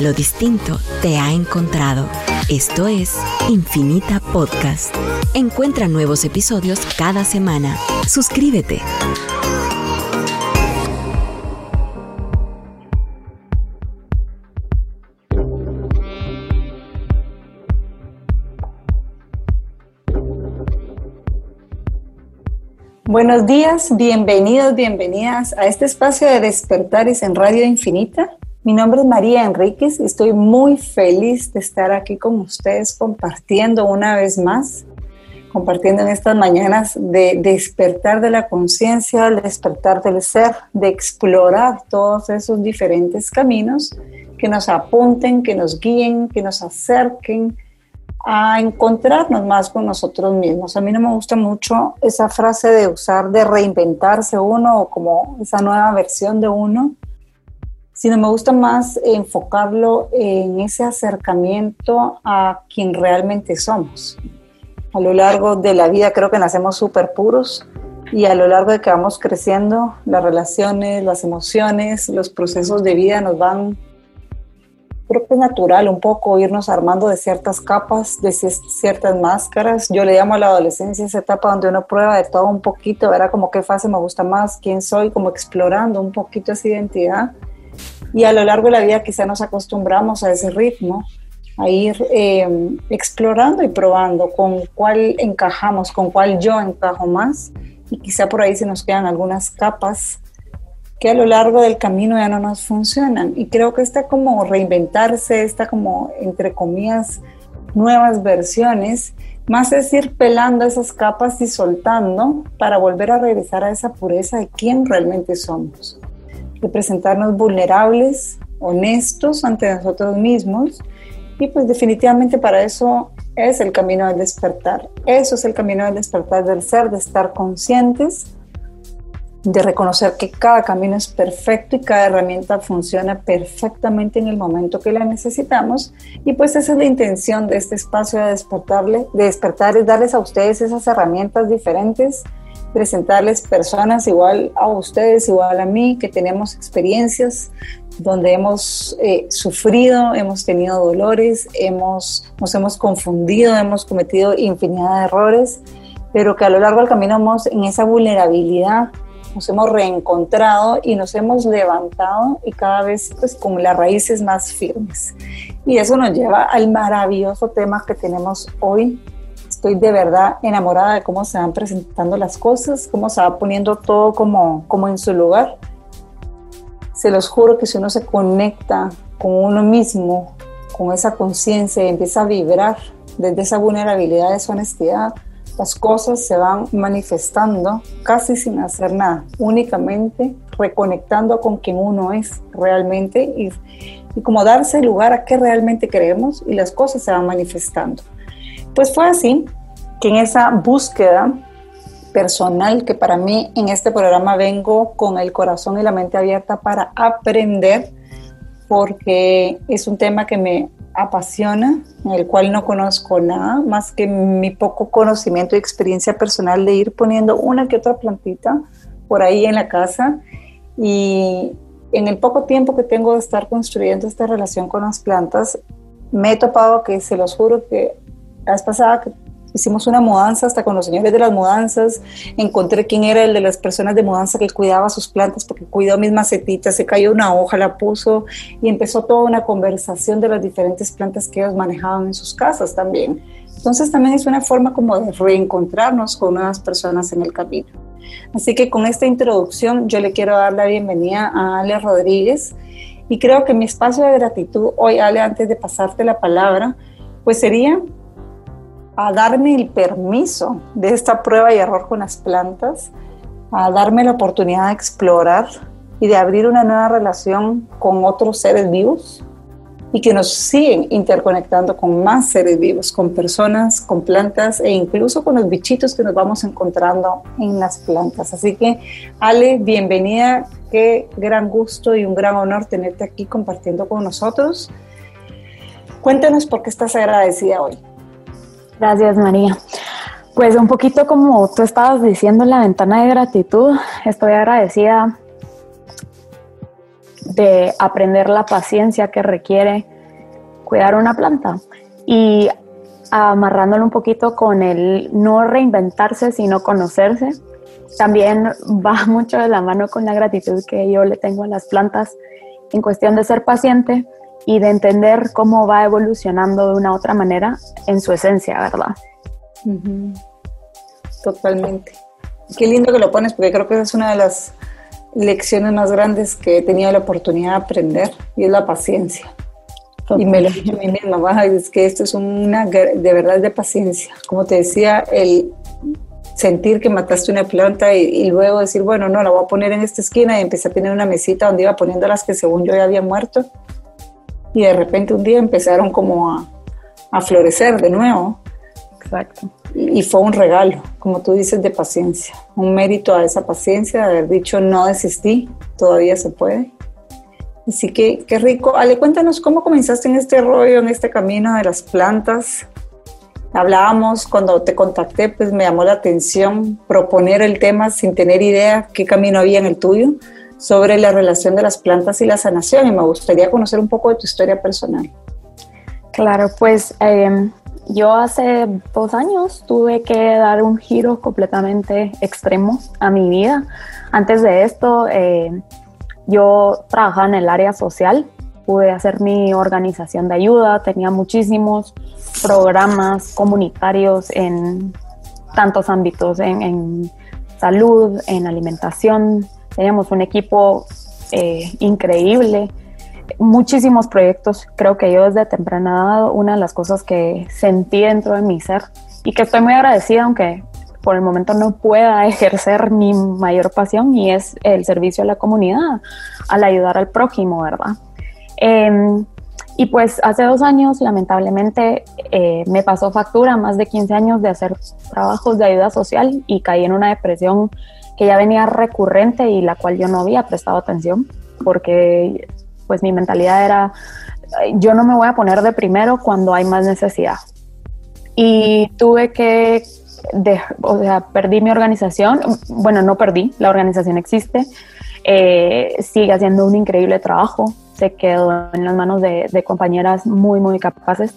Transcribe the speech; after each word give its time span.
Lo 0.00 0.14
distinto 0.14 0.78
te 1.02 1.18
ha 1.18 1.30
encontrado. 1.30 2.08
Esto 2.48 2.86
es 2.86 3.18
Infinita 3.50 4.18
Podcast. 4.32 4.94
Encuentra 5.34 5.88
nuevos 5.88 6.24
episodios 6.24 6.80
cada 6.96 7.22
semana. 7.22 7.76
Suscríbete. 8.08 8.80
Buenos 23.04 23.44
días, 23.44 23.94
bienvenidos, 23.94 24.74
bienvenidas 24.74 25.52
a 25.58 25.66
este 25.66 25.84
espacio 25.84 26.26
de 26.26 26.40
Despertares 26.40 27.22
en 27.22 27.34
Radio 27.34 27.66
Infinita. 27.66 28.39
Mi 28.62 28.74
nombre 28.74 29.00
es 29.00 29.06
María 29.06 29.44
Enríquez 29.44 30.00
y 30.00 30.04
estoy 30.04 30.34
muy 30.34 30.76
feliz 30.76 31.50
de 31.54 31.60
estar 31.60 31.92
aquí 31.92 32.18
con 32.18 32.40
ustedes 32.40 32.94
compartiendo 32.94 33.86
una 33.86 34.16
vez 34.16 34.36
más, 34.36 34.84
compartiendo 35.50 36.02
en 36.02 36.08
estas 36.08 36.36
mañanas 36.36 36.92
de 36.94 37.40
despertar 37.42 38.20
de 38.20 38.28
la 38.28 38.50
conciencia, 38.50 39.28
el 39.28 39.40
despertar 39.40 40.02
del 40.02 40.20
ser, 40.20 40.56
de 40.74 40.88
explorar 40.88 41.84
todos 41.88 42.28
esos 42.28 42.62
diferentes 42.62 43.30
caminos 43.30 43.96
que 44.36 44.46
nos 44.46 44.68
apunten, 44.68 45.42
que 45.42 45.54
nos 45.54 45.80
guíen, 45.80 46.28
que 46.28 46.42
nos 46.42 46.60
acerquen 46.60 47.56
a 48.26 48.60
encontrarnos 48.60 49.42
más 49.46 49.70
con 49.70 49.86
nosotros 49.86 50.34
mismos. 50.34 50.76
A 50.76 50.82
mí 50.82 50.92
no 50.92 51.00
me 51.00 51.14
gusta 51.14 51.34
mucho 51.34 51.94
esa 52.02 52.28
frase 52.28 52.68
de 52.68 52.88
usar 52.88 53.30
de 53.30 53.42
reinventarse 53.42 54.38
uno 54.38 54.82
o 54.82 54.90
como 54.90 55.38
esa 55.40 55.62
nueva 55.62 55.92
versión 55.94 56.42
de 56.42 56.48
uno, 56.48 56.92
sino 58.00 58.16
me 58.16 58.28
gusta 58.28 58.52
más 58.52 58.98
enfocarlo 59.04 60.08
en 60.10 60.58
ese 60.60 60.84
acercamiento 60.84 62.18
a 62.24 62.62
quien 62.74 62.94
realmente 62.94 63.56
somos. 63.56 64.16
A 64.94 65.00
lo 65.00 65.12
largo 65.12 65.56
de 65.56 65.74
la 65.74 65.86
vida 65.88 66.10
creo 66.10 66.30
que 66.30 66.38
nacemos 66.38 66.76
súper 66.76 67.12
puros 67.12 67.68
y 68.10 68.24
a 68.24 68.34
lo 68.34 68.48
largo 68.48 68.72
de 68.72 68.80
que 68.80 68.88
vamos 68.88 69.18
creciendo, 69.18 69.96
las 70.06 70.24
relaciones, 70.24 71.04
las 71.04 71.24
emociones, 71.24 72.08
los 72.08 72.30
procesos 72.30 72.82
de 72.82 72.94
vida 72.94 73.20
nos 73.20 73.36
van 73.36 73.76
creo 75.06 75.26
que 75.26 75.34
es 75.34 75.40
natural 75.40 75.86
un 75.86 76.00
poco 76.00 76.38
irnos 76.38 76.70
armando 76.70 77.06
de 77.06 77.18
ciertas 77.18 77.60
capas, 77.60 78.22
de 78.22 78.32
ciertas 78.32 79.20
máscaras. 79.20 79.88
Yo 79.90 80.06
le 80.06 80.14
llamo 80.14 80.32
a 80.32 80.38
la 80.38 80.46
adolescencia 80.46 81.04
esa 81.04 81.18
etapa 81.18 81.50
donde 81.50 81.68
uno 81.68 81.86
prueba 81.86 82.16
de 82.16 82.24
todo 82.24 82.46
un 82.46 82.62
poquito, 82.62 83.10
verá 83.10 83.30
como 83.30 83.50
qué 83.50 83.62
fase 83.62 83.88
me 83.88 83.98
gusta 83.98 84.24
más, 84.24 84.58
quién 84.62 84.80
soy, 84.80 85.10
como 85.10 85.28
explorando 85.28 86.00
un 86.00 86.12
poquito 86.12 86.52
esa 86.52 86.66
identidad. 86.66 87.32
Y 88.12 88.24
a 88.24 88.32
lo 88.32 88.44
largo 88.44 88.66
de 88.66 88.72
la 88.72 88.80
vida 88.80 89.02
quizá 89.02 89.26
nos 89.26 89.40
acostumbramos 89.40 90.22
a 90.22 90.32
ese 90.32 90.50
ritmo, 90.50 91.04
a 91.56 91.68
ir 91.68 92.04
eh, 92.10 92.48
explorando 92.88 93.62
y 93.62 93.68
probando 93.68 94.30
con 94.30 94.64
cuál 94.74 95.14
encajamos, 95.18 95.92
con 95.92 96.10
cuál 96.10 96.38
yo 96.38 96.60
encajo 96.60 97.06
más. 97.06 97.52
Y 97.90 97.98
quizá 97.98 98.28
por 98.28 98.42
ahí 98.42 98.56
se 98.56 98.66
nos 98.66 98.84
quedan 98.84 99.06
algunas 99.06 99.50
capas 99.50 100.20
que 101.00 101.08
a 101.08 101.14
lo 101.14 101.24
largo 101.24 101.62
del 101.62 101.78
camino 101.78 102.18
ya 102.18 102.28
no 102.28 102.38
nos 102.38 102.66
funcionan. 102.66 103.32
Y 103.34 103.46
creo 103.46 103.72
que 103.72 103.82
está 103.82 104.06
como 104.06 104.44
reinventarse, 104.44 105.42
está 105.42 105.66
como, 105.66 106.12
entre 106.20 106.52
comillas, 106.52 107.20
nuevas 107.74 108.22
versiones, 108.22 109.14
más 109.48 109.72
es 109.72 109.92
ir 109.92 110.16
pelando 110.16 110.64
esas 110.64 110.92
capas 110.92 111.40
y 111.40 111.46
soltando 111.46 112.44
para 112.58 112.76
volver 112.76 113.10
a 113.10 113.18
regresar 113.18 113.64
a 113.64 113.70
esa 113.70 113.92
pureza 113.92 114.38
de 114.38 114.48
quién 114.48 114.86
realmente 114.86 115.34
somos. 115.34 115.98
De 116.60 116.68
presentarnos 116.68 117.36
vulnerables, 117.36 118.38
honestos 118.58 119.44
ante 119.44 119.74
nosotros 119.74 120.16
mismos. 120.16 120.82
Y 121.38 121.48
pues 121.48 121.66
definitivamente 121.66 122.38
para 122.38 122.62
eso 122.62 123.12
es 123.34 123.60
el 123.60 123.72
camino 123.72 124.06
del 124.08 124.18
despertar. 124.18 124.88
Eso 125.06 125.34
es 125.34 125.44
el 125.44 125.54
camino 125.54 125.84
del 125.84 125.94
despertar 125.94 126.44
del 126.44 126.62
ser, 126.62 126.90
de 126.90 126.98
estar 126.98 127.32
conscientes 127.32 128.36
de 129.42 129.62
reconocer 129.62 130.16
que 130.18 130.30
cada 130.30 130.62
camino 130.62 130.96
es 130.96 131.08
perfecto 131.08 131.76
y 131.76 131.80
cada 131.80 132.06
herramienta 132.06 132.58
funciona 132.58 133.20
perfectamente 133.20 134.18
en 134.18 134.28
el 134.28 134.36
momento 134.36 134.80
que 134.80 134.92
la 134.92 135.04
necesitamos. 135.04 135.94
Y 136.24 136.34
pues 136.34 136.56
esa 136.56 136.72
es 136.72 136.78
la 136.78 136.84
intención 136.84 137.46
de 137.46 137.56
este 137.56 137.74
espacio 137.74 138.20
de 138.20 138.30
despertarle, 138.30 139.06
de 139.14 139.24
despertar 139.24 139.76
es 139.76 139.86
darles 139.86 140.14
a 140.14 140.18
ustedes 140.18 140.60
esas 140.60 140.86
herramientas 140.86 141.48
diferentes, 141.48 142.22
presentarles 142.72 143.42
personas 143.42 144.06
igual 144.06 144.52
a 144.56 144.68
ustedes, 144.68 145.28
igual 145.28 145.60
a 145.60 145.66
mí, 145.66 145.98
que 145.98 146.08
tenemos 146.08 146.54
experiencias 146.54 147.50
donde 147.98 148.32
hemos 148.32 148.96
eh, 149.02 149.26
sufrido, 149.28 150.14
hemos 150.14 150.44
tenido 150.44 150.84
dolores, 150.84 151.48
hemos, 151.54 152.32
nos 152.40 152.54
hemos 152.54 152.76
confundido, 152.78 153.56
hemos 153.56 153.84
cometido 153.84 154.34
infinidad 154.36 155.00
de 155.00 155.04
errores, 155.04 155.60
pero 156.12 156.36
que 156.36 156.44
a 156.44 156.50
lo 156.50 156.60
largo 156.60 156.80
del 156.80 156.88
camino 156.88 157.18
vamos 157.18 157.46
en 157.46 157.64
esa 157.64 157.84
vulnerabilidad 157.84 158.90
nos 159.34 159.48
hemos 159.48 159.70
reencontrado 159.70 160.80
y 160.82 160.96
nos 160.96 161.14
hemos 161.14 161.46
levantado 161.46 162.40
y 162.44 162.52
cada 162.52 162.82
vez 162.82 163.10
pues 163.18 163.34
con 163.34 163.62
las 163.62 163.76
raíces 163.76 164.22
más 164.22 164.52
firmes. 164.52 165.14
Y 165.66 165.78
eso 165.78 165.96
nos 165.96 166.10
lleva 166.10 166.44
al 166.44 166.70
maravilloso 166.70 167.48
tema 167.50 167.84
que 167.86 167.94
tenemos 167.94 168.48
hoy. 168.60 169.00
Estoy 169.60 169.74
de 169.74 169.92
verdad 169.92 170.38
enamorada 170.42 170.94
de 170.94 171.02
cómo 171.02 171.22
se 171.26 171.36
van 171.36 171.52
presentando 171.52 172.16
las 172.16 172.38
cosas, 172.38 172.88
cómo 172.90 173.10
se 173.10 173.20
va 173.20 173.38
poniendo 173.38 173.76
todo 173.76 174.14
como, 174.14 174.64
como 174.68 174.88
en 174.88 174.96
su 174.96 175.12
lugar. 175.12 175.58
Se 176.94 177.10
los 177.10 177.28
juro 177.28 177.58
que 177.58 177.66
si 177.66 177.76
uno 177.76 177.90
se 177.90 178.06
conecta 178.06 178.88
con 179.18 179.34
uno 179.34 179.62
mismo, 179.62 180.32
con 180.78 180.94
esa 180.94 181.14
conciencia 181.14 181.84
y 181.84 181.88
empieza 181.88 182.22
a 182.22 182.24
vibrar 182.24 182.78
desde 183.18 183.42
esa 183.42 183.58
vulnerabilidad, 183.58 184.34
esa 184.34 184.54
honestidad, 184.54 185.12
las 185.58 185.74
cosas 185.74 186.26
se 186.26 186.38
van 186.38 186.64
manifestando 186.72 187.82
casi 188.02 188.36
sin 188.36 188.60
hacer 188.60 188.94
nada, 188.94 189.26
únicamente 189.38 190.34
reconectando 190.56 191.38
con 191.38 191.58
quien 191.58 191.76
uno 191.76 192.14
es 192.14 192.40
realmente 192.54 193.24
y, 193.24 193.50
y 194.14 194.22
como 194.22 194.42
darse 194.42 194.80
lugar 194.80 195.12
a 195.12 195.26
qué 195.26 195.36
realmente 195.36 195.86
creemos 195.86 196.42
y 196.46 196.54
las 196.54 196.72
cosas 196.72 197.02
se 197.02 197.12
van 197.12 197.26
manifestando. 197.26 198.02
Pues 198.74 198.94
fue 198.94 199.06
así 199.06 199.44
que 200.00 200.08
en 200.08 200.16
esa 200.16 200.50
búsqueda 200.50 201.32
personal 202.12 202.84
que 202.84 202.94
para 202.94 203.16
mí 203.16 203.52
en 203.54 203.68
este 203.68 203.92
programa 203.92 204.36
vengo 204.36 204.94
con 204.94 205.18
el 205.18 205.32
corazón 205.32 205.78
y 205.78 205.82
la 205.82 205.92
mente 205.92 206.16
abierta 206.16 206.60
para 206.60 206.92
aprender 206.96 207.92
porque 208.68 209.58
es 209.68 209.86
un 209.88 209.98
tema 209.98 210.26
que 210.26 210.38
me 210.38 210.70
apasiona, 210.94 211.82
en 212.04 212.10
el 212.12 212.26
cual 212.26 212.52
no 212.52 212.64
conozco 212.64 213.20
nada 213.20 213.60
más 213.60 213.92
que 213.92 214.06
mi 214.06 214.50
poco 214.50 214.90
conocimiento 214.90 215.56
y 215.56 215.58
experiencia 215.58 216.16
personal 216.18 216.64
de 216.64 216.74
ir 216.74 216.94
poniendo 216.94 217.36
una 217.36 217.68
que 217.68 217.76
otra 217.76 217.98
plantita 217.98 218.60
por 219.08 219.22
ahí 219.22 219.44
en 219.44 219.54
la 219.54 219.68
casa. 219.68 220.20
Y 220.76 221.52
en 221.92 222.08
el 222.08 222.18
poco 222.18 222.44
tiempo 222.44 222.76
que 222.76 222.82
tengo 222.82 223.14
de 223.14 223.18
estar 223.18 223.48
construyendo 223.48 224.06
esta 224.06 224.26
relación 224.26 224.68
con 224.68 224.82
las 224.82 225.00
plantas, 225.00 225.58
me 226.12 226.32
he 226.32 226.36
topado 226.36 226.82
que 226.82 227.00
se 227.00 227.16
los 227.16 227.36
juro 227.36 227.66
que 227.68 227.96
la 228.44 228.52
vez 228.52 228.62
pasada 228.62 229.00
que 229.00 229.10
Hicimos 229.52 229.86
una 229.86 230.00
mudanza 230.00 230.46
hasta 230.46 230.62
con 230.62 230.76
los 230.76 230.86
señores 230.86 231.12
de 231.12 231.18
las 231.18 231.32
mudanzas. 231.32 232.00
Encontré 232.36 232.86
quién 232.86 233.04
era 233.04 233.24
el 233.24 233.34
de 233.34 233.40
las 233.40 233.58
personas 233.58 233.94
de 233.94 234.02
mudanza 234.02 234.38
que 234.38 234.48
cuidaba 234.48 234.88
sus 234.88 235.08
plantas 235.08 235.44
porque 235.44 235.64
cuidó 235.64 235.98
mis 235.98 236.12
macetitas. 236.12 236.76
Se 236.76 236.86
cayó 236.86 237.10
una 237.12 237.34
hoja, 237.34 237.56
la 237.56 237.76
puso 237.76 238.26
y 238.62 238.68
empezó 238.68 239.04
toda 239.04 239.24
una 239.24 239.44
conversación 239.44 240.20
de 240.20 240.28
las 240.28 240.42
diferentes 240.42 240.92
plantas 240.92 241.26
que 241.26 241.40
ellos 241.40 241.54
manejaban 241.54 242.06
en 242.06 242.14
sus 242.14 242.34
casas 242.34 242.74
también. 242.74 243.22
Entonces 243.56 243.90
también 243.90 244.14
es 244.14 244.26
una 244.26 244.40
forma 244.40 244.72
como 244.72 244.98
de 244.98 245.12
reencontrarnos 245.12 246.16
con 246.16 246.34
nuevas 246.34 246.60
personas 246.60 247.12
en 247.12 247.22
el 247.22 247.32
camino. 247.32 247.68
Así 248.32 248.54
que 248.54 248.70
con 248.70 248.86
esta 248.86 249.06
introducción 249.06 249.88
yo 249.88 250.00
le 250.00 250.12
quiero 250.12 250.36
dar 250.36 250.52
la 250.52 250.66
bienvenida 250.66 251.30
a 251.34 251.60
Ale 251.60 251.78
Rodríguez 251.78 252.54
y 253.08 253.18
creo 253.18 253.44
que 253.44 253.52
mi 253.52 253.64
espacio 253.64 254.04
de 254.04 254.12
gratitud 254.12 254.70
hoy, 254.76 255.00
Ale, 255.00 255.20
antes 255.20 255.48
de 255.48 255.56
pasarte 255.56 256.04
la 256.04 256.20
palabra, 256.20 256.76
pues 257.24 257.40
sería 257.40 257.80
a 259.02 259.12
darme 259.12 259.54
el 259.54 259.68
permiso 259.70 260.60
de 260.74 260.90
esta 260.90 261.22
prueba 261.22 261.54
y 261.54 261.56
error 261.56 261.88
con 261.88 262.00
las 262.00 262.18
plantas, 262.18 262.90
a 263.50 263.70
darme 263.70 264.04
la 264.04 264.10
oportunidad 264.10 264.66
de 264.66 264.74
explorar 264.74 265.46
y 266.00 266.06
de 266.06 266.18
abrir 266.18 266.46
una 266.46 266.64
nueva 266.64 266.88
relación 266.88 267.66
con 267.78 268.04
otros 268.04 268.38
seres 268.38 268.70
vivos 268.70 269.24
y 269.94 270.02
que 270.02 270.12
nos 270.12 270.34
siguen 270.34 270.86
interconectando 270.90 271.78
con 271.78 272.04
más 272.04 272.28
seres 272.28 272.60
vivos, 272.60 272.92
con 272.92 273.14
personas, 273.14 273.80
con 273.80 274.02
plantas 274.02 274.60
e 274.60 274.68
incluso 274.68 275.24
con 275.24 275.36
los 275.36 275.48
bichitos 275.48 275.94
que 275.94 276.02
nos 276.02 276.12
vamos 276.12 276.44
encontrando 276.44 277.22
en 277.38 277.58
las 277.58 277.78
plantas. 277.78 278.34
Así 278.34 278.54
que, 278.54 278.80
Ale, 279.18 279.56
bienvenida, 279.58 280.46
qué 280.70 281.08
gran 281.16 281.48
gusto 281.48 281.96
y 281.96 282.04
un 282.04 282.14
gran 282.14 282.36
honor 282.36 282.66
tenerte 282.66 283.04
aquí 283.04 283.24
compartiendo 283.24 283.88
con 283.88 284.04
nosotros. 284.04 284.70
Cuéntanos 286.02 286.44
por 286.44 286.62
qué 286.62 286.68
estás 286.68 286.94
agradecida 286.96 287.62
hoy. 287.62 287.78
Gracias, 288.80 289.14
María. 289.18 289.58
Pues 290.34 290.56
un 290.56 290.66
poquito 290.66 291.06
como 291.06 291.50
tú 291.54 291.62
estabas 291.62 292.00
diciendo 292.00 292.44
en 292.44 292.50
la 292.50 292.60
ventana 292.60 293.02
de 293.02 293.10
gratitud, 293.10 293.76
estoy 294.06 294.32
agradecida 294.32 295.18
de 297.26 297.74
aprender 297.78 298.30
la 298.30 298.46
paciencia 298.46 299.10
que 299.10 299.20
requiere 299.20 299.86
cuidar 300.64 300.94
una 300.94 301.12
planta 301.12 301.56
y 302.06 302.48
amarrándolo 303.10 303.84
un 303.84 303.90
poquito 303.90 304.34
con 304.34 304.62
el 304.62 305.10
no 305.12 305.44
reinventarse, 305.44 306.32
sino 306.32 306.62
conocerse. 306.62 307.32
También 307.98 308.46
va 308.66 309.04
mucho 309.06 309.36
de 309.36 309.48
la 309.48 309.60
mano 309.60 309.88
con 309.88 310.06
la 310.06 310.14
gratitud 310.14 310.64
que 310.66 310.90
yo 310.90 311.04
le 311.04 311.18
tengo 311.18 311.44
a 311.44 311.48
las 311.48 311.66
plantas 311.66 312.16
en 312.72 312.80
cuestión 312.80 313.14
de 313.14 313.24
ser 313.24 313.44
paciente 313.44 314.06
y 314.46 314.58
de 314.58 314.70
entender 314.70 315.30
cómo 315.32 315.66
va 315.66 315.84
evolucionando 315.84 316.68
de 316.68 316.74
una 316.74 316.94
otra 316.94 317.14
manera 317.14 317.58
en 317.86 318.00
su 318.00 318.12
esencia, 318.12 318.58
¿verdad? 318.58 318.94
Totalmente. 321.22 321.92
Qué 322.56 322.66
lindo 322.66 322.92
que 322.92 322.98
lo 322.98 323.10
pones, 323.10 323.32
porque 323.32 323.52
creo 323.52 323.68
que 323.68 323.74
esa 323.74 323.82
es 323.82 323.94
una 323.94 324.10
de 324.10 324.16
las 324.16 324.52
lecciones 325.14 325.72
más 325.72 325.92
grandes 325.92 326.34
que 326.34 326.58
he 326.58 326.62
tenido 326.62 326.90
la 326.92 326.98
oportunidad 326.98 327.50
de 327.50 327.56
aprender, 327.56 328.10
y 328.36 328.44
es 328.44 328.50
la 328.50 328.66
paciencia. 328.66 329.32
Y 330.18 330.26
me 330.26 330.40
lo 330.40 330.50
dije 330.50 330.72
a 330.72 330.76
mí 330.76 330.88
misma, 330.88 331.44
es 331.44 331.70
que 331.70 331.86
esto 331.86 332.02
es 332.02 332.14
una, 332.14 332.66
de 332.66 333.12
verdad, 333.12 333.38
de 333.38 333.50
paciencia. 333.50 334.12
Como 334.26 334.44
te 334.44 334.56
decía, 334.56 335.04
el 335.12 335.52
sentir 336.34 336.80
que 336.80 336.88
mataste 336.88 337.30
una 337.30 337.44
planta 337.44 337.94
y, 337.94 338.28
luego 338.30 338.60
decir, 338.60 338.82
bueno, 338.82 339.08
no, 339.08 339.22
la 339.22 339.30
voy 339.30 339.44
a 339.44 339.46
poner 339.46 339.72
en 339.72 339.82
esta 339.82 340.00
esquina 340.00 340.38
y 340.38 340.42
empecé 340.42 340.68
a 340.68 340.72
tener 340.72 340.90
una 340.90 341.06
mesita 341.06 341.46
donde 341.46 341.62
iba 341.62 341.76
poniendo 341.76 342.08
las 342.08 342.24
que 342.24 342.34
según 342.34 342.64
yo 342.64 342.74
ya 342.74 342.84
había 342.84 343.02
muerto. 343.02 343.44
Y 344.54 344.62
de 344.62 344.72
repente 344.72 345.14
un 345.14 345.22
día 345.22 345.38
empezaron 345.38 345.90
como 345.90 346.30
a, 346.30 346.46
a 347.10 347.20
florecer 347.20 347.80
de 347.80 347.90
nuevo. 347.90 348.40
Exacto. 349.02 349.50
Y, 349.74 350.02
fue 350.02 350.20
un 350.20 350.32
regalo, 350.32 350.82
como 350.98 351.22
tú 351.22 351.32
dices, 351.32 351.62
de 351.62 351.70
paciencia. 351.70 352.34
Un 352.56 352.74
mérito 352.74 353.14
a 353.14 353.24
esa 353.24 353.46
paciencia 353.46 354.00
de 354.00 354.18
haber 354.18 354.28
dicho, 354.28 354.60
no 354.60 354.86
desistí, 354.86 355.48
todavía 355.78 356.16
se 356.16 356.30
puede. 356.30 356.72
Así 357.66 357.92
que 357.92 358.24
qué 358.26 358.38
rico. 358.38 358.76
Ale, 358.76 358.98
cuéntanos 358.98 359.40
cómo 359.40 359.62
comenzaste 359.62 360.08
en 360.08 360.16
este 360.16 360.40
rollo, 360.40 360.80
en 360.80 360.88
este 360.88 361.08
camino 361.08 361.54
de 361.54 361.64
las 361.64 361.82
plantas. 361.82 362.66
Hablábamos 363.52 364.26
cuando 364.26 364.62
te 364.62 364.74
contacté, 364.74 365.28
pues 365.28 365.52
me 365.52 365.64
llamó 365.64 365.84
la 365.84 365.92
atención 365.92 366.78
proponer 366.86 367.42
el 367.42 367.58
tema 367.58 367.90
sin 367.90 368.14
tener 368.14 368.42
idea 368.42 368.88
qué 368.92 369.04
camino 369.04 369.40
había 369.40 369.58
en 369.58 369.66
el 369.66 369.76
tuyo 369.76 370.14
sobre 370.60 370.98
la 370.98 371.10
relación 371.10 371.56
de 371.56 371.62
las 371.62 371.78
plantas 371.78 372.20
y 372.20 372.26
la 372.26 372.36
sanación 372.36 372.86
y 372.86 372.92
me 372.92 373.02
gustaría 373.02 373.50
conocer 373.50 373.80
un 373.80 373.88
poco 373.88 374.10
de 374.10 374.16
tu 374.16 374.26
historia 374.26 374.60
personal. 374.60 375.10
Claro, 376.12 376.50
pues 376.58 376.94
em, 377.00 377.50
yo 377.88 378.12
hace 378.12 378.68
dos 378.92 379.14
años 379.14 379.64
tuve 379.66 380.02
que 380.02 380.36
dar 380.36 380.62
un 380.62 380.76
giro 380.76 381.20
completamente 381.20 382.12
extremo 382.20 382.78
a 383.00 383.10
mi 383.10 383.28
vida. 383.30 383.64
Antes 384.12 384.42
de 384.42 384.64
esto, 384.64 385.08
em, 385.08 385.62
yo 386.26 386.84
trabajaba 386.88 387.26
en 387.28 387.34
el 387.34 387.48
área 387.48 387.72
social, 387.72 388.26
pude 388.66 388.90
hacer 388.90 389.20
mi 389.20 389.54
organización 389.54 390.28
de 390.28 390.34
ayuda, 390.34 390.82
tenía 390.82 391.10
muchísimos 391.10 391.94
programas 392.42 393.34
comunitarios 393.34 394.30
en 394.30 394.92
tantos 395.54 395.88
ámbitos, 395.88 396.38
en, 396.38 397.10
salud, 397.58 398.20
en 398.26 398.46
alimentación. 398.46 399.46
Teníamos 399.74 400.10
un 400.10 400.20
equipo 400.22 400.86
eh, 401.32 401.70
increíble, 401.78 402.70
muchísimos 403.38 404.08
proyectos. 404.08 404.66
Creo 404.76 404.96
que 404.96 405.12
yo 405.12 405.24
desde 405.24 405.46
temprana 405.46 405.90
edad, 405.90 406.30
una 406.32 406.54
de 406.54 406.60
las 406.60 406.74
cosas 406.74 407.02
que 407.02 407.46
sentí 407.50 408.00
dentro 408.00 408.34
de 408.34 408.42
mi 408.42 408.60
ser 408.60 408.82
y 409.24 409.32
que 409.32 409.42
estoy 409.42 409.60
muy 409.60 409.72
agradecida, 409.72 410.24
aunque 410.24 410.64
por 411.02 411.14
el 411.14 411.22
momento 411.22 411.54
no 411.54 411.72
pueda 411.72 412.26
ejercer 412.28 412.90
mi 412.90 413.14
mayor 413.14 413.70
pasión 413.72 414.14
y 414.14 414.32
es 414.32 414.56
el 414.62 414.84
servicio 414.84 415.22
a 415.22 415.26
la 415.26 415.36
comunidad, 415.36 416.00
al 416.48 416.64
ayudar 416.64 416.98
al 416.98 417.08
prójimo, 417.08 417.62
¿verdad? 417.62 417.96
Em, 418.56 419.24
y 419.76 419.86
pues 419.86 420.20
hace 420.22 420.42
dos 420.42 420.60
años, 420.60 421.00
lamentablemente, 421.00 422.04
eh, 422.30 422.64
me 422.66 422.82
pasó 422.82 423.10
factura 423.12 423.56
más 423.56 423.78
de 423.78 423.86
15 423.86 424.12
años 424.12 424.42
de 424.42 424.50
hacer 424.50 424.76
trabajos 425.10 425.56
de 425.56 425.64
ayuda 425.64 425.88
social 425.88 426.44
y 426.46 426.60
caí 426.60 426.84
en 426.84 426.92
una 426.92 427.08
depresión 427.08 427.70
que 428.20 428.26
ya 428.26 428.36
venía 428.36 428.66
recurrente 428.66 429.48
y 429.48 429.62
la 429.62 429.76
cual 429.76 429.96
yo 429.96 430.06
no 430.06 430.20
había 430.20 430.46
prestado 430.46 430.76
atención 430.76 431.26
porque 431.64 432.46
pues 432.86 433.02
mi 433.02 433.12
mentalidad 433.12 433.64
era 433.64 433.92
yo 434.74 434.92
no 434.92 435.04
me 435.04 435.14
voy 435.14 435.26
a 435.26 435.34
poner 435.34 435.62
de 435.62 435.72
primero 435.72 436.18
cuando 436.18 436.52
hay 436.52 436.66
más 436.66 436.84
necesidad. 436.84 437.36
Y 438.36 438.92
tuve 438.98 439.32
que, 439.32 439.84
o 440.82 440.98
sea, 440.98 441.28
perdí 441.32 441.62
mi 441.62 441.70
organización, 441.70 442.40
bueno, 442.68 443.00
no 443.00 443.16
perdí, 443.16 443.54
la 443.58 443.70
organización 443.70 444.18
existe, 444.18 444.66
eh, 445.24 445.96
sigue 446.00 446.34
haciendo 446.34 446.66
un 446.66 446.74
increíble 446.74 447.20
trabajo, 447.20 447.72
se 447.94 448.12
quedó 448.16 448.68
en 448.74 448.84
las 448.84 448.94
manos 448.94 449.22
de, 449.22 449.64
compañeras 449.64 450.26
muy, 450.26 450.60
muy 450.60 450.78
capaces. 450.78 451.34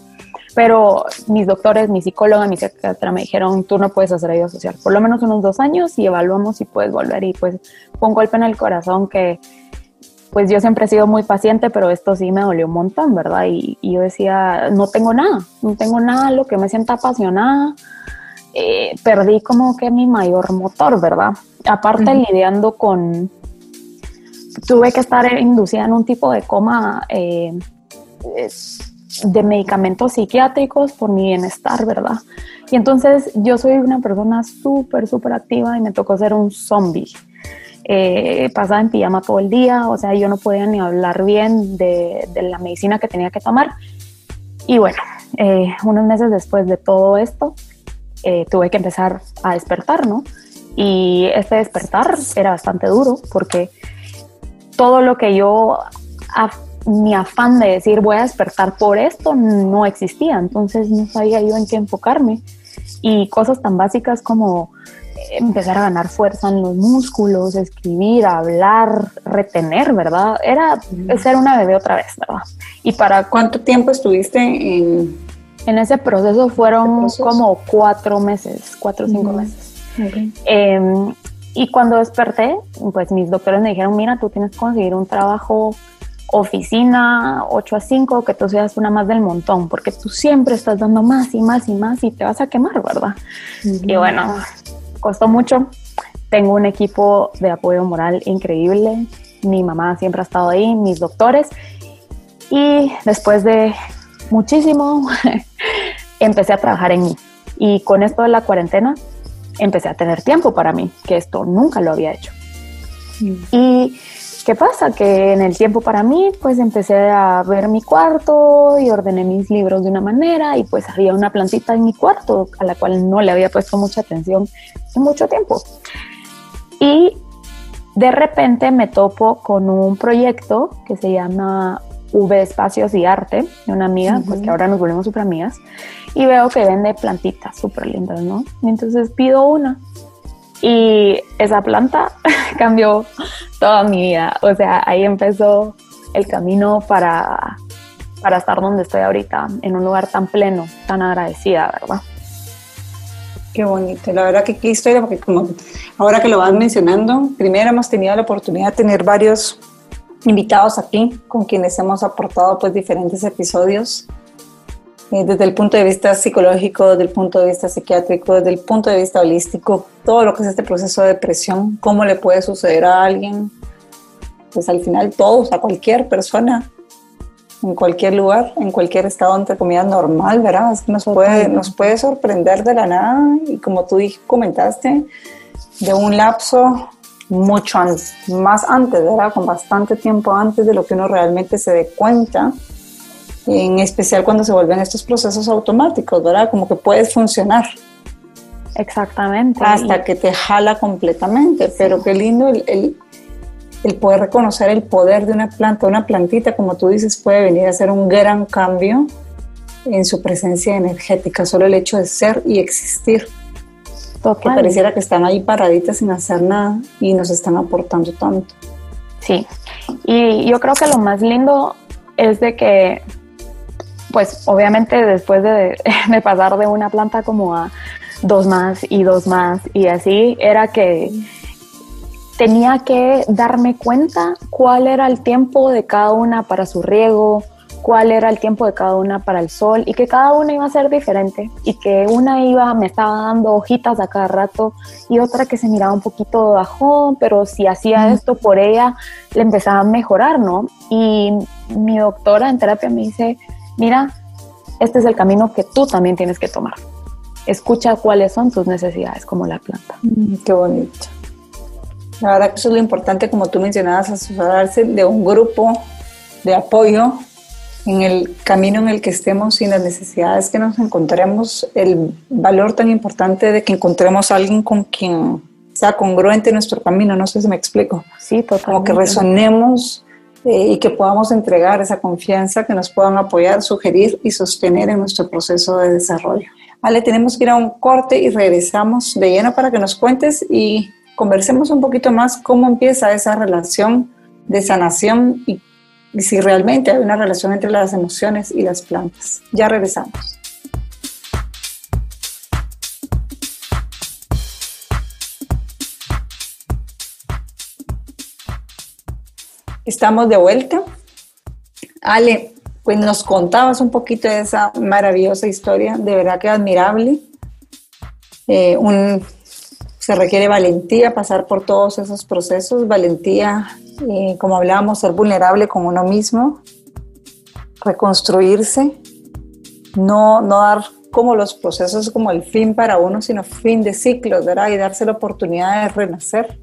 Pero 0.56 1.06
mis 1.28 1.48
doctores, 1.48 1.90
mi 1.90 2.02
psicóloga, 2.02 2.48
mi 2.48 2.58
psiquiatra 2.58 3.12
me 3.12 3.22
dijeron, 3.22 3.64
tú 3.64 3.78
no 3.78 3.90
puedes 3.90 4.12
hacer 4.12 4.32
ayuda 4.32 4.50
social, 4.50 4.76
por 4.84 4.94
lo 4.94 5.02
menos 5.02 5.24
unos 5.24 5.42
dos 5.42 5.60
años 5.60 5.98
y 5.98 6.06
evaluamos 6.06 6.58
si 6.58 6.66
puedes 6.66 6.92
volver. 6.92 7.24
Y 7.24 7.34
pues 7.34 7.58
fue 7.98 8.10
un 8.10 8.14
golpe 8.14 8.38
en 8.38 8.44
el 8.44 8.56
corazón 8.56 9.08
que, 9.08 9.40
pues 10.34 10.50
yo 10.50 10.60
siempre 10.60 10.86
he 10.86 10.88
sido 10.88 11.08
muy 11.08 11.24
paciente, 11.24 11.70
pero 11.70 11.90
esto 11.90 12.16
sí 12.16 12.32
me 12.32 12.42
dolió 12.42 12.66
un 12.68 12.74
montón, 12.74 13.16
¿verdad? 13.16 13.46
Y, 13.48 13.78
yo 13.82 14.02
decía, 14.02 14.70
no 14.72 14.88
tengo 14.88 15.14
nada, 15.14 15.40
no 15.62 15.76
tengo 15.76 16.00
nada, 16.00 16.32
lo 16.32 16.46
que 16.46 16.58
me 16.58 16.70
sienta 16.70 16.94
apasionada. 16.94 17.76
Eh, 18.56 18.94
perdí 19.04 19.42
como 19.42 19.76
que 19.78 19.90
mi 19.90 20.06
mayor 20.06 20.52
motor, 20.52 21.02
¿verdad? 21.02 21.32
Aparte 21.66 22.14
lidiando 22.14 22.76
con, 22.76 23.32
tuve 24.68 24.92
que 24.92 25.00
estar 25.00 25.40
inducida 25.40 25.86
en 25.86 25.94
un 25.94 26.06
tipo 26.06 26.32
de 26.32 26.42
coma 26.44 27.04
eh, 27.10 27.58
de 29.24 29.44
medicamentos 29.44 30.14
psiquiátricos 30.14 30.92
por 30.94 31.10
mi 31.10 31.24
bienestar, 31.24 31.86
¿verdad? 31.86 32.18
Y 32.72 32.76
entonces 32.76 33.32
yo 33.36 33.58
soy 33.58 33.74
una 33.74 34.00
persona 34.00 34.44
súper, 34.44 35.08
súper 35.08 35.34
activa 35.34 35.78
y 35.78 35.82
me 35.82 35.92
tocó 35.92 36.18
ser 36.18 36.34
un 36.34 36.52
zombie. 36.52 37.08
Eh, 37.86 38.50
pasaba 38.56 38.82
en 38.82 38.90
pijama 38.90 39.22
todo 39.22 39.40
el 39.40 39.50
día, 39.50 39.90
o 39.90 39.98
sea, 39.98 40.14
yo 40.14 40.28
no 40.30 40.38
podía 40.38 40.66
ni 40.66 40.80
hablar 40.80 41.26
bien 41.26 41.78
de, 41.78 42.28
la 42.42 42.58
medicina 42.58 43.00
que 43.00 43.08
tenía 43.08 43.30
que 43.30 43.40
tomar. 43.40 43.72
Y 44.68 44.78
bueno, 44.78 44.98
eh, 45.38 45.76
unos 45.84 46.06
meses 46.06 46.32
después 46.32 46.66
de 46.68 46.78
todo 46.78 47.18
esto, 47.18 47.56
tuve 48.50 48.70
que 48.70 48.78
empezar 48.78 49.20
a 49.44 49.54
despertar, 49.54 50.08
¿no? 50.08 50.24
Y 50.76 51.30
este 51.36 51.56
despertar 51.56 52.18
era 52.36 52.52
bastante 52.52 52.88
duro 52.88 53.20
porque 53.32 53.70
todo 54.76 55.02
lo 55.02 55.18
que 55.18 55.36
yo, 55.36 55.80
mi 56.86 57.14
afán 57.14 57.60
de 57.60 57.68
decir 57.68 58.02
voy 58.02 58.18
a 58.18 58.24
despertar 58.24 58.78
por 58.78 58.98
esto, 58.98 59.36
no 59.36 59.86
existía. 59.86 60.38
Entonces 60.38 60.90
no 60.90 61.08
sabía 61.08 61.42
yo 61.42 61.56
en 61.56 61.68
qué 61.68 61.76
enfocarme. 61.76 62.42
Y 63.02 63.28
cosas 63.30 63.62
tan 63.62 63.78
básicas 63.78 64.22
como 64.22 64.72
empezar 65.32 65.78
a 65.78 65.82
ganar 65.82 66.10
fuerza 66.10 66.50
en 66.50 66.62
los 66.62 66.76
músculos, 66.76 67.56
escribir, 67.56 68.26
hablar, 68.26 69.10
retener, 69.26 69.94
¿verdad? 69.94 70.38
Era 70.44 70.80
ser 71.22 71.36
una 71.36 71.58
bebé 71.58 71.76
otra 71.76 71.96
vez, 71.96 72.08
¿verdad? 72.18 72.44
¿Y 72.84 72.94
para 72.94 73.30
cuánto 73.30 73.62
tiempo 73.62 73.92
estuviste 73.92 74.40
en...? 74.40 75.34
En 75.66 75.78
ese 75.78 75.98
proceso 75.98 76.50
fueron 76.50 77.08
como 77.10 77.56
cuatro 77.66 78.20
meses, 78.20 78.76
cuatro 78.80 79.06
o 79.06 79.10
cinco 79.10 79.32
meses. 79.32 79.82
Em, 80.46 81.14
y 81.54 81.72
cuando 81.72 81.98
desperté, 81.98 82.58
pues 82.92 83.12
mis 83.12 83.30
doctores 83.30 83.62
me 83.62 83.70
dijeron, 83.70 83.96
mira, 83.96 84.18
tú 84.20 84.30
tienes 84.30 84.52
que 84.52 84.58
conseguir 84.58 84.94
un 84.94 85.06
trabajo 85.06 85.74
oficina 86.34 87.46
8 87.48 87.76
a 87.76 87.80
5, 87.80 88.26
que 88.26 88.34
tú 88.34 88.50
seas 88.50 88.76
una 88.76 88.90
más 88.90 89.08
del 89.08 89.22
montón, 89.22 89.70
porque 89.70 89.92
tú 89.92 90.10
siempre 90.10 90.56
estás 90.56 90.80
dando 90.80 91.04
más 91.04 91.34
y 91.34 91.42
más 91.42 91.70
y 91.70 91.76
más 91.76 92.04
y 92.04 92.12
te 92.12 92.24
vas 92.24 92.42
a 92.42 92.48
quemar, 92.48 92.82
¿verdad? 92.82 93.16
Y 93.64 93.96
bueno, 93.96 94.36
costó 95.00 95.28
mucho. 95.28 95.68
Tengo 96.30 96.54
un 96.54 96.66
equipo 96.66 97.32
de 97.40 97.52
apoyo 97.52 97.84
moral 97.84 98.24
increíble. 98.26 99.06
Mi 99.44 99.64
mamá 99.64 99.96
siempre 99.98 100.22
ha 100.22 100.24
estado 100.24 100.50
ahí, 100.50 100.74
mis 100.74 101.00
doctores. 101.00 101.50
Y 102.50 102.92
después 103.06 103.44
de 103.44 103.76
muchísimo, 104.32 105.08
empecé 106.20 106.54
a 106.54 106.58
trabajar 106.58 106.92
en 106.92 107.04
mí. 107.04 107.16
Y 107.58 107.82
con 107.82 108.02
esto 108.02 108.24
de 108.24 108.30
la 108.30 108.42
cuarentena, 108.42 108.96
empecé 109.60 109.88
a 109.88 109.94
tener 109.94 110.24
tiempo 110.24 110.54
para 110.56 110.74
mí, 110.74 110.92
que 111.06 111.16
esto 111.18 111.46
nunca 111.46 111.80
lo 111.80 111.92
había 111.92 112.12
hecho. 112.12 112.32
Y 113.52 114.00
¿qué 114.46 114.56
pasa? 114.56 114.92
Que 114.92 115.34
en 115.34 115.42
el 115.42 115.58
tiempo 115.58 115.82
para 115.82 116.04
mí, 116.04 116.32
pues 116.42 116.60
empecé 116.60 117.10
a 117.10 117.44
ver 117.44 117.68
mi 117.68 117.82
cuarto 117.82 118.78
y 118.80 118.90
ordené 118.90 119.24
mis 119.24 119.50
libros 119.50 119.84
de 119.84 119.90
una 119.90 120.02
manera 120.02 120.58
y 120.58 120.64
pues 120.64 120.90
había 120.90 121.14
una 121.14 121.32
plantita 121.32 121.74
en 121.74 121.84
mi 121.84 121.94
cuarto 121.94 122.50
a 122.60 122.64
la 122.66 122.76
cual 122.76 123.10
no 123.10 123.22
le 123.22 123.32
había 123.32 123.50
puesto 123.50 123.78
mucha 123.78 124.02
atención 124.02 124.48
en 124.96 125.02
mucho 125.02 125.28
tiempo. 125.28 125.62
Y 126.80 127.18
de 127.96 128.12
repente 128.12 128.72
me 128.72 128.88
topo 128.88 129.36
con 129.36 129.70
un 129.70 129.98
proyecto 129.98 130.72
que 130.86 130.98
se 130.98 131.12
llama 131.12 131.82
V 132.12 132.42
Espacios 132.42 132.94
y 132.94 133.06
Arte, 133.06 133.46
de 133.66 133.74
una 133.74 133.86
amiga, 133.86 134.22
pues 134.26 134.42
que 134.42 134.50
ahora 134.50 134.68
nos 134.68 134.80
volvemos 134.80 135.06
súper 135.06 135.24
amigas, 135.24 135.58
y 136.14 136.26
veo 136.26 136.50
que 136.50 136.66
vende 136.66 136.94
plantitas 136.94 137.58
súper 137.58 137.88
lindas, 137.88 138.22
¿no? 138.22 138.44
Y 138.62 138.70
entonces 138.70 139.10
pido 139.12 139.48
una. 139.48 139.80
Y 140.64 141.22
esa 141.40 141.62
planta 141.62 142.14
cambió 142.58 143.06
toda 143.60 143.84
mi 143.84 144.02
vida. 144.02 144.38
O 144.42 144.56
sea, 144.56 144.82
ahí 144.86 145.04
empezó 145.04 145.76
el 146.14 146.26
camino 146.26 146.80
para, 146.88 147.58
para 148.22 148.38
estar 148.38 148.62
donde 148.62 148.84
estoy 148.84 149.02
ahorita, 149.02 149.48
en 149.62 149.76
un 149.76 149.84
lugar 149.84 150.08
tan 150.08 150.26
pleno, 150.28 150.66
tan 150.88 151.02
agradecida, 151.02 151.78
¿verdad? 151.82 152.02
Qué 153.54 153.66
bonito, 153.66 154.14
la 154.14 154.24
verdad 154.24 154.44
que 154.46 154.58
qué 154.58 154.70
historia, 154.70 155.02
porque 155.02 155.20
como 155.20 155.50
ahora 155.98 156.22
que 156.22 156.30
lo 156.30 156.38
vas 156.38 156.54
mencionando, 156.54 157.30
primero 157.38 157.70
hemos 157.70 157.90
tenido 157.90 158.16
la 158.16 158.22
oportunidad 158.22 158.70
de 158.70 158.78
tener 158.78 159.04
varios 159.04 159.60
invitados 160.24 160.80
aquí 160.80 161.20
con 161.28 161.44
quienes 161.44 161.78
hemos 161.78 162.04
aportado 162.04 162.58
pues 162.58 162.74
diferentes 162.74 163.22
episodios 163.26 164.08
desde 165.22 165.44
el 165.44 165.54
punto 165.54 165.78
de 165.78 165.84
vista 165.84 166.16
psicológico, 166.16 166.90
desde 166.90 167.04
el 167.04 167.10
punto 167.10 167.40
de 167.40 167.46
vista 167.48 167.70
psiquiátrico, 167.70 168.34
desde 168.34 168.50
el 168.50 168.60
punto 168.60 168.90
de 168.90 168.98
vista 168.98 169.22
holístico, 169.22 169.86
todo 170.04 170.26
lo 170.26 170.34
que 170.34 170.42
es 170.42 170.50
este 170.50 170.64
proceso 170.64 171.04
de 171.04 171.10
depresión, 171.10 171.78
cómo 171.80 172.04
le 172.04 172.16
puede 172.16 172.42
suceder 172.42 172.84
a 172.84 173.04
alguien, 173.04 173.52
pues 174.52 174.68
al 174.70 174.82
final 174.82 175.12
todos, 175.12 175.54
a 175.54 175.60
cualquier 175.60 176.10
persona, 176.10 176.68
en 177.62 177.76
cualquier 177.76 178.16
lugar, 178.16 178.54
en 178.58 178.72
cualquier 178.72 179.06
estado, 179.06 179.36
entre 179.38 179.56
comillas, 179.56 179.86
normal, 179.86 180.42
¿verdad? 180.42 180.74
Es 180.74 180.82
que 180.82 180.92
nos 180.92 181.06
puede, 181.06 181.48
nos 181.48 181.70
puede 181.70 181.96
sorprender 181.98 182.64
de 182.64 182.74
la 182.74 182.88
nada 182.88 183.38
y 183.48 183.58
como 183.58 183.86
tú 183.86 184.00
comentaste, 184.26 185.06
de 185.80 185.94
un 185.94 186.18
lapso 186.18 186.90
mucho 187.30 187.78
antes, 187.78 188.16
más 188.30 188.64
antes, 188.68 189.04
¿verdad? 189.04 189.32
Con 189.32 189.46
bastante 189.46 189.96
tiempo 189.96 190.34
antes 190.34 190.66
de 190.66 190.74
lo 190.74 190.86
que 190.86 190.96
uno 190.96 191.08
realmente 191.08 191.60
se 191.60 191.72
dé 191.72 191.90
cuenta, 191.96 192.52
en 193.48 193.80
especial 193.80 194.24
cuando 194.24 194.44
se 194.44 194.54
vuelven 194.54 194.80
estos 194.80 195.04
procesos 195.04 195.48
automáticos, 195.48 196.24
¿verdad? 196.24 196.50
Como 196.50 196.68
que 196.68 196.76
puedes 196.76 197.14
funcionar. 197.14 197.66
Exactamente. 198.76 199.60
Hasta 199.64 200.04
que 200.04 200.16
te 200.16 200.34
jala 200.34 200.80
completamente, 200.80 201.72
pero 201.78 202.02
qué 202.02 202.14
lindo 202.14 202.48
el, 202.48 202.98
el 203.84 203.96
poder 203.96 204.22
reconocer 204.22 204.70
el 204.70 204.84
poder 204.84 205.26
de 205.26 205.34
una 205.34 205.50
planta, 205.50 205.88
una 205.88 206.06
plantita, 206.06 206.56
como 206.56 206.76
tú 206.76 206.88
dices, 206.88 207.18
puede 207.18 207.44
venir 207.44 207.68
a 207.68 207.70
hacer 207.70 207.92
un 207.92 208.08
gran 208.08 208.46
cambio 208.46 209.08
en 209.86 210.06
su 210.06 210.22
presencia 210.22 210.76
energética, 210.76 211.46
solo 211.46 211.66
el 211.66 211.74
hecho 211.74 211.98
de 211.98 212.06
ser 212.06 212.42
y 212.46 212.60
existir. 212.60 213.28
Que 214.24 214.50
pareciera 214.50 214.94
que 214.94 215.02
están 215.02 215.26
ahí 215.26 215.42
paraditas 215.42 215.98
sin 215.98 216.10
hacer 216.10 216.42
nada 216.42 216.80
y 217.02 217.14
nos 217.14 217.30
están 217.30 217.58
aportando 217.58 218.14
tanto. 218.14 218.56
Sí, 219.20 219.46
y 220.06 220.50
yo 220.50 220.62
creo 220.62 220.76
que 220.76 220.88
lo 220.88 220.98
más 220.98 221.22
lindo 221.22 221.76
es 222.16 222.40
de 222.40 222.56
que, 222.56 223.02
pues 224.14 224.44
obviamente 224.46 224.96
después 224.96 225.44
de, 225.44 225.76
de 226.08 226.22
pasar 226.22 226.58
de 226.58 226.68
una 226.68 226.90
planta 226.90 227.24
como 227.24 227.58
a 227.58 227.70
dos 228.22 228.48
más 228.48 228.86
y 228.90 229.04
dos 229.04 229.28
más 229.28 229.60
y 229.74 229.88
así, 229.88 230.38
era 230.40 230.70
que 230.70 231.12
tenía 232.38 232.80
que 232.80 233.26
darme 233.28 233.76
cuenta 233.76 234.36
cuál 234.50 234.88
era 234.88 235.08
el 235.08 235.22
tiempo 235.22 235.72
de 235.72 235.86
cada 235.86 236.14
una 236.14 236.44
para 236.44 236.66
su 236.66 236.82
riego, 236.82 237.44
cuál 237.82 238.12
era 238.12 238.30
el 238.30 238.40
tiempo 238.40 238.66
de 238.66 238.74
cada 238.74 238.96
una 238.96 239.20
para 239.20 239.40
el 239.40 239.50
sol 239.50 239.84
y 239.86 239.94
que 239.94 240.08
cada 240.08 240.34
una 240.34 240.54
iba 240.54 240.66
a 240.66 240.70
ser 240.70 240.90
diferente 240.90 241.52
y 241.64 241.74
que 241.76 242.06
una 242.10 242.46
iba, 242.46 242.74
me 242.74 242.86
estaba 242.86 243.24
dando 243.24 243.54
hojitas 243.54 244.00
a 244.00 244.08
cada 244.08 244.28
rato 244.28 244.74
y 245.10 245.20
otra 245.20 245.46
que 245.46 245.58
se 245.58 245.68
miraba 245.68 245.94
un 245.94 246.02
poquito 246.02 246.52
bajón, 246.52 247.18
pero 247.18 247.46
si 247.46 247.68
hacía 247.68 248.12
esto 248.14 248.36
por 248.36 248.58
ella, 248.58 248.96
le 249.34 249.42
empezaba 249.42 249.82
a 249.82 249.84
mejorar, 249.84 250.40
¿no? 250.40 250.68
Y 250.90 251.32
mi 251.76 251.98
doctora 251.98 252.50
en 252.50 252.58
terapia 252.58 252.90
me 252.90 253.02
dice, 253.02 253.38
mira, 253.78 254.14
este 254.80 255.00
es 255.00 255.06
el 255.06 255.16
camino 255.16 255.54
que 255.54 255.64
tú 255.64 255.88
también 255.88 256.16
tienes 256.16 256.40
que 256.40 256.48
tomar. 256.48 256.76
Escucha 257.46 257.96
cuáles 257.96 258.34
son 258.34 258.52
tus 258.52 258.68
necesidades 258.68 259.26
como 259.26 259.46
la 259.46 259.60
planta. 259.60 259.96
Mm, 260.02 260.36
qué 260.46 260.54
bonito. 260.54 261.08
La 262.22 262.34
verdad 262.34 262.50
que 262.50 262.56
eso 262.56 262.70
es 262.70 262.74
lo 262.74 262.80
importante, 262.80 263.30
como 263.30 263.48
tú 263.48 263.60
mencionabas, 263.60 264.10
asesorarse 264.10 264.84
de 264.86 265.04
un 265.04 265.26
grupo 265.26 265.74
de 266.44 266.56
apoyo 266.56 267.14
en 267.86 268.02
el 268.02 268.36
camino 268.44 268.80
en 268.80 268.88
el 268.88 269.02
que 269.02 269.10
estemos 269.10 269.62
y 269.62 269.68
las 269.68 269.84
necesidades 269.84 270.50
que 270.50 270.60
nos 270.60 270.80
encontremos, 270.80 271.68
el 271.76 272.16
valor 272.30 272.74
tan 272.74 272.90
importante 272.90 273.52
de 273.52 273.64
que 273.64 273.74
encontremos 273.74 274.32
a 274.32 274.36
alguien 274.36 274.64
con 274.64 274.86
quien 274.86 275.42
sea 275.74 275.94
congruente 275.94 276.50
en 276.50 276.56
nuestro 276.56 276.82
camino, 276.82 277.16
no 277.16 277.28
sé 277.28 277.42
si 277.42 277.48
me 277.48 277.56
explico. 277.56 278.06
Sí, 278.20 278.42
totalmente. 278.44 278.66
Como 278.66 278.84
que 278.84 278.94
resonemos 278.94 280.06
eh, 280.46 280.68
y 280.74 280.78
que 280.78 280.90
podamos 280.90 281.32
entregar 281.32 281.82
esa 281.82 282.00
confianza, 282.00 282.66
que 282.66 282.74
nos 282.74 282.90
puedan 282.90 283.18
apoyar, 283.18 283.62
sugerir 283.62 284.20
y 284.24 284.32
sostener 284.32 284.90
en 284.90 285.00
nuestro 285.00 285.30
proceso 285.30 285.78
de 285.78 285.94
desarrollo. 285.94 286.48
Vale, 286.82 287.02
tenemos 287.02 287.38
que 287.38 287.46
ir 287.46 287.50
a 287.50 287.56
un 287.56 287.70
corte 287.80 288.18
y 288.18 288.30
regresamos 288.30 289.14
de 289.16 289.30
lleno 289.30 289.56
para 289.56 289.72
que 289.72 289.80
nos 289.80 289.96
cuentes 289.96 290.46
y 290.50 290.92
conversemos 291.16 291.70
un 291.70 291.80
poquito 291.80 292.12
más 292.12 292.38
cómo 292.38 292.68
empieza 292.68 293.14
esa 293.14 293.36
relación 293.36 294.12
de 294.48 294.62
sanación 294.62 295.44
y, 295.48 295.62
si 296.20 296.42
realmente 296.42 296.92
hay 296.92 296.98
una 296.98 297.16
relación 297.16 297.54
entre 297.54 297.72
las 297.72 297.94
emociones 297.94 298.52
y 298.52 298.62
las 298.62 298.82
plantas. 298.82 299.42
Ya 299.52 299.68
regresamos. 299.70 300.40
Estamos 309.86 310.30
de 310.30 310.38
vuelta. 310.38 310.84
Ale, 312.02 312.54
pues 312.84 312.98
nos 312.98 313.24
contabas 313.24 313.82
un 313.82 313.90
poquito 313.90 314.28
de 314.28 314.42
esa 314.42 314.72
maravillosa 314.80 315.48
historia, 315.48 315.98
de 315.98 316.16
verdad 316.16 316.40
que 316.40 316.50
admirable. 316.50 317.20
Eh, 318.48 318.78
se 320.00 320.16
requiere 320.16 320.50
valentía 320.50 321.14
pasar 321.14 321.48
por 321.48 321.66
todos 321.66 321.98
esos 321.98 322.26
procesos, 322.26 322.88
valentía, 322.88 323.70
eh, 324.10 324.38
como 324.38 324.58
hablábamos, 324.58 325.00
ser 325.00 325.14
vulnerable 325.14 325.68
con 325.70 325.86
uno 325.86 326.04
mismo, 326.04 326.62
reconstruirse, 327.86 329.02
no, 329.96 330.42
no 330.42 330.60
dar 330.60 330.84
como 331.10 331.36
los 331.36 331.54
procesos 331.54 332.10
como 332.10 332.32
el 332.32 332.44
fin 332.44 332.76
para 332.76 332.98
uno, 332.98 333.22
sino 333.22 333.44
fin 333.44 333.82
de 333.82 333.94
ciclos, 333.94 334.44
¿verdad? 334.44 334.70
Y 334.72 334.78
darse 334.78 335.06
la 335.06 335.14
oportunidad 335.14 335.84
de 335.84 335.90
renacer. 335.90 336.60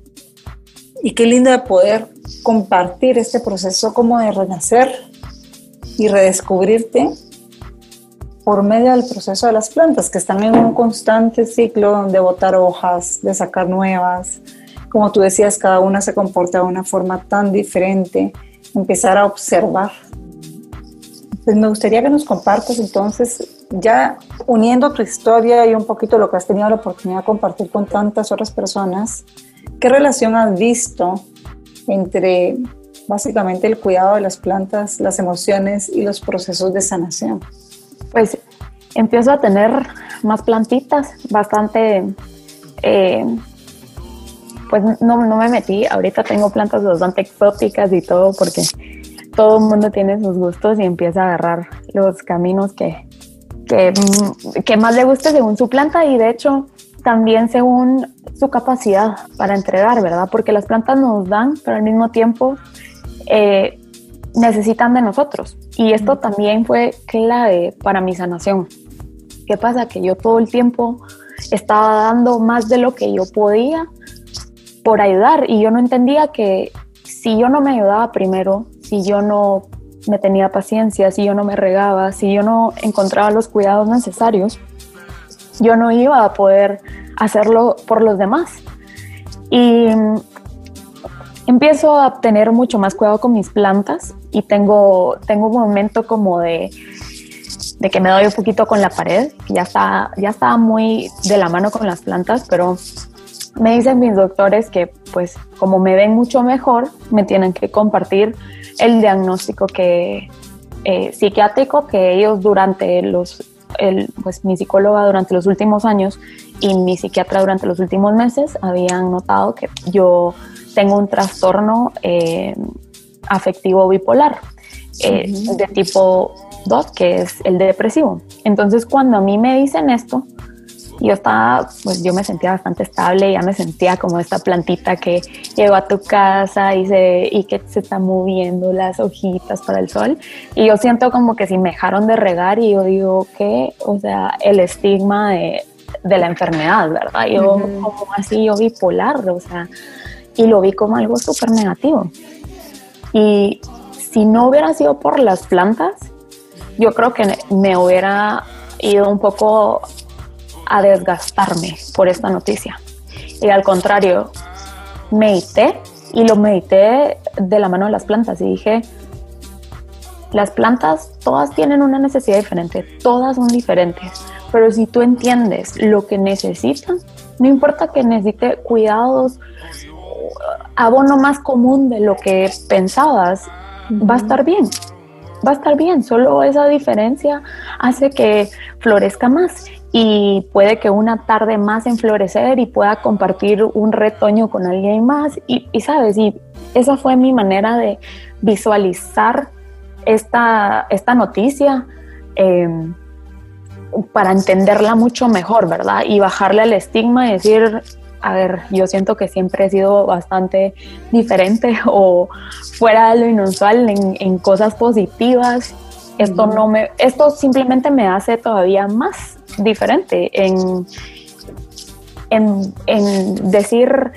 Y 1.03 1.13
qué 1.13 1.27
lindo 1.27 1.51
de 1.51 1.59
poder 1.61 2.09
compartir 2.43 3.19
este 3.19 3.41
proceso 3.41 3.95
como 3.95 4.19
de 4.19 4.33
renacer 4.33 4.93
y 5.99 6.09
redescubrirte 6.09 7.11
por 8.45 8.63
medio 8.63 8.93
del 8.93 9.05
proceso 9.07 9.47
de 9.47 9.53
las 9.53 9.71
plantas, 9.71 10.11
que 10.11 10.19
están 10.19 10.43
en 10.43 10.57
un 10.57 10.75
constante 10.75 11.47
ciclo 11.47 12.07
de 12.07 12.19
botar 12.19 12.55
hojas, 12.55 13.21
de 13.23 13.35
sacar 13.35 13.69
nuevas. 13.69 14.41
Como 14.89 15.13
tú 15.13 15.21
decías, 15.21 15.57
cada 15.57 15.81
una 15.81 16.01
se 16.01 16.15
comporta 16.15 16.59
de 16.59 16.65
una 16.65 16.83
forma 16.83 17.23
tan 17.29 17.53
diferente. 17.53 18.33
Empezar 18.75 19.19
a 19.19 19.27
observar. 19.27 19.93
Pues 21.45 21.57
me 21.57 21.69
gustaría 21.69 22.03
que 22.03 22.11
nos 22.11 22.25
compartas 22.25 22.79
entonces, 22.79 23.67
ya 23.71 24.19
uniendo 24.47 24.93
tu 24.93 25.03
historia 25.03 25.67
y 25.67 25.75
un 25.75 25.85
poquito 25.85 26.19
lo 26.19 26.31
que 26.31 26.37
has 26.37 26.47
tenido 26.47 26.69
la 26.69 26.77
oportunidad 26.77 27.21
de 27.21 27.25
compartir 27.25 27.71
con 27.71 27.87
tantas 27.87 28.33
otras 28.33 28.51
personas, 28.51 29.25
¿qué 29.79 29.89
relación 29.89 30.35
has 30.35 30.59
visto 30.59 31.23
entre 31.87 32.57
básicamente 33.09 33.67
el 33.67 33.79
cuidado 33.79 34.15
de 34.15 34.21
las 34.21 34.37
plantas, 34.37 35.01
las 35.01 35.19
emociones 35.19 35.89
y 35.89 36.03
los 36.03 36.21
procesos 36.21 36.73
de 36.73 36.81
sanación? 36.81 37.41
Pues 38.13 38.39
empiezo 38.95 39.33
a 39.33 39.41
tener 39.41 39.71
más 40.23 40.43
plantitas, 40.43 41.13
bastante, 41.31 42.05
eh, 42.83 43.25
pues 44.69 44.83
no, 45.01 45.17
me 45.37 45.49
metí, 45.49 45.87
ahorita 45.87 46.23
tengo 46.23 46.51
plantas 46.51 46.85
bastante 46.85 47.23
exóticas 47.23 47.93
y 47.93 48.03
todo 48.03 48.33
porque 48.33 48.63
todo 49.35 49.59
el 49.59 49.65
mundo 49.65 49.91
tiene 49.91 50.21
sus 50.21 50.37
gustos 50.37 50.79
y 50.79 50.85
empieza 50.85 51.23
a 51.23 51.27
agarrar 51.27 51.69
los 51.95 52.23
caminos 52.23 52.73
que, 52.73 53.07
que, 53.67 53.93
que 54.65 54.77
más 54.77 54.95
le 54.95 55.05
guste 55.05 55.31
según 55.31 55.57
su 55.57 55.69
planta 55.69 56.05
y 56.05 56.19
de 56.19 56.31
hecho 56.31 56.67
también 57.03 57.49
según 57.49 58.07
su 58.39 58.49
capacidad 58.49 59.17
para 59.37 59.55
entregar, 59.55 60.03
¿verdad? 60.03 60.29
Porque 60.31 60.53
las 60.53 60.67
plantas 60.67 60.99
nos 60.99 61.29
dan, 61.29 61.55
pero 61.65 61.77
al 61.77 61.83
mismo 61.83 62.11
tiempo 62.11 62.57
eh, 63.27 63.79
necesitan 64.35 64.95
de 64.95 65.03
nosotros. 65.03 65.57
Y 65.77 65.93
esto 65.93 66.19
también 66.19 66.65
fue 66.65 66.95
clave 67.07 67.77
para 67.83 68.01
mi 68.01 68.15
sanación. 68.15 68.69
¿Qué 69.47 69.57
pasa? 69.57 69.89
Que 69.89 70.01
yo 70.01 70.17
todo 70.17 70.39
el 70.39 70.49
tiempo 70.49 71.01
estaba 71.51 72.05
dando 72.05 72.39
más 72.39 72.69
de 72.69 72.79
lo 72.79 72.95
que 72.95 73.13
yo 73.13 73.25
podía 73.33 73.87
por 74.85 75.01
ayudar 75.01 75.49
y 75.49 75.61
yo 75.61 75.71
no 75.71 75.79
entendía 75.79 76.29
que 76.29 76.73
si 77.05 77.39
yo 77.39 77.49
no 77.49 77.61
me 77.61 77.73
ayudaba 77.73 78.13
primero, 78.13 78.67
si 78.83 79.03
yo 79.03 79.23
no 79.23 79.65
me 80.09 80.19
tenía 80.19 80.51
paciencia, 80.51 81.11
si 81.11 81.25
yo 81.25 81.35
no 81.35 81.45
me 81.45 81.57
regaba, 81.57 82.13
si 82.13 82.33
yo 82.33 82.43
no 82.43 82.73
encontraba 82.83 83.31
los 83.31 83.49
cuidados 83.49 83.89
necesarios, 83.89 84.59
yo 85.61 85.77
no 85.77 85.93
iba 85.93 86.25
a 86.25 86.35
poder 86.35 86.81
hacerlo 87.17 87.77
por 87.87 88.03
los 88.03 88.19
demás. 88.19 88.51
Y 89.51 89.87
empiezo 91.47 92.01
a 92.01 92.21
tener 92.21 92.53
mucho 92.53 92.79
más 92.79 92.95
cuidado 92.95 93.19
con 93.19 93.33
mis 93.33 93.51
plantas 93.51 94.15
y 94.31 94.43
tengo, 94.43 95.19
tengo 95.27 95.49
un 95.49 95.61
momento 95.61 96.07
como 96.07 96.41
de, 96.41 96.71
de 97.79 97.91
que 97.91 98.01
me 98.01 98.11
doy 98.11 98.27
un 98.27 98.33
poquito 98.33 98.67
con 98.67 98.81
la 98.81 98.91
pared, 98.91 99.33
ya 99.49 99.63
está, 99.63 100.11
ya 100.17 100.31
estaba 100.31 100.57
muy 100.57 101.11
de 101.25 101.37
la 101.37 101.49
mano 101.49 101.71
con 101.71 101.87
las 101.87 102.03
plantas, 102.03 102.47
pero 102.49 102.77
me 103.57 103.75
dicen 103.75 103.99
mis 103.99 104.15
doctores 104.15 104.71
que 104.71 104.93
pues 105.13 105.37
como 105.59 105.79
me 105.79 105.95
ven 105.95 106.15
mucho 106.15 106.43
mejor, 106.43 106.89
me 107.11 107.25
tienen 107.25 107.53
que 107.53 107.71
compartir 107.71 108.37
el 108.79 109.01
diagnóstico 109.01 109.67
que 109.67 110.29
eh, 110.85 111.13
psiquiátrico 111.13 111.87
que 111.87 112.15
ellos 112.15 112.41
durante 112.41 113.03
los, 113.03 113.50
el, 113.79 114.09
pues 114.23 114.45
mi 114.45 114.57
psicóloga 114.57 115.07
durante 115.07 115.35
los 115.35 115.47
últimos 115.47 115.85
años 115.85 116.19
y 116.61 116.75
mi 116.75 116.97
psiquiatra 116.97 117.41
durante 117.41 117.67
los 117.67 117.79
últimos 117.81 118.15
meses 118.15 118.59
habían 118.63 119.11
notado 119.11 119.55
que 119.55 119.69
yo 119.91 120.35
tengo 120.75 120.97
un 120.97 121.09
trastorno 121.09 121.93
eh, 122.03 122.55
afectivo 123.29 123.89
bipolar 123.89 124.39
eh, 125.03 125.33
de 125.57 125.67
tipo 125.69 126.35
2, 126.67 126.93
que 126.93 127.23
es 127.23 127.37
el 127.45 127.59
depresivo. 127.59 128.21
Entonces 128.45 128.87
cuando 128.87 129.17
a 129.17 129.21
mí 129.21 129.39
me 129.39 129.59
dicen 129.59 129.91
esto, 129.91 130.25
yo 131.01 131.15
estaba, 131.15 131.69
pues 131.83 132.03
yo 132.03 132.13
me 132.13 132.23
sentía 132.25 132.53
bastante 132.53 132.83
estable, 132.83 133.33
ya 133.33 133.41
me 133.41 133.55
sentía 133.55 133.97
como 133.97 134.19
esta 134.19 134.39
plantita 134.39 134.97
que 134.97 135.23
llegó 135.57 135.75
a 135.75 135.89
tu 135.89 136.01
casa 136.03 136.75
y, 136.75 136.87
se, 136.87 137.29
y 137.31 137.45
que 137.45 137.61
se 137.67 137.81
está 137.81 137.99
moviendo 137.99 138.73
las 138.73 139.01
hojitas 139.01 139.63
para 139.63 139.81
el 139.81 139.89
sol. 139.89 140.19
Y 140.55 140.67
yo 140.67 140.77
siento 140.77 141.11
como 141.11 141.37
que 141.37 141.47
si 141.47 141.57
me 141.59 141.71
dejaron 141.71 142.07
de 142.07 142.17
regar 142.17 142.59
y 142.59 142.73
yo 142.73 142.83
digo 142.85 143.27
que, 143.39 143.75
o 143.81 143.99
sea, 143.99 144.37
el 144.41 144.61
estigma 144.61 145.31
de, 145.31 145.65
de 146.05 146.19
la 146.19 146.27
enfermedad, 146.27 146.91
¿verdad? 146.91 147.27
Yo 147.27 147.53
como 147.55 148.07
así, 148.17 148.45
yo 148.45 148.55
bipolar, 148.57 149.29
o 149.29 149.41
sea, 149.41 149.69
y 150.37 150.47
lo 150.47 150.61
vi 150.61 150.73
como 150.73 150.97
algo 150.97 151.17
súper 151.17 151.51
negativo. 151.51 152.11
Y 153.13 153.61
si 153.97 154.25
no 154.25 154.49
hubiera 154.49 154.73
sido 154.75 155.01
por 155.01 155.19
las 155.19 155.47
plantas, 155.47 155.95
yo 156.79 156.93
creo 156.93 157.13
que 157.13 157.25
me 157.51 157.77
hubiera 157.77 158.45
ido 158.79 159.09
un 159.09 159.19
poco 159.19 159.83
a 160.71 160.81
desgastarme 160.81 161.77
por 161.95 162.09
esta 162.09 162.31
noticia. 162.31 162.81
Y 163.43 163.51
al 163.51 163.63
contrario, 163.63 164.31
medité 165.11 165.79
y 166.13 166.27
lo 166.27 166.37
medité 166.37 167.19
de 167.37 167.59
la 167.59 167.69
mano 167.69 167.87
de 167.87 167.93
las 167.93 168.05
plantas 168.05 168.41
y 168.41 168.45
dije, 168.45 168.83
las 170.33 170.53
plantas 170.53 171.13
todas 171.25 171.51
tienen 171.51 171.83
una 171.83 171.99
necesidad 171.99 172.37
diferente, 172.37 172.85
todas 173.03 173.37
son 173.37 173.49
diferentes, 173.49 174.25
pero 174.53 174.71
si 174.71 174.87
tú 174.87 175.03
entiendes 175.03 175.77
lo 175.83 176.07
que 176.07 176.19
necesitan, 176.19 176.99
no 177.41 177.49
importa 177.49 177.89
que 177.89 178.05
necesite 178.05 178.57
cuidados, 178.57 179.41
abono 180.77 181.17
más 181.17 181.41
común 181.41 181.89
de 181.89 181.99
lo 181.99 182.17
que 182.17 182.49
pensabas, 182.69 183.49
va 183.91 184.15
a 184.15 184.19
estar 184.19 184.45
bien, 184.45 184.71
va 185.45 185.51
a 185.51 185.55
estar 185.55 185.77
bien, 185.77 186.05
solo 186.05 186.45
esa 186.45 186.67
diferencia 186.67 187.43
hace 187.81 188.11
que 188.11 188.51
florezca 188.79 189.29
más 189.29 189.65
y 189.93 190.47
puede 190.53 190.79
que 190.79 190.91
una 190.91 191.25
tarde 191.27 191.59
más 191.59 191.87
en 191.87 191.99
florecer 191.99 192.59
y 192.59 192.67
pueda 192.67 192.97
compartir 192.97 193.65
un 193.65 193.93
retoño 193.93 194.49
con 194.49 194.67
alguien 194.67 195.05
más 195.05 195.41
y, 195.47 195.69
sabes, 195.81 196.17
y 196.17 196.41
esa 196.75 196.97
fue 196.97 197.17
mi 197.17 197.33
manera 197.33 197.77
de 197.77 197.99
visualizar 198.41 199.49
esta, 200.07 200.87
esta 200.91 201.15
noticia 201.15 201.87
em, 202.37 202.95
para 204.13 204.31
entenderla 204.31 204.95
mucho 204.95 205.29
mejor, 205.29 205.69
¿verdad? 205.69 206.05
Y 206.07 206.21
bajarle 206.21 206.63
al 206.63 206.73
estigma 206.73 207.29
y 207.29 207.33
decir, 207.33 207.83
a 208.21 208.33
ver, 208.35 208.61
yo 208.71 208.87
siento 208.87 209.17
que 209.17 209.27
siempre 209.27 209.67
he 209.67 209.71
sido 209.71 210.07
bastante 210.07 210.73
diferente 211.11 211.77
o 211.87 212.29
fuera 212.79 213.13
de 213.13 213.21
lo 213.21 213.27
inusual 213.27 213.89
en 213.89 214.39
cosas 214.39 214.77
positivas. 214.77 215.75
Esto, 216.21 216.47
no 216.47 216.69
me, 216.69 216.91
esto 216.99 217.31
simplemente 217.31 217.91
me 217.91 218.07
hace 218.07 218.37
todavía 218.37 218.87
más 218.87 219.39
diferente 219.57 220.31
en, 220.35 220.87
en, 222.29 223.51
decir 223.51 224.13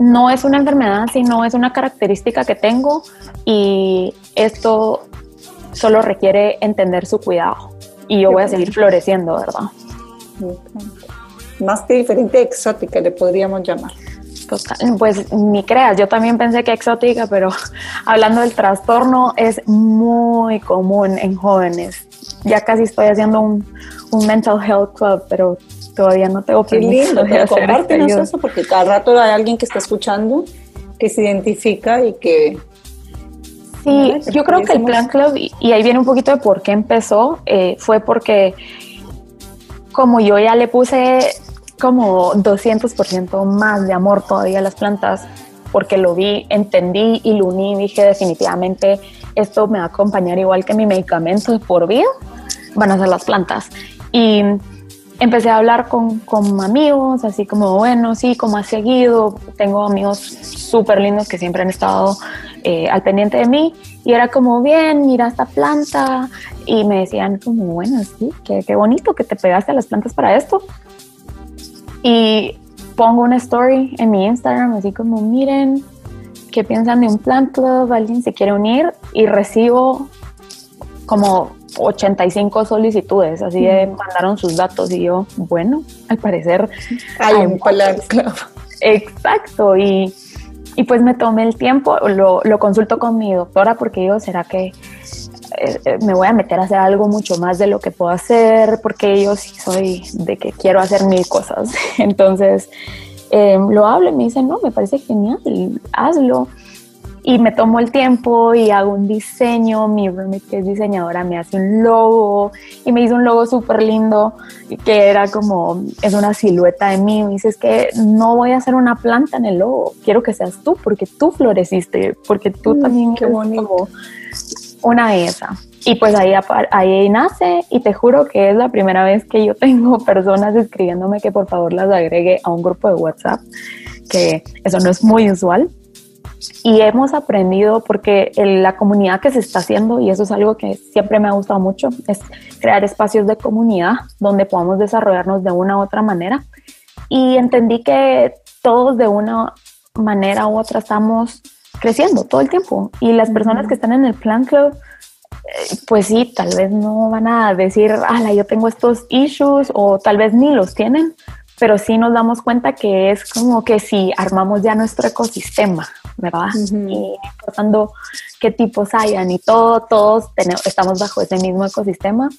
no 0.00 0.28
es 0.28 0.42
una 0.42 0.58
enfermedad, 0.58 1.06
sino 1.12 1.44
es 1.44 1.54
una 1.54 1.72
característica 1.72 2.44
que 2.44 2.56
tengo 2.56 3.04
y 3.44 4.12
esto 4.34 5.04
solo 5.70 6.02
requiere 6.02 6.58
entender 6.60 7.06
su 7.06 7.20
cuidado 7.20 7.70
y 8.08 8.22
yo 8.22 8.32
voy 8.32 8.42
a 8.42 8.48
seguir 8.48 8.72
floreciendo, 8.72 9.36
¿verdad? 9.36 9.70
Más 11.60 11.82
que 11.82 11.94
diferente, 11.94 12.42
exótica 12.42 13.00
le 13.00 13.12
podríamos 13.12 13.62
llamar. 13.62 13.92
Pues 14.98 15.32
ni 15.32 15.64
creas, 15.64 15.96
yo 15.96 16.08
también 16.08 16.38
pensé 16.38 16.64
que 16.64 16.72
exótica, 16.72 17.26
pero 17.26 17.50
hablando 18.06 18.40
del 18.40 18.54
trastorno 18.54 19.32
es 19.36 19.60
muy 19.66 20.60
común 20.60 21.18
en 21.18 21.34
jóvenes. 21.36 22.08
Ya 22.44 22.60
casi 22.60 22.84
estoy 22.84 23.06
haciendo 23.06 23.40
un, 23.40 23.64
un 24.10 24.26
mental 24.26 24.60
health 24.62 24.94
club, 24.94 25.22
pero 25.28 25.58
todavía 25.94 26.28
no 26.28 26.42
tengo 26.42 26.64
Qué 26.64 26.78
lindo, 26.78 27.24
pero 27.28 27.46
compártenos 27.46 28.12
eso 28.12 28.38
porque 28.38 28.64
cada 28.64 28.84
rato 28.84 29.18
hay 29.18 29.30
alguien 29.30 29.58
que 29.58 29.64
está 29.64 29.78
escuchando 29.78 30.44
que 30.98 31.08
se 31.08 31.22
identifica 31.22 32.04
y 32.04 32.14
que... 32.14 32.58
Sí, 33.82 34.12
yo 34.30 34.44
creo 34.44 34.62
que 34.62 34.74
el 34.74 34.84
Plan 34.84 35.08
Club, 35.08 35.34
y 35.34 35.72
ahí 35.72 35.82
viene 35.82 35.98
un 35.98 36.04
poquito 36.04 36.30
de 36.30 36.36
por 36.36 36.62
qué 36.62 36.70
empezó, 36.70 37.40
eh, 37.46 37.74
fue 37.80 37.98
porque 37.98 38.54
como 39.92 40.20
yo 40.20 40.38
ya 40.38 40.56
le 40.56 40.68
puse 40.68 41.18
como 41.82 42.32
200% 42.34 43.44
más 43.44 43.88
de 43.88 43.92
amor 43.92 44.22
todavía 44.22 44.60
a 44.60 44.62
las 44.62 44.76
plantas, 44.76 45.26
porque 45.72 45.96
lo 45.96 46.14
vi, 46.14 46.46
entendí 46.48 47.20
y 47.24 47.32
lo 47.32 47.46
uní, 47.46 47.74
dije 47.74 48.04
definitivamente 48.04 49.00
esto 49.34 49.66
me 49.66 49.78
va 49.78 49.86
a 49.86 49.88
acompañar 49.88 50.38
igual 50.38 50.64
que 50.64 50.74
mi 50.74 50.86
medicamento 50.86 51.50
de 51.50 51.58
por 51.58 51.88
vida, 51.88 52.06
van 52.76 52.92
a 52.92 52.98
ser 52.98 53.08
las 53.08 53.24
plantas. 53.24 53.68
Y 54.12 54.44
empecé 55.18 55.50
a 55.50 55.56
hablar 55.56 55.88
con, 55.88 56.20
con 56.20 56.60
amigos, 56.60 57.24
así 57.24 57.46
como, 57.46 57.76
bueno, 57.78 58.14
sí, 58.14 58.36
como 58.36 58.58
ha 58.58 58.62
seguido. 58.62 59.34
Tengo 59.56 59.84
amigos 59.84 60.18
súper 60.18 61.00
lindos 61.00 61.28
que 61.28 61.38
siempre 61.38 61.62
han 61.62 61.70
estado 61.70 62.16
eh, 62.62 62.88
al 62.88 63.02
pendiente 63.02 63.38
de 63.38 63.46
mí. 63.46 63.74
Y 64.04 64.12
era 64.12 64.28
como, 64.28 64.62
bien, 64.62 65.06
mira 65.06 65.28
esta 65.28 65.46
planta. 65.46 66.28
Y 66.66 66.84
me 66.84 67.00
decían 67.00 67.38
como, 67.38 67.64
bueno, 67.66 68.02
sí, 68.04 68.30
qué, 68.44 68.62
qué 68.64 68.76
bonito 68.76 69.14
que 69.14 69.24
te 69.24 69.34
pegaste 69.34 69.72
a 69.72 69.74
las 69.74 69.86
plantas 69.86 70.12
para 70.12 70.36
esto. 70.36 70.62
Y 72.02 72.58
pongo 72.96 73.22
una 73.22 73.36
story 73.36 73.94
en 73.98 74.10
mi 74.10 74.26
Instagram, 74.26 74.74
así 74.74 74.92
como, 74.92 75.20
miren, 75.20 75.84
¿qué 76.50 76.64
piensan 76.64 77.00
de 77.00 77.08
un 77.08 77.18
plant 77.18 77.52
club? 77.52 77.92
¿Alguien 77.92 78.22
se 78.22 78.32
quiere 78.32 78.52
unir? 78.52 78.92
Y 79.12 79.26
recibo 79.26 80.08
como 81.06 81.52
85 81.78 82.64
solicitudes, 82.64 83.42
así 83.42 83.64
de 83.64 83.86
mandaron 83.86 84.36
sus 84.38 84.56
datos 84.56 84.90
y 84.90 85.02
yo, 85.02 85.26
bueno, 85.36 85.82
al 86.08 86.18
parecer 86.18 86.68
hay, 87.18 87.34
un 87.46 87.58
plant 87.58 88.00
club. 88.06 88.32
Exacto, 88.80 89.76
y, 89.76 90.12
y, 90.76 90.84
pues 90.84 91.02
me 91.02 91.14
tomé 91.14 91.44
el 91.44 91.56
tiempo, 91.56 91.96
lo, 92.08 92.40
lo, 92.44 92.58
consulto 92.58 92.98
con 92.98 93.16
mi 93.16 93.32
doctora 93.32 93.76
porque 93.76 94.02
digo, 94.02 94.20
¿será 94.20 94.44
que 94.44 94.72
me 96.02 96.14
voy 96.14 96.26
a 96.26 96.32
meter 96.32 96.58
a 96.58 96.64
hacer 96.64 96.78
algo 96.78 97.08
mucho 97.08 97.36
más 97.38 97.58
de 97.58 97.66
lo 97.66 97.78
que 97.78 97.90
puedo 97.90 98.10
hacer? 98.10 98.80
Porque 98.82 99.22
yo 99.22 99.36
sí 99.36 99.54
soy 99.58 100.02
de 100.14 100.36
que 100.36 100.52
quiero 100.52 100.80
hacer 100.80 101.04
mil 101.04 101.26
cosas. 101.28 101.72
Entonces, 101.98 102.70
eh, 103.30 103.58
lo 103.58 103.86
hablo 103.86 104.10
y 104.10 104.12
me 104.12 104.24
dice, 104.24 104.42
no, 104.42 104.58
me 104.62 104.70
parece 104.70 104.98
genial, 104.98 105.40
hazlo 105.92 106.48
y 107.24 107.38
me 107.38 107.52
tomo 107.52 107.78
el 107.78 107.92
tiempo 107.92 108.54
y 108.54 108.70
hago 108.70 108.92
un 108.92 109.06
diseño, 109.06 109.86
mi 109.86 110.08
roommate 110.08 110.42
que 110.50 110.58
es 110.58 110.66
diseñadora 110.66 111.22
me 111.22 111.38
hace 111.38 111.56
un 111.56 111.82
logo 111.84 112.50
y 112.84 112.90
me 112.90 113.02
hizo 113.02 113.14
un 113.14 113.24
logo 113.24 113.46
súper 113.46 113.82
lindo 113.82 114.34
que 114.84 115.08
era 115.08 115.28
como, 115.28 115.84
es 116.02 116.14
una 116.14 116.34
silueta 116.34 116.88
de 116.88 116.98
mí, 116.98 117.22
me 117.22 117.32
dice 117.32 117.48
es 117.48 117.56
que 117.56 117.90
no 117.96 118.36
voy 118.36 118.52
a 118.52 118.56
hacer 118.56 118.74
una 118.74 118.96
planta 118.96 119.36
en 119.36 119.46
el 119.46 119.58
logo, 119.58 119.94
quiero 120.04 120.22
que 120.22 120.32
seas 120.32 120.58
tú 120.64 120.76
porque 120.82 121.06
tú 121.06 121.30
floreciste, 121.30 122.16
porque 122.26 122.50
tú 122.50 122.74
mm, 122.74 122.80
también 122.80 123.14
qué 123.14 123.26
bonito. 123.26 123.88
Una 124.82 125.16
esa. 125.16 125.56
Y 125.84 125.96
pues 125.96 126.14
ahí, 126.14 126.32
ahí 126.70 127.08
nace 127.08 127.64
y 127.70 127.80
te 127.80 127.92
juro 127.92 128.26
que 128.26 128.50
es 128.50 128.56
la 128.56 128.68
primera 128.68 129.04
vez 129.04 129.24
que 129.24 129.44
yo 129.44 129.54
tengo 129.54 129.98
personas 130.04 130.54
escribiéndome 130.54 131.20
que 131.20 131.32
por 131.32 131.48
favor 131.48 131.72
las 131.72 131.90
agregue 131.90 132.40
a 132.44 132.50
un 132.50 132.62
grupo 132.62 132.88
de 132.88 132.94
WhatsApp, 132.94 133.40
que 134.08 134.42
eso 134.64 134.78
no 134.78 134.90
es 134.90 135.02
muy 135.02 135.30
usual 135.30 135.70
y 136.64 136.80
hemos 136.80 137.14
aprendido 137.14 137.80
porque 137.84 138.32
la 138.36 138.76
comunidad 138.76 139.20
que 139.20 139.30
se 139.30 139.38
está 139.38 139.60
haciendo, 139.60 140.00
y 140.00 140.10
eso 140.10 140.24
es 140.24 140.32
algo 140.32 140.56
que 140.56 140.74
siempre 140.74 141.20
me 141.20 141.28
ha 141.28 141.32
gustado 141.32 141.60
mucho, 141.60 141.88
es 142.06 142.20
crear 142.60 142.82
espacios 142.84 143.26
de 143.26 143.36
comunidad 143.36 143.94
donde 144.18 144.46
podamos 144.46 144.78
desarrollarnos 144.78 145.44
de 145.44 145.52
una 145.52 145.78
u 145.78 145.82
otra 145.82 146.02
manera. 146.02 146.44
Y 147.08 147.36
entendí 147.36 147.82
que 147.82 148.34
todos 148.62 148.96
de 148.96 149.08
una 149.08 149.52
manera 149.94 150.46
u 150.46 150.58
otra 150.58 150.80
estamos 150.80 151.42
creciendo 151.80 152.24
todo 152.24 152.40
el 152.40 152.50
tiempo. 152.50 152.90
Y 153.00 153.12
las 153.12 153.30
personas 153.30 153.66
que 153.66 153.74
están 153.74 153.92
en 153.92 154.04
el 154.04 154.14
Plan 154.14 154.44
Club, 154.44 154.74
eh, 154.74 155.76
pues 155.86 156.06
sí, 156.06 156.32
tal 156.34 156.54
vez 156.56 156.70
no 156.70 157.10
van 157.10 157.26
a 157.26 157.54
decir, 157.54 157.92
ala, 157.92 158.32
yo 158.32 158.44
tengo 158.44 158.68
estos 158.68 159.06
issues, 159.08 159.70
o 159.74 159.98
tal 159.98 160.16
vez 160.16 160.32
ni 160.34 160.54
los 160.54 160.74
tienen, 160.74 161.14
pero 161.62 161.78
sí 161.78 161.96
nos 161.96 162.12
damos 162.12 162.42
cuenta 162.42 162.72
que 162.72 163.12
es 163.12 163.24
como 163.32 163.62
que 163.62 163.78
si 163.78 164.10
armamos 164.16 164.62
ya 164.62 164.74
nuestro 164.74 165.06
ecosistema, 165.06 165.88
¿verdad? 166.16 166.48
Y 166.56 167.14
importando 167.22 167.92
qué 168.40 168.50
tipos 168.50 168.92
hayan 168.94 169.30
y 169.30 169.38
todo, 169.38 169.82
todos 169.82 170.34
tenemos, 170.34 170.66
estamos 170.66 170.98
bajo 170.98 171.20
ese 171.20 171.36
mismo 171.36 171.64
ecosistema. 171.64 172.30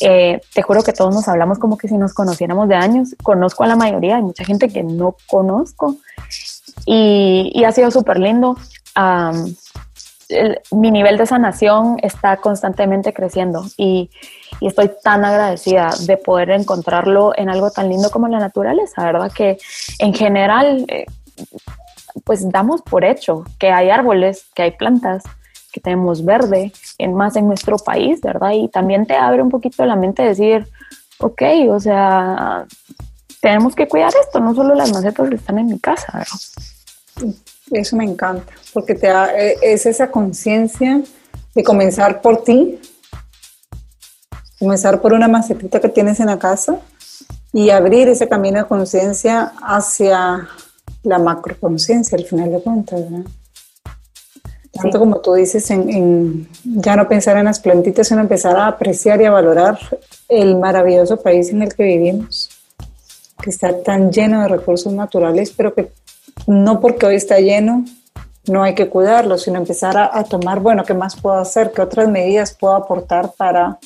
Eh, 0.00 0.40
te 0.54 0.62
juro 0.62 0.82
que 0.82 0.94
todos 0.94 1.14
nos 1.14 1.28
hablamos 1.28 1.58
como 1.58 1.76
que 1.76 1.88
si 1.88 1.98
nos 1.98 2.14
conociéramos 2.14 2.66
de 2.66 2.76
años. 2.76 3.14
Conozco 3.22 3.64
a 3.64 3.66
la 3.66 3.76
mayoría, 3.76 4.16
hay 4.16 4.22
mucha 4.22 4.46
gente 4.46 4.70
que 4.70 4.82
no 4.82 5.14
conozco 5.26 5.96
y, 6.86 7.62
ha 7.64 7.72
sido 7.72 7.90
súper 7.90 8.18
lindo. 8.18 8.56
Mi 10.72 10.90
nivel 10.90 11.16
de 11.18 11.26
sanación 11.26 11.96
está 12.02 12.36
constantemente 12.38 13.12
creciendo 13.12 13.64
y, 13.76 14.10
estoy 14.60 14.90
tan 15.02 15.24
agradecida 15.24 15.90
de 16.06 16.16
poder 16.16 16.50
encontrarlo 16.50 17.32
en 17.36 17.50
algo 17.50 17.70
tan 17.70 17.88
lindo 17.88 18.10
como 18.10 18.28
la 18.28 18.38
naturaleza, 18.38 19.04
¿verdad? 19.04 19.30
Que 19.30 19.58
en 19.98 20.14
general, 20.14 20.86
eh, 20.88 21.04
pues 22.22 22.48
damos 22.50 22.80
por 22.80 23.04
hecho 23.04 23.44
que 23.58 23.72
hay 23.72 23.90
árboles, 23.90 24.46
que 24.54 24.62
hay 24.62 24.70
plantas, 24.70 25.24
que 25.72 25.80
tenemos 25.80 26.24
verde, 26.24 26.72
en 26.98 27.14
más 27.14 27.34
en 27.36 27.48
nuestro 27.48 27.76
país, 27.76 28.20
¿verdad? 28.20 28.52
Y 28.52 28.68
también 28.68 29.06
te 29.06 29.16
abre 29.16 29.42
un 29.42 29.50
poquito 29.50 29.84
la 29.84 29.96
mente 29.96 30.22
decir, 30.22 30.66
ok, 31.18 31.42
o 31.70 31.80
sea, 31.80 32.64
tenemos 33.40 33.74
que 33.74 33.88
cuidar 33.88 34.12
esto, 34.18 34.40
no 34.40 34.54
solo 34.54 34.74
las 34.74 34.92
macetas 34.92 35.28
que 35.28 35.34
están 35.34 35.58
en 35.58 35.66
mi 35.66 35.78
casa, 35.80 36.06
¿verdad? 36.14 37.34
Eso 37.70 37.96
me 37.96 38.04
encanta, 38.04 38.52
porque 38.72 38.94
te 38.94 39.06
da, 39.06 39.34
e, 39.34 39.56
es 39.62 39.86
esa 39.86 40.10
conciencia 40.10 41.02
de 41.54 41.64
comenzar 41.64 42.20
por 42.20 42.44
ti, 42.44 42.80
comenzar 44.58 45.00
por 45.00 45.12
una 45.12 45.28
macetita 45.28 45.80
que 45.80 45.88
tienes 45.88 46.20
en 46.20 46.26
la 46.26 46.38
casa 46.38 46.78
y 47.52 47.70
abrir 47.70 48.08
ese 48.08 48.28
camino 48.28 48.58
de 48.58 48.66
conciencia 48.66 49.52
hacia 49.62 50.48
la 51.02 51.18
macroconciencia 51.18 52.18
al 52.18 52.24
final 52.24 52.50
de 52.50 52.60
cuentas. 52.60 53.00
¿verdad? 53.00 53.30
Tanto 54.72 54.98
como 54.98 55.20
tú 55.20 55.34
dices, 55.34 55.70
en, 55.70 56.48
ya 56.64 56.96
no 56.96 57.06
pensar 57.06 57.36
en 57.36 57.44
las 57.44 57.60
plantitas, 57.60 58.08
sino 58.08 58.20
empezar 58.20 58.56
a 58.56 58.66
apreciar 58.66 59.20
y 59.20 59.24
a 59.24 59.30
valorar 59.30 59.78
el 60.28 60.56
maravilloso 60.56 61.20
país 61.20 61.50
en 61.50 61.62
el 61.62 61.72
que 61.72 61.84
vivimos, 61.84 62.50
que 63.40 63.50
está 63.50 63.82
tan 63.82 64.10
lleno 64.10 64.42
de 64.42 64.48
recursos 64.48 64.92
naturales, 64.92 65.52
pero 65.56 65.74
que 65.74 65.92
no 66.46 66.80
porque 66.80 67.06
hoy 67.06 67.16
está 67.16 67.38
lleno 67.38 67.84
no 68.46 68.62
hay 68.62 68.74
que 68.74 68.88
cuidarlo, 68.88 69.38
sino 69.38 69.58
empezar 69.58 69.96
a, 69.96 70.18
a 70.18 70.24
tomar, 70.24 70.60
bueno, 70.60 70.84
¿qué 70.84 70.94
más 70.94 71.16
puedo 71.16 71.36
hacer? 71.36 71.72
¿Qué 71.72 71.80
otras 71.80 72.08
medidas 72.08 72.54
puedo 72.54 72.74
aportar 72.74 73.32
para, 73.36 73.78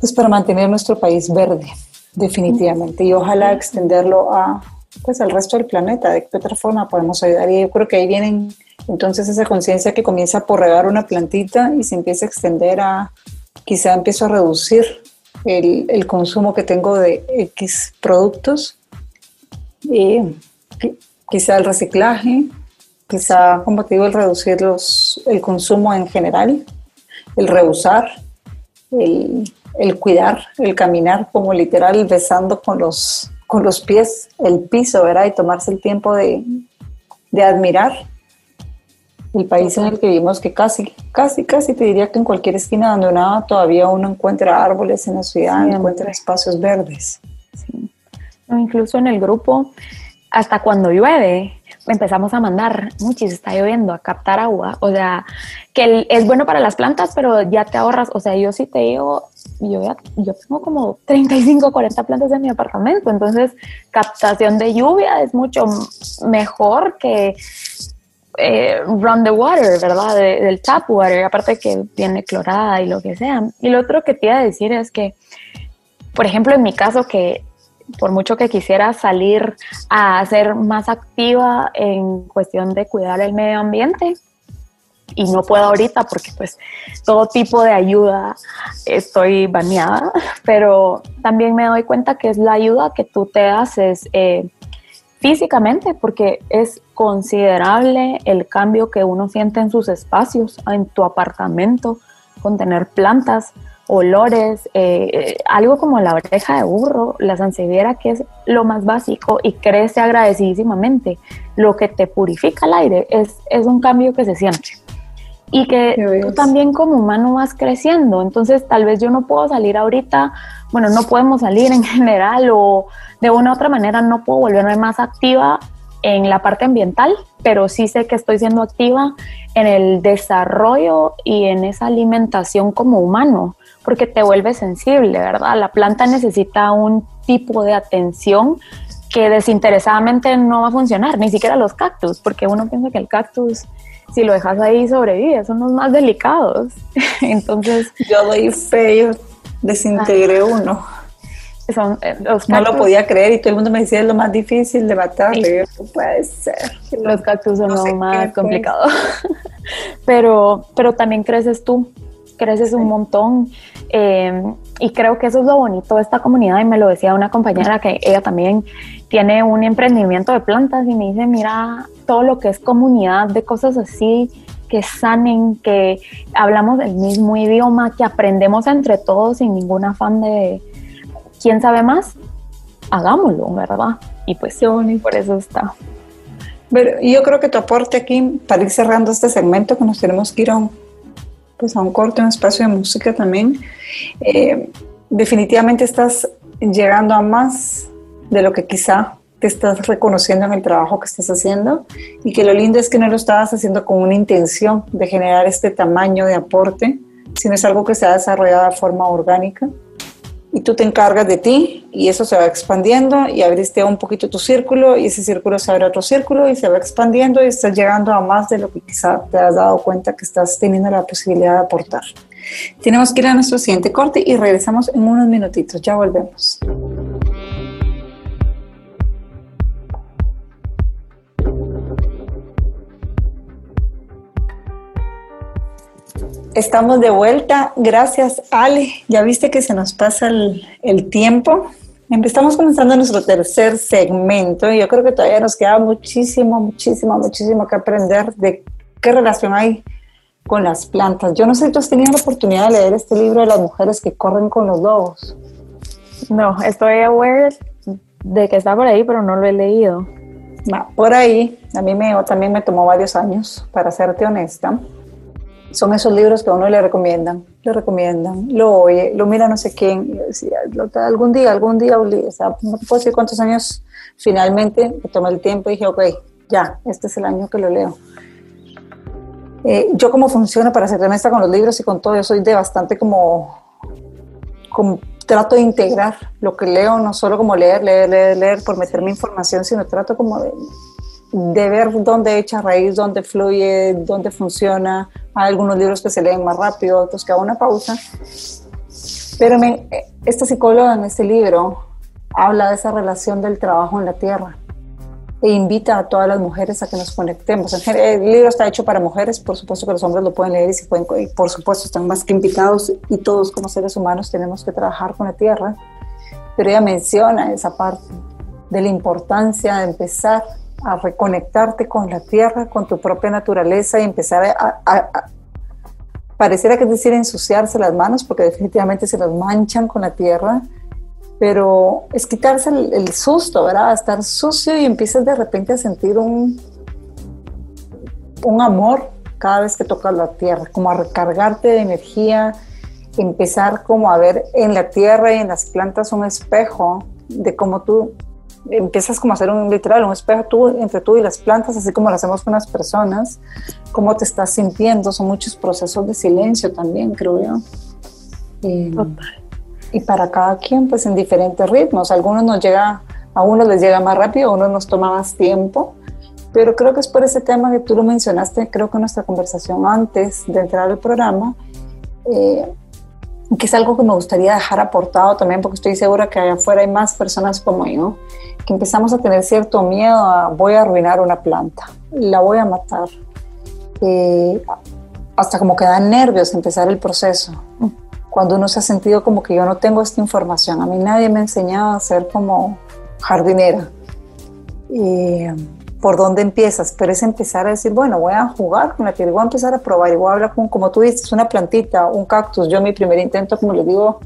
pues 0.00 0.12
para 0.12 0.28
mantener 0.28 0.68
nuestro 0.68 0.98
país 0.98 1.32
verde, 1.32 1.66
definitivamente? 2.14 3.04
Y 3.04 3.12
ojalá 3.12 3.52
extenderlo 3.52 4.34
a, 4.34 4.62
pues, 5.02 5.20
al 5.20 5.30
resto 5.30 5.56
del 5.56 5.66
planeta, 5.66 6.10
de 6.10 6.26
qué 6.26 6.36
otra 6.36 6.56
forma 6.56 6.88
podemos 6.88 7.22
ayudar. 7.22 7.48
Y 7.50 7.60
yo 7.62 7.70
creo 7.70 7.86
que 7.86 7.96
ahí 7.96 8.06
vienen 8.08 8.52
entonces 8.88 9.28
esa 9.28 9.44
conciencia 9.44 9.94
que 9.94 10.02
comienza 10.02 10.44
por 10.44 10.60
regar 10.60 10.86
una 10.86 11.06
plantita 11.06 11.72
y 11.78 11.84
se 11.84 11.94
empieza 11.94 12.26
a 12.26 12.28
extender 12.28 12.80
a, 12.80 13.12
quizá 13.64 13.94
empiezo 13.94 14.24
a 14.24 14.28
reducir 14.28 14.84
el, 15.44 16.06
consumo 16.06 16.52
que 16.52 16.64
tengo 16.64 16.98
de 16.98 17.24
X 17.28 17.94
productos, 18.00 18.76
y 19.82 20.20
quizá 21.30 21.56
el 21.56 21.64
reciclaje, 21.64 22.44
quizá, 23.06 23.62
como 23.64 23.84
te 23.84 23.94
digo, 23.94 24.06
el 24.06 24.12
reducir 24.12 24.60
los, 24.60 25.22
el 25.26 25.40
consumo 25.40 25.92
en 25.94 26.06
general, 26.08 26.64
el 27.36 27.48
reusar, 27.48 28.10
el, 28.90 29.50
el 29.78 29.98
cuidar, 29.98 30.46
el 30.58 30.74
caminar 30.74 31.28
como 31.32 31.52
literal 31.52 32.06
besando 32.06 32.60
con 32.60 32.78
los, 32.78 33.30
con 33.46 33.62
los 33.62 33.80
pies 33.80 34.28
el 34.38 34.60
piso, 34.60 35.04
¿verdad? 35.04 35.26
Y 35.26 35.34
tomarse 35.34 35.72
el 35.72 35.80
tiempo 35.80 36.14
de, 36.14 36.44
de 37.30 37.42
admirar 37.42 38.06
el 39.34 39.46
país 39.46 39.76
en 39.76 39.84
el 39.84 40.00
que 40.00 40.06
vivimos, 40.06 40.40
que 40.40 40.52
casi, 40.52 40.92
casi, 41.12 41.44
casi 41.44 41.74
te 41.74 41.84
diría 41.84 42.10
que 42.10 42.18
en 42.18 42.24
cualquier 42.24 42.56
esquina 42.56 42.90
donde 42.90 43.12
nada 43.12 43.44
todavía 43.46 43.88
uno 43.88 44.08
encuentra 44.08 44.64
árboles 44.64 45.06
en 45.06 45.16
la 45.16 45.22
ciudad, 45.22 45.68
encuentra 45.68 46.10
espacios 46.10 46.58
verdes. 46.58 47.20
incluso 48.48 48.98
en 48.98 49.06
el 49.06 49.20
grupo, 49.20 49.72
hasta 50.30 50.60
cuando 50.60 50.90
llueve, 50.90 51.60
empezamos 51.86 52.34
a 52.34 52.40
mandar, 52.40 52.90
muchis, 53.00 53.32
está 53.32 53.54
lloviendo, 53.54 53.92
a 53.92 53.98
captar 53.98 54.40
agua. 54.40 54.76
O 54.80 54.90
sea, 54.90 55.24
que 55.72 56.06
es 56.10 56.26
bueno 56.26 56.44
para 56.44 56.60
las 56.60 56.76
plantas, 56.76 57.12
pero 57.14 57.42
ya 57.42 57.64
te 57.64 57.78
ahorras. 57.78 58.10
O 58.12 58.20
sea, 58.20 58.36
yo 58.36 58.52
sí 58.52 58.66
te 58.66 58.80
digo, 58.80 59.28
yo, 59.60 59.96
yo 60.16 60.34
tengo 60.34 60.60
como 60.60 60.98
35, 61.06 61.72
40 61.72 62.02
plantas 62.04 62.32
en 62.32 62.42
mi 62.42 62.50
apartamento. 62.50 63.10
Entonces, 63.10 63.54
captación 63.90 64.58
de 64.58 64.74
lluvia 64.74 65.22
es 65.22 65.34
mucho 65.34 65.64
mejor 66.26 66.98
que 66.98 67.34
eh, 68.36 68.82
run 68.84 69.24
the 69.24 69.30
water, 69.30 69.80
¿verdad? 69.80 70.14
del 70.14 70.60
tap 70.60 70.88
water, 70.90 71.24
aparte 71.24 71.58
que 71.58 71.84
viene 71.96 72.22
clorada 72.22 72.80
y 72.82 72.86
lo 72.86 73.00
que 73.00 73.16
sea. 73.16 73.42
Y 73.60 73.68
lo 73.68 73.80
otro 73.80 74.02
que 74.04 74.14
te 74.14 74.26
iba 74.26 74.38
a 74.38 74.44
decir 74.44 74.72
es 74.72 74.90
que, 74.90 75.14
por 76.14 76.26
ejemplo, 76.26 76.54
en 76.54 76.62
mi 76.62 76.72
caso, 76.72 77.04
que 77.04 77.42
por 77.98 78.12
mucho 78.12 78.36
que 78.36 78.48
quisiera 78.48 78.92
salir 78.92 79.56
a 79.88 80.24
ser 80.26 80.54
más 80.54 80.88
activa 80.88 81.70
en 81.74 82.24
cuestión 82.24 82.74
de 82.74 82.86
cuidar 82.86 83.20
el 83.20 83.32
medio 83.32 83.60
ambiente, 83.60 84.14
y 85.14 85.24
no 85.30 85.42
puedo 85.42 85.64
ahorita 85.64 86.04
porque 86.04 86.32
pues 86.36 86.58
todo 87.04 87.26
tipo 87.26 87.62
de 87.62 87.72
ayuda 87.72 88.36
estoy 88.86 89.46
baneada, 89.46 90.12
pero 90.44 91.02
también 91.22 91.54
me 91.54 91.66
doy 91.66 91.84
cuenta 91.84 92.16
que 92.16 92.28
es 92.28 92.38
la 92.38 92.52
ayuda 92.52 92.92
que 92.94 93.04
tú 93.04 93.26
te 93.26 93.48
haces 93.48 94.08
eh, 94.12 94.48
físicamente, 95.18 95.94
porque 95.94 96.40
es 96.48 96.80
considerable 96.94 98.18
el 98.24 98.46
cambio 98.46 98.90
que 98.90 99.02
uno 99.04 99.28
siente 99.28 99.60
en 99.60 99.70
sus 99.70 99.88
espacios, 99.88 100.58
en 100.70 100.86
tu 100.86 101.04
apartamento, 101.04 101.98
con 102.40 102.56
tener 102.56 102.88
plantas, 102.88 103.52
olores, 103.88 104.68
eh, 104.74 105.10
eh, 105.12 105.36
algo 105.46 105.78
como 105.78 105.98
la 106.00 106.14
oreja 106.14 106.58
de 106.58 106.62
burro, 106.62 107.16
la 107.18 107.36
sansevieria, 107.36 107.94
que 107.94 108.10
es 108.10 108.24
lo 108.46 108.64
más 108.64 108.84
básico 108.84 109.40
y 109.42 109.54
crece 109.54 110.00
agradecidísimamente. 110.00 111.18
Lo 111.56 111.76
que 111.76 111.88
te 111.88 112.06
purifica 112.06 112.66
el 112.66 112.74
aire 112.74 113.06
es, 113.10 113.36
es 113.50 113.66
un 113.66 113.80
cambio 113.80 114.12
que 114.12 114.24
se 114.24 114.36
siente. 114.36 114.70
Y 115.50 115.66
que 115.66 116.20
tú 116.20 116.34
también 116.34 116.74
como 116.74 116.96
humano 116.96 117.32
vas 117.32 117.54
creciendo. 117.54 118.20
Entonces, 118.20 118.68
tal 118.68 118.84
vez 118.84 119.00
yo 119.00 119.08
no 119.08 119.26
puedo 119.26 119.48
salir 119.48 119.78
ahorita, 119.78 120.34
bueno, 120.70 120.90
no 120.90 121.04
podemos 121.04 121.40
salir 121.40 121.72
en 121.72 121.82
general 121.96 122.50
o 122.52 122.86
de 123.22 123.30
una 123.30 123.50
u 123.50 123.54
otra 123.54 123.70
manera 123.70 124.02
no 124.02 124.22
puedo 124.24 124.40
volverme 124.40 124.76
más 124.76 125.00
activa 125.00 125.58
en 126.02 126.28
la 126.28 126.42
parte 126.42 126.64
ambiental, 126.64 127.14
pero 127.42 127.68
sí 127.68 127.88
sé 127.88 128.06
que 128.06 128.14
estoy 128.14 128.38
siendo 128.38 128.62
activa 128.62 129.14
en 129.54 129.66
el 129.66 130.02
desarrollo 130.02 131.14
y 131.24 131.46
en 131.46 131.64
esa 131.64 131.86
alimentación 131.86 132.72
como 132.72 133.00
humano, 133.00 133.56
porque 133.88 134.06
te 134.06 134.22
vuelve 134.22 134.52
sensible, 134.52 135.18
¿verdad? 135.18 135.56
La 135.56 135.72
planta 135.72 136.06
necesita 136.06 136.72
un 136.72 137.08
tipo 137.24 137.64
de 137.64 137.72
atención 137.72 138.60
que 139.08 139.30
desinteresadamente 139.30 140.36
no 140.36 140.60
va 140.60 140.68
a 140.68 140.70
funcionar, 140.70 141.18
ni 141.18 141.30
siquiera 141.30 141.56
los 141.56 141.72
cactus, 141.72 142.20
porque 142.20 142.46
uno 142.46 142.68
piensa 142.68 142.90
que 142.90 142.98
el 142.98 143.08
cactus, 143.08 143.64
si 144.14 144.24
lo 144.24 144.34
dejas 144.34 144.60
ahí, 144.60 144.86
sobrevive, 144.86 145.42
son 145.42 145.60
los 145.60 145.72
más 145.72 145.90
delicados. 145.90 146.74
Entonces... 147.22 147.90
Yo 148.10 148.26
doy 148.26 148.50
fe, 148.50 149.10
desintegré 149.62 150.42
uno. 150.42 150.84
Son, 151.74 151.98
eh, 152.02 152.14
los 152.20 152.46
no 152.46 152.60
lo 152.60 152.76
podía 152.76 153.06
creer 153.06 153.32
y 153.32 153.38
todo 153.38 153.48
el 153.48 153.54
mundo 153.54 153.70
me 153.70 153.80
decía 153.80 154.00
es 154.00 154.06
lo 154.06 154.14
más 154.14 154.30
difícil 154.30 154.86
de 154.86 154.96
matar. 154.96 155.34
No 155.34 155.84
puede 155.94 156.24
ser. 156.24 156.78
Los 157.02 157.22
cactus 157.22 157.56
son 157.56 157.70
lo 157.74 157.94
más 157.94 158.34
complicado. 158.34 158.86
pero, 160.04 160.66
pero 160.76 160.92
también 160.92 161.22
creces 161.22 161.64
tú, 161.64 161.90
creces 162.38 162.72
un 162.72 162.88
montón. 162.88 163.48
Eh, 163.90 164.42
y 164.80 164.92
creo 164.92 165.18
que 165.18 165.26
eso 165.26 165.40
es 165.40 165.44
lo 165.44 165.56
bonito 165.56 165.96
de 165.96 166.02
esta 166.02 166.20
comunidad. 166.20 166.60
Y 166.60 166.64
me 166.64 166.78
lo 166.78 166.88
decía 166.88 167.12
una 167.12 167.30
compañera 167.30 167.78
que 167.80 168.00
ella 168.02 168.22
también 168.22 168.64
tiene 169.08 169.42
un 169.42 169.62
emprendimiento 169.64 170.32
de 170.32 170.40
plantas 170.40 170.86
y 170.88 170.94
me 170.94 171.12
dice, 171.12 171.26
mira, 171.26 171.86
todo 172.06 172.22
lo 172.22 172.38
que 172.38 172.48
es 172.48 172.58
comunidad 172.58 173.28
de 173.28 173.44
cosas 173.44 173.76
así 173.76 174.30
que 174.68 174.82
sanen, 174.82 175.56
que 175.56 176.00
hablamos 176.34 176.80
el 176.80 176.94
mismo 176.94 177.36
idioma, 177.36 177.94
que 177.96 178.04
aprendemos 178.04 178.66
entre 178.66 178.98
todos 178.98 179.38
sin 179.38 179.54
ningún 179.54 179.84
afán 179.84 180.20
de, 180.20 180.62
¿quién 181.40 181.60
sabe 181.60 181.82
más? 181.82 182.14
Hagámoslo, 182.90 183.52
¿verdad? 183.54 183.96
Y 184.26 184.34
pues 184.34 184.58
por 185.02 185.14
eso 185.14 185.36
está. 185.36 185.74
Pero 186.70 187.00
yo 187.00 187.22
creo 187.22 187.40
que 187.40 187.48
tu 187.48 187.58
aporte 187.58 187.96
aquí, 187.96 188.40
para 188.46 188.62
ir 188.62 188.70
cerrando 188.70 189.10
este 189.10 189.28
segmento, 189.30 189.76
que 189.78 189.84
nos 189.84 190.00
tenemos 190.00 190.32
que 190.32 190.42
ir 190.42 190.50
a 190.50 190.56
un, 190.56 190.70
pues 191.58 191.76
a 191.76 191.80
un 191.80 191.92
corte, 191.92 192.22
un 192.22 192.28
espacio 192.28 192.66
de 192.66 192.74
música 192.74 193.14
también, 193.14 193.60
eh, 194.20 194.70
definitivamente 195.10 195.84
estás 195.84 196.28
llegando 196.60 197.14
a 197.14 197.22
más 197.22 197.88
de 198.30 198.42
lo 198.42 198.52
que 198.52 198.66
quizá 198.66 199.14
te 199.38 199.46
estás 199.46 199.86
reconociendo 199.86 200.46
en 200.46 200.52
el 200.54 200.62
trabajo 200.62 200.98
que 200.98 201.06
estás 201.06 201.28
haciendo. 201.30 201.86
Y 202.24 202.32
que 202.32 202.44
lo 202.44 202.52
lindo 202.52 202.78
es 202.78 202.88
que 202.88 202.98
no 202.98 203.08
lo 203.08 203.16
estabas 203.16 203.52
haciendo 203.52 203.84
con 203.84 204.02
una 204.02 204.14
intención 204.14 204.84
de 204.92 205.06
generar 205.06 205.46
este 205.46 205.70
tamaño 205.70 206.26
de 206.26 206.34
aporte, 206.34 206.98
sino 207.34 207.54
es 207.54 207.64
algo 207.64 207.84
que 207.84 207.94
se 207.94 208.06
ha 208.06 208.14
desarrollado 208.14 208.70
de 208.70 208.76
forma 208.76 209.08
orgánica 209.08 209.68
y 210.52 210.60
tú 210.62 210.74
te 210.74 210.82
encargas 210.82 211.26
de 211.26 211.36
ti 211.36 211.88
y 211.92 212.08
eso 212.08 212.24
se 212.24 212.36
va 212.36 212.46
expandiendo 212.46 213.28
y 213.28 213.42
abriste 213.42 213.84
un 213.84 213.98
poquito 213.98 214.30
tu 214.30 214.38
círculo 214.38 214.96
y 214.96 215.06
ese 215.06 215.22
círculo 215.22 215.58
se 215.58 215.70
abre 215.70 215.84
otro 215.84 216.02
círculo 216.02 216.48
y 216.48 216.56
se 216.56 216.68
va 216.68 216.78
expandiendo 216.78 217.42
y 217.44 217.48
estás 217.48 217.76
llegando 217.76 218.12
a 218.12 218.20
más 218.20 218.48
de 218.48 218.58
lo 218.58 218.72
que 218.72 218.80
quizá 218.80 219.22
te 219.30 219.38
has 219.38 219.54
dado 219.54 219.78
cuenta 219.78 220.16
que 220.16 220.24
estás 220.24 220.58
teniendo 220.58 220.90
la 220.90 221.06
posibilidad 221.06 221.54
de 221.54 221.60
aportar. 221.60 222.02
Tenemos 222.82 223.12
que 223.12 223.20
ir 223.20 223.26
a 223.26 223.34
nuestro 223.34 223.58
siguiente 223.58 223.92
corte 223.92 224.22
y 224.24 224.36
regresamos 224.36 224.88
en 224.94 225.02
unos 225.02 225.28
minutitos. 225.28 225.82
Ya 225.82 225.96
volvemos. 225.96 226.58
Estamos 236.58 236.98
de 236.98 237.10
vuelta. 237.10 237.72
Gracias, 237.76 238.42
Ale. 238.50 238.88
Ya 239.06 239.22
viste 239.22 239.48
que 239.48 239.62
se 239.62 239.74
nos 239.74 239.94
pasa 239.94 240.26
el, 240.26 241.08
tiempo. 241.08 241.68
Estamos 242.24 242.56
comenzando 242.56 242.96
nuestro 242.96 243.24
tercer 243.24 243.78
segmento 243.78 244.68
y 244.68 244.80
yo 244.80 244.88
creo 244.88 245.04
que 245.04 245.12
todavía 245.12 245.38
nos 245.38 245.54
queda 245.54 245.78
muchísimo, 245.78 246.58
muchísimo, 246.58 247.16
muchísimo 247.16 247.64
que 247.68 247.76
aprender 247.76 248.34
de 248.34 248.64
qué 249.00 249.12
relación 249.12 249.54
hay 249.54 249.84
con 250.48 250.64
las 250.64 250.86
plantas. 250.86 251.34
Yo 251.34 251.46
no 251.46 251.54
sé 251.54 251.66
si 251.66 251.72
tú 251.72 251.78
has 251.78 251.88
tenido 251.88 252.10
la 252.10 252.20
oportunidad 252.20 252.66
de 252.66 252.72
leer 252.72 252.92
este 252.92 253.14
libro 253.14 253.42
de 253.42 253.46
las 253.46 253.60
mujeres 253.60 254.00
que 254.00 254.14
corren 254.14 254.50
con 254.50 254.66
los 254.66 254.80
lobos. 254.80 255.36
No, 256.28 256.60
estoy 256.60 257.02
aware 257.02 257.56
de 258.24 258.48
que 258.48 258.56
está 258.56 258.74
por 258.74 258.88
ahí, 258.88 259.04
pero 259.04 259.22
no 259.22 259.36
lo 259.36 259.46
he 259.46 259.52
leído. 259.52 260.08
por 260.96 261.14
ahí, 261.14 261.56
a 261.76 261.82
mí 261.82 261.94
me, 261.94 262.16
también 262.24 262.50
me 262.50 262.62
tomó 262.62 262.84
varios 262.84 263.14
años, 263.14 263.64
para 263.70 263.92
serte 263.92 264.26
honesta 264.26 264.76
son 265.70 265.92
esos 265.94 266.12
libros 266.12 266.42
que 266.42 266.50
a 266.50 266.54
uno 266.54 266.68
le 266.68 266.80
recomiendan, 266.80 267.44
le 267.62 267.72
recomiendan, 267.72 268.48
lo 268.50 268.82
oye, 268.82 269.12
lo 269.14 269.26
mira 269.26 269.48
no 269.48 269.56
sé 269.56 269.74
quién, 269.74 270.20
algún 270.94 271.32
día, 271.32 271.52
algún 271.52 271.78
día, 271.78 271.98
o 271.98 272.30
sea, 272.30 272.56
no 272.62 272.78
puedo 272.88 272.98
decir 272.98 273.12
cuántos 273.12 273.38
años, 273.40 273.82
finalmente 274.16 274.94
me 275.02 275.10
tomé 275.10 275.30
el 275.30 275.40
tiempo 275.40 275.70
y 275.70 275.74
dije, 275.74 275.86
ok, 275.86 276.00
ya, 276.48 276.80
este 276.84 277.06
es 277.08 277.16
el 277.18 277.24
año 277.24 277.48
que 277.48 277.58
lo 277.58 277.68
leo. 277.68 277.96
Eh, 279.64 279.88
yo 279.94 280.10
como 280.10 280.28
funciona, 280.28 280.72
para 280.72 280.88
ser 280.88 281.02
honesta 281.02 281.30
con 281.30 281.40
los 281.40 281.50
libros 281.50 281.78
y 281.80 281.82
con 281.82 282.00
todo, 282.00 282.16
yo 282.16 282.22
soy 282.22 282.40
de 282.40 282.54
bastante 282.54 282.96
como, 282.96 283.62
como, 284.70 285.00
trato 285.26 285.56
de 285.56 285.60
integrar 285.60 286.16
lo 286.40 286.56
que 286.56 286.64
leo, 286.64 286.98
no 286.98 287.12
solo 287.12 287.36
como 287.36 287.54
leer, 287.54 287.84
leer, 287.84 288.08
leer, 288.08 288.36
leer 288.38 288.64
por 288.64 288.78
meterme 288.78 289.10
información, 289.10 289.64
sino 289.64 289.86
trato 289.86 290.16
como 290.16 290.40
de 290.40 290.50
de 291.32 291.68
ver 291.68 291.90
dónde 292.02 292.38
echa 292.38 292.62
raíz, 292.62 292.96
dónde 292.96 293.22
fluye, 293.22 293.94
dónde 293.94 294.30
funciona. 294.30 295.08
Hay 295.34 295.48
algunos 295.48 295.76
libros 295.76 296.00
que 296.00 296.10
se 296.10 296.22
leen 296.22 296.44
más 296.44 296.56
rápido, 296.56 297.02
otros 297.02 297.24
que 297.24 297.32
hago 297.32 297.42
una 297.42 297.56
pausa. 297.56 297.96
Pero 299.38 299.58
me, 299.58 299.88
esta 300.24 300.46
psicóloga 300.46 300.94
en 300.94 301.04
este 301.04 301.24
libro 301.24 301.84
habla 302.34 302.70
de 302.70 302.76
esa 302.76 302.90
relación 302.92 303.40
del 303.40 303.58
trabajo 303.58 303.98
en 303.98 304.06
la 304.06 304.14
tierra 304.14 304.56
e 305.40 305.50
invita 305.50 305.98
a 305.98 306.08
todas 306.08 306.26
las 306.26 306.40
mujeres 306.40 306.82
a 306.82 306.88
que 306.88 306.96
nos 306.96 307.12
conectemos. 307.12 307.72
El 307.86 308.24
libro 308.24 308.48
está 308.48 308.66
hecho 308.66 308.84
para 308.84 308.98
mujeres, 308.98 309.38
por 309.38 309.56
supuesto 309.56 309.86
que 309.86 309.92
los 309.92 310.02
hombres 310.02 310.24
lo 310.24 310.34
pueden 310.34 310.54
leer 310.54 310.70
y, 310.70 310.86
pueden, 310.86 311.06
y 311.22 311.26
por 311.28 311.48
supuesto 311.48 311.84
están 311.84 312.06
más 312.06 312.24
que 312.24 312.32
invitados 312.32 312.92
y 313.08 313.18
todos 313.18 313.52
como 313.52 313.68
seres 313.68 313.96
humanos 313.96 314.30
tenemos 314.30 314.64
que 314.64 314.72
trabajar 314.72 315.14
con 315.14 315.26
la 315.28 315.34
tierra. 315.34 315.76
Pero 316.56 316.70
ella 316.70 316.80
menciona 316.80 317.52
esa 317.52 317.76
parte 317.76 318.02
de 318.70 318.80
la 318.80 318.88
importancia 318.88 319.76
de 319.76 319.84
empezar 319.84 320.42
a 320.84 320.96
reconectarte 320.96 321.88
con 321.88 322.08
la 322.08 322.20
tierra, 322.20 322.66
con 322.66 322.86
tu 322.86 322.98
propia 322.98 323.30
naturaleza 323.30 324.00
y 324.00 324.04
empezar 324.04 324.56
a, 324.58 325.12
pareciera 326.36 326.78
que 326.78 326.86
decir 326.86 327.12
ensuciarse 327.12 327.78
las 327.78 327.92
manos 327.92 328.22
porque 328.22 328.44
definitivamente 328.44 329.06
se 329.06 329.18
las 329.18 329.30
manchan 329.30 329.88
con 329.88 330.02
la 330.02 330.14
tierra, 330.14 330.62
pero 331.38 332.04
es 332.12 332.26
quitarse 332.26 332.70
el, 332.70 333.12
susto, 333.12 333.64
¿verdad? 333.64 333.92
Estar 333.92 334.22
sucio 334.22 334.78
y 334.78 334.84
empiezas 334.84 335.24
de 335.24 335.34
repente 335.34 335.72
a 335.72 335.76
sentir 335.76 336.16
un, 336.16 336.60
un 338.44 338.60
amor 338.60 339.10
cada 339.38 339.60
vez 339.60 339.76
que 339.76 339.84
tocas 339.84 340.14
la 340.14 340.32
tierra, 340.32 340.64
como 340.72 340.90
a 340.90 340.94
recargarte 340.94 341.68
de 341.68 341.78
energía, 341.78 342.54
empezar 343.16 343.82
como 343.82 344.10
a 344.10 344.18
ver 344.18 344.44
en 344.54 344.74
la 344.74 344.90
tierra 344.90 345.32
y 345.34 345.38
en 345.38 345.48
las 345.48 345.66
plantas 345.66 346.12
un 346.12 346.24
espejo 346.24 347.04
de 347.28 347.54
cómo 347.56 347.82
tú 347.82 348.12
empiezas 348.70 349.18
como 349.20 349.32
a 349.32 349.34
hacer 349.34 349.50
un 349.50 349.70
literal, 349.70 350.04
un 350.04 350.12
espejo 350.12 350.44
tú, 350.44 350.68
entre 350.68 351.00
tú 351.00 351.16
y 351.16 351.22
las 351.22 351.38
plantas, 351.38 351.76
así 351.76 351.92
como 351.92 352.10
lo 352.10 352.16
hacemos 352.16 352.42
con 352.42 352.52
las 352.52 352.66
personas, 352.66 353.40
cómo 353.92 354.16
te 354.16 354.24
estás 354.24 354.50
sintiendo, 354.50 355.12
son 355.12 355.26
muchos 355.26 355.56
procesos 355.56 356.06
de 356.06 356.14
silencio 356.14 356.72
también, 356.72 357.14
creo 357.14 357.42
yo. 357.42 357.56
Y, 358.62 358.92
y 359.92 360.00
para 360.00 360.30
cada 360.30 360.58
quien, 360.58 360.88
pues 360.88 361.06
en 361.06 361.14
diferentes 361.14 361.68
ritmos, 361.68 362.10
algunos 362.10 362.42
nos 362.44 362.60
llega, 362.60 363.02
a 363.34 363.42
unos 363.42 363.68
les 363.68 363.80
llega 363.80 364.00
más 364.00 364.16
rápido, 364.16 364.50
a 364.50 364.54
unos 364.54 364.70
nos 364.70 364.86
toma 364.86 365.10
más 365.10 365.34
tiempo, 365.34 365.94
pero 366.52 366.74
creo 366.74 366.94
que 366.94 367.00
es 367.00 367.08
por 367.08 367.24
ese 367.24 367.40
tema 367.40 367.70
que 367.70 367.80
tú 367.80 367.94
lo 367.94 368.02
mencionaste, 368.02 368.70
creo 368.70 368.90
que 368.90 368.96
en 368.96 369.02
nuestra 369.02 369.22
conversación 369.22 369.86
antes 369.86 370.44
de 370.46 370.60
entrar 370.60 370.90
al 370.90 370.98
programa, 370.98 371.54
eh, 372.30 372.66
que 373.56 373.66
es 373.66 373.74
algo 373.74 373.96
que 373.96 374.02
me 374.02 374.12
gustaría 374.12 374.54
dejar 374.54 374.80
aportado 374.80 375.36
también, 375.36 375.60
porque 375.62 375.76
estoy 375.76 375.96
segura 375.96 376.28
que 376.28 376.38
allá 376.38 376.54
afuera 376.54 376.82
hay 376.82 376.88
más 376.88 377.14
personas 377.14 377.60
como 377.60 377.86
yo, 377.86 378.16
que 378.66 378.74
empezamos 378.74 379.12
a 379.12 379.18
tener 379.18 379.42
cierto 379.42 379.82
miedo 379.82 380.16
a 380.16 380.48
voy 380.48 380.74
a 380.74 380.82
arruinar 380.82 381.20
una 381.20 381.40
planta, 381.40 381.88
la 382.10 382.40
voy 382.40 382.58
a 382.58 382.64
matar. 382.64 383.08
Eh, 384.00 384.62
hasta 385.34 385.58
como 385.58 385.76
que 385.76 385.84
dan 385.84 386.10
nervios 386.10 386.52
empezar 386.52 386.88
el 386.88 386.98
proceso. 386.98 387.52
Cuando 388.28 388.56
uno 388.56 388.68
se 388.68 388.80
ha 388.80 388.82
sentido 388.82 389.24
como 389.24 389.42
que 389.42 389.54
yo 389.54 389.64
no 389.64 389.76
tengo 389.76 390.02
esta 390.02 390.20
información, 390.20 390.82
a 390.82 390.86
mí 390.86 390.98
nadie 390.98 391.28
me 391.28 391.38
ha 391.38 391.42
enseñado 391.42 391.92
a 391.92 392.00
ser 392.00 392.28
como 392.28 392.76
jardinera. 393.20 393.88
Y, 394.90 395.46
por 396.00 396.16
dónde 396.16 396.42
empiezas, 396.42 396.94
pero 396.96 397.12
es 397.12 397.22
empezar 397.22 397.66
a 397.66 397.70
decir, 397.70 397.92
bueno, 397.92 398.20
voy 398.20 398.32
a 398.32 398.48
jugar 398.48 398.96
con 398.96 399.06
la 399.06 399.12
tierra, 399.12 399.32
voy 399.32 399.40
a 399.40 399.44
empezar 399.44 399.74
a 399.74 399.78
probar 399.78 400.12
y 400.12 400.16
voy 400.16 400.30
a 400.30 400.34
hablar 400.34 400.54
con, 400.54 400.68
como 400.68 400.90
tú 400.90 401.00
dices, 401.00 401.30
una 401.32 401.48
plantita, 401.48 402.06
un 402.06 402.24
cactus. 402.24 402.68
Yo 402.68 402.80
mi 402.80 402.92
primer 402.92 403.18
intento, 403.18 403.58
como 403.58 403.72
le 403.72 403.84
digo, 403.84 404.20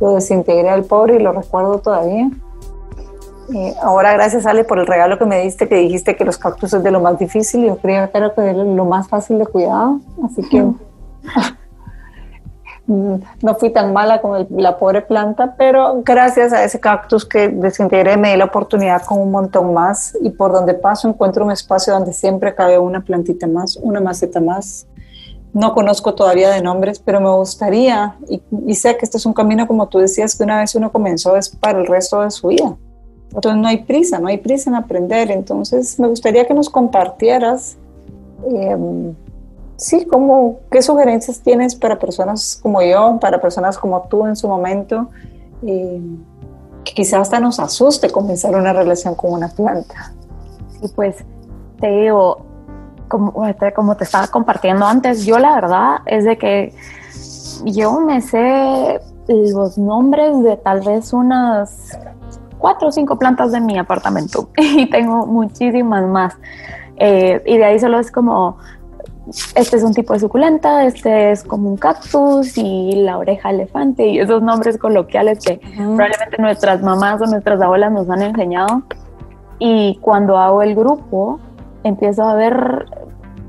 lo 0.00 0.14
desintegré 0.14 0.68
al 0.68 0.84
pobre 0.84 1.16
y 1.16 1.18
lo 1.18 1.32
recuerdo 1.32 1.78
todavía. 1.78 2.30
Eh, 3.52 3.74
ahora 3.82 4.12
gracias 4.12 4.46
Ale 4.46 4.62
por 4.62 4.78
el 4.78 4.86
regalo 4.86 5.18
que 5.18 5.24
me 5.24 5.40
diste, 5.42 5.68
que 5.68 5.74
dijiste 5.74 6.14
que 6.14 6.24
los 6.24 6.38
cactus 6.38 6.72
es 6.72 6.82
de 6.84 6.90
lo 6.92 7.00
más 7.00 7.18
difícil, 7.18 7.66
yo 7.66 7.76
creo 7.78 8.10
que 8.12 8.18
era 8.18 8.52
lo 8.52 8.84
más 8.84 9.08
fácil 9.08 9.38
de 9.38 9.46
cuidar, 9.46 9.94
así 10.24 10.48
que 10.48 10.64
no 12.90 13.54
fui 13.54 13.70
tan 13.70 13.92
mala 13.92 14.20
con 14.20 14.46
la 14.50 14.76
pobre 14.76 15.02
planta, 15.02 15.54
pero 15.56 16.02
gracias 16.04 16.52
a 16.52 16.64
ese 16.64 16.80
cactus 16.80 17.24
que 17.24 17.48
desintegré 17.48 18.16
me 18.16 18.32
di 18.32 18.36
la 18.36 18.46
oportunidad 18.46 19.02
con 19.02 19.20
un 19.20 19.30
montón 19.30 19.72
más 19.72 20.16
y 20.20 20.30
por 20.30 20.52
donde 20.52 20.74
paso 20.74 21.08
encuentro 21.08 21.44
un 21.44 21.52
espacio 21.52 21.92
donde 21.92 22.12
siempre 22.12 22.54
cabe 22.54 22.78
una 22.78 23.00
plantita 23.02 23.46
más, 23.46 23.76
una 23.76 24.00
maceta 24.00 24.40
más. 24.40 24.86
No 25.52 25.72
conozco 25.74 26.14
todavía 26.14 26.50
de 26.50 26.62
nombres, 26.62 26.98
pero 26.98 27.20
me 27.20 27.30
gustaría 27.30 28.16
y, 28.28 28.42
y 28.66 28.74
sé 28.74 28.96
que 28.96 29.04
este 29.04 29.18
es 29.18 29.26
un 29.26 29.34
camino, 29.34 29.66
como 29.66 29.88
tú 29.88 29.98
decías, 29.98 30.36
que 30.36 30.42
una 30.44 30.58
vez 30.58 30.74
uno 30.74 30.90
comenzó 30.90 31.36
es 31.36 31.48
para 31.48 31.78
el 31.78 31.86
resto 31.86 32.22
de 32.22 32.30
su 32.30 32.48
vida. 32.48 32.76
Entonces 33.32 33.60
no 33.60 33.68
hay 33.68 33.84
prisa, 33.84 34.18
no 34.18 34.28
hay 34.28 34.38
prisa 34.38 34.70
en 34.70 34.76
aprender. 34.76 35.30
Entonces 35.30 35.98
me 36.00 36.08
gustaría 36.08 36.44
que 36.46 36.54
nos 36.54 36.68
compartieras, 36.68 37.76
em, 38.52 39.14
sí, 39.80 40.04
como, 40.04 40.60
qué 40.70 40.82
sugerencias 40.82 41.40
tienes 41.40 41.74
para 41.74 41.98
personas 41.98 42.60
como 42.62 42.82
yo, 42.82 43.18
para 43.18 43.40
personas 43.40 43.78
como 43.78 44.02
tú 44.02 44.26
en 44.26 44.36
su 44.36 44.46
momento, 44.46 45.08
que 45.62 46.94
quizás 46.94 47.22
hasta 47.22 47.40
nos 47.40 47.58
asuste 47.58 48.10
comenzar 48.10 48.54
una 48.54 48.74
relación 48.74 49.14
con 49.14 49.32
una 49.32 49.48
planta. 49.48 50.12
Sí, 50.80 50.88
pues 50.94 51.24
te 51.80 51.88
digo, 51.88 52.44
como, 53.08 53.32
como 53.74 53.96
te 53.96 54.04
estaba 54.04 54.26
compartiendo 54.26 54.84
antes, 54.84 55.24
yo 55.24 55.38
la 55.38 55.54
verdad 55.54 55.96
es 56.04 56.24
de 56.24 56.36
que 56.36 56.74
yo 57.64 58.00
me 58.00 58.20
sé 58.20 59.00
los 59.28 59.78
nombres 59.78 60.42
de 60.42 60.56
tal 60.58 60.82
vez 60.82 61.12
unas 61.14 61.98
cuatro 62.58 62.88
o 62.88 62.92
cinco 62.92 63.18
plantas 63.18 63.52
de 63.52 63.60
mi 63.60 63.78
apartamento 63.78 64.50
y 64.58 64.90
tengo 64.90 65.26
muchísimas 65.26 66.06
más. 66.06 66.34
Eh, 66.96 67.42
y 67.46 67.56
de 67.56 67.64
ahí 67.64 67.80
solo 67.80 67.98
es 67.98 68.12
como, 68.12 68.58
este 69.54 69.76
es 69.76 69.82
un 69.82 69.94
tipo 69.94 70.12
de 70.12 70.20
suculenta, 70.20 70.84
este 70.84 71.30
es 71.30 71.44
como 71.44 71.68
un 71.68 71.76
cactus 71.76 72.58
y 72.58 72.92
la 72.96 73.18
oreja 73.18 73.50
elefante 73.50 74.06
y 74.06 74.18
esos 74.18 74.42
nombres 74.42 74.78
coloquiales 74.78 75.38
que 75.44 75.60
probablemente 75.76 76.36
nuestras 76.38 76.82
mamás 76.82 77.20
o 77.22 77.26
nuestras 77.26 77.60
abuelas 77.60 77.92
nos 77.92 78.08
han 78.10 78.22
enseñado. 78.22 78.82
Y 79.58 79.98
cuando 80.00 80.38
hago 80.38 80.62
el 80.62 80.74
grupo, 80.74 81.38
empiezo 81.84 82.24
a 82.24 82.34
ver, 82.34 82.86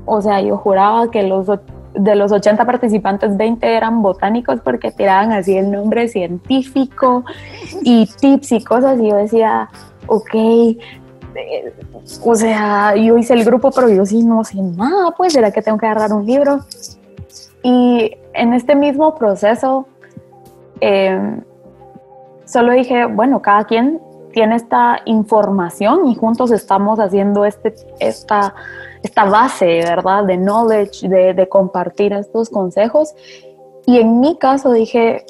o 0.04 0.20
sea, 0.20 0.40
yo 0.40 0.56
juraba 0.56 1.10
que 1.10 1.22
los 1.22 1.48
de 1.94 2.14
los 2.14 2.32
80 2.32 2.64
participantes, 2.64 3.36
20 3.36 3.66
eran 3.66 4.02
botánicos 4.02 4.60
porque 4.60 4.90
tiraban 4.90 5.32
así 5.32 5.56
el 5.56 5.70
nombre 5.70 6.08
científico 6.08 7.24
y 7.82 8.06
tips 8.06 8.52
y 8.52 8.64
cosas. 8.64 8.98
Y 8.98 9.10
yo 9.10 9.16
decía, 9.16 9.68
ok, 10.06 10.34
eh, 11.34 11.72
o 12.24 12.34
sea, 12.34 12.94
yo 12.96 13.16
hice 13.18 13.34
el 13.34 13.44
grupo, 13.44 13.70
pero 13.70 13.88
yo 13.88 14.04
sí 14.06 14.22
no 14.22 14.44
sé 14.44 14.60
nada, 14.60 15.12
pues, 15.16 15.32
¿será 15.32 15.50
que 15.50 15.62
tengo 15.62 15.78
que 15.78 15.86
agarrar 15.86 16.12
un 16.12 16.26
libro? 16.26 16.60
Y 17.62 18.16
en 18.34 18.52
este 18.54 18.74
mismo 18.74 19.14
proceso, 19.14 19.86
em, 20.80 21.42
solo 22.44 22.72
dije, 22.72 23.06
bueno, 23.06 23.40
cada 23.40 23.64
quien 23.64 24.00
tiene 24.32 24.56
esta 24.56 25.00
información 25.04 26.08
y 26.08 26.14
juntos 26.14 26.50
estamos 26.50 26.98
haciendo 26.98 27.44
este, 27.44 27.74
esta, 28.00 28.54
esta 29.02 29.24
base, 29.24 29.82
¿verdad? 29.84 30.24
De 30.24 30.36
knowledge, 30.36 31.08
de, 31.08 31.34
de 31.34 31.48
compartir 31.48 32.12
estos 32.12 32.50
consejos. 32.50 33.14
Y 33.86 33.98
en 33.98 34.20
mi 34.20 34.36
caso 34.38 34.72
dije, 34.72 35.24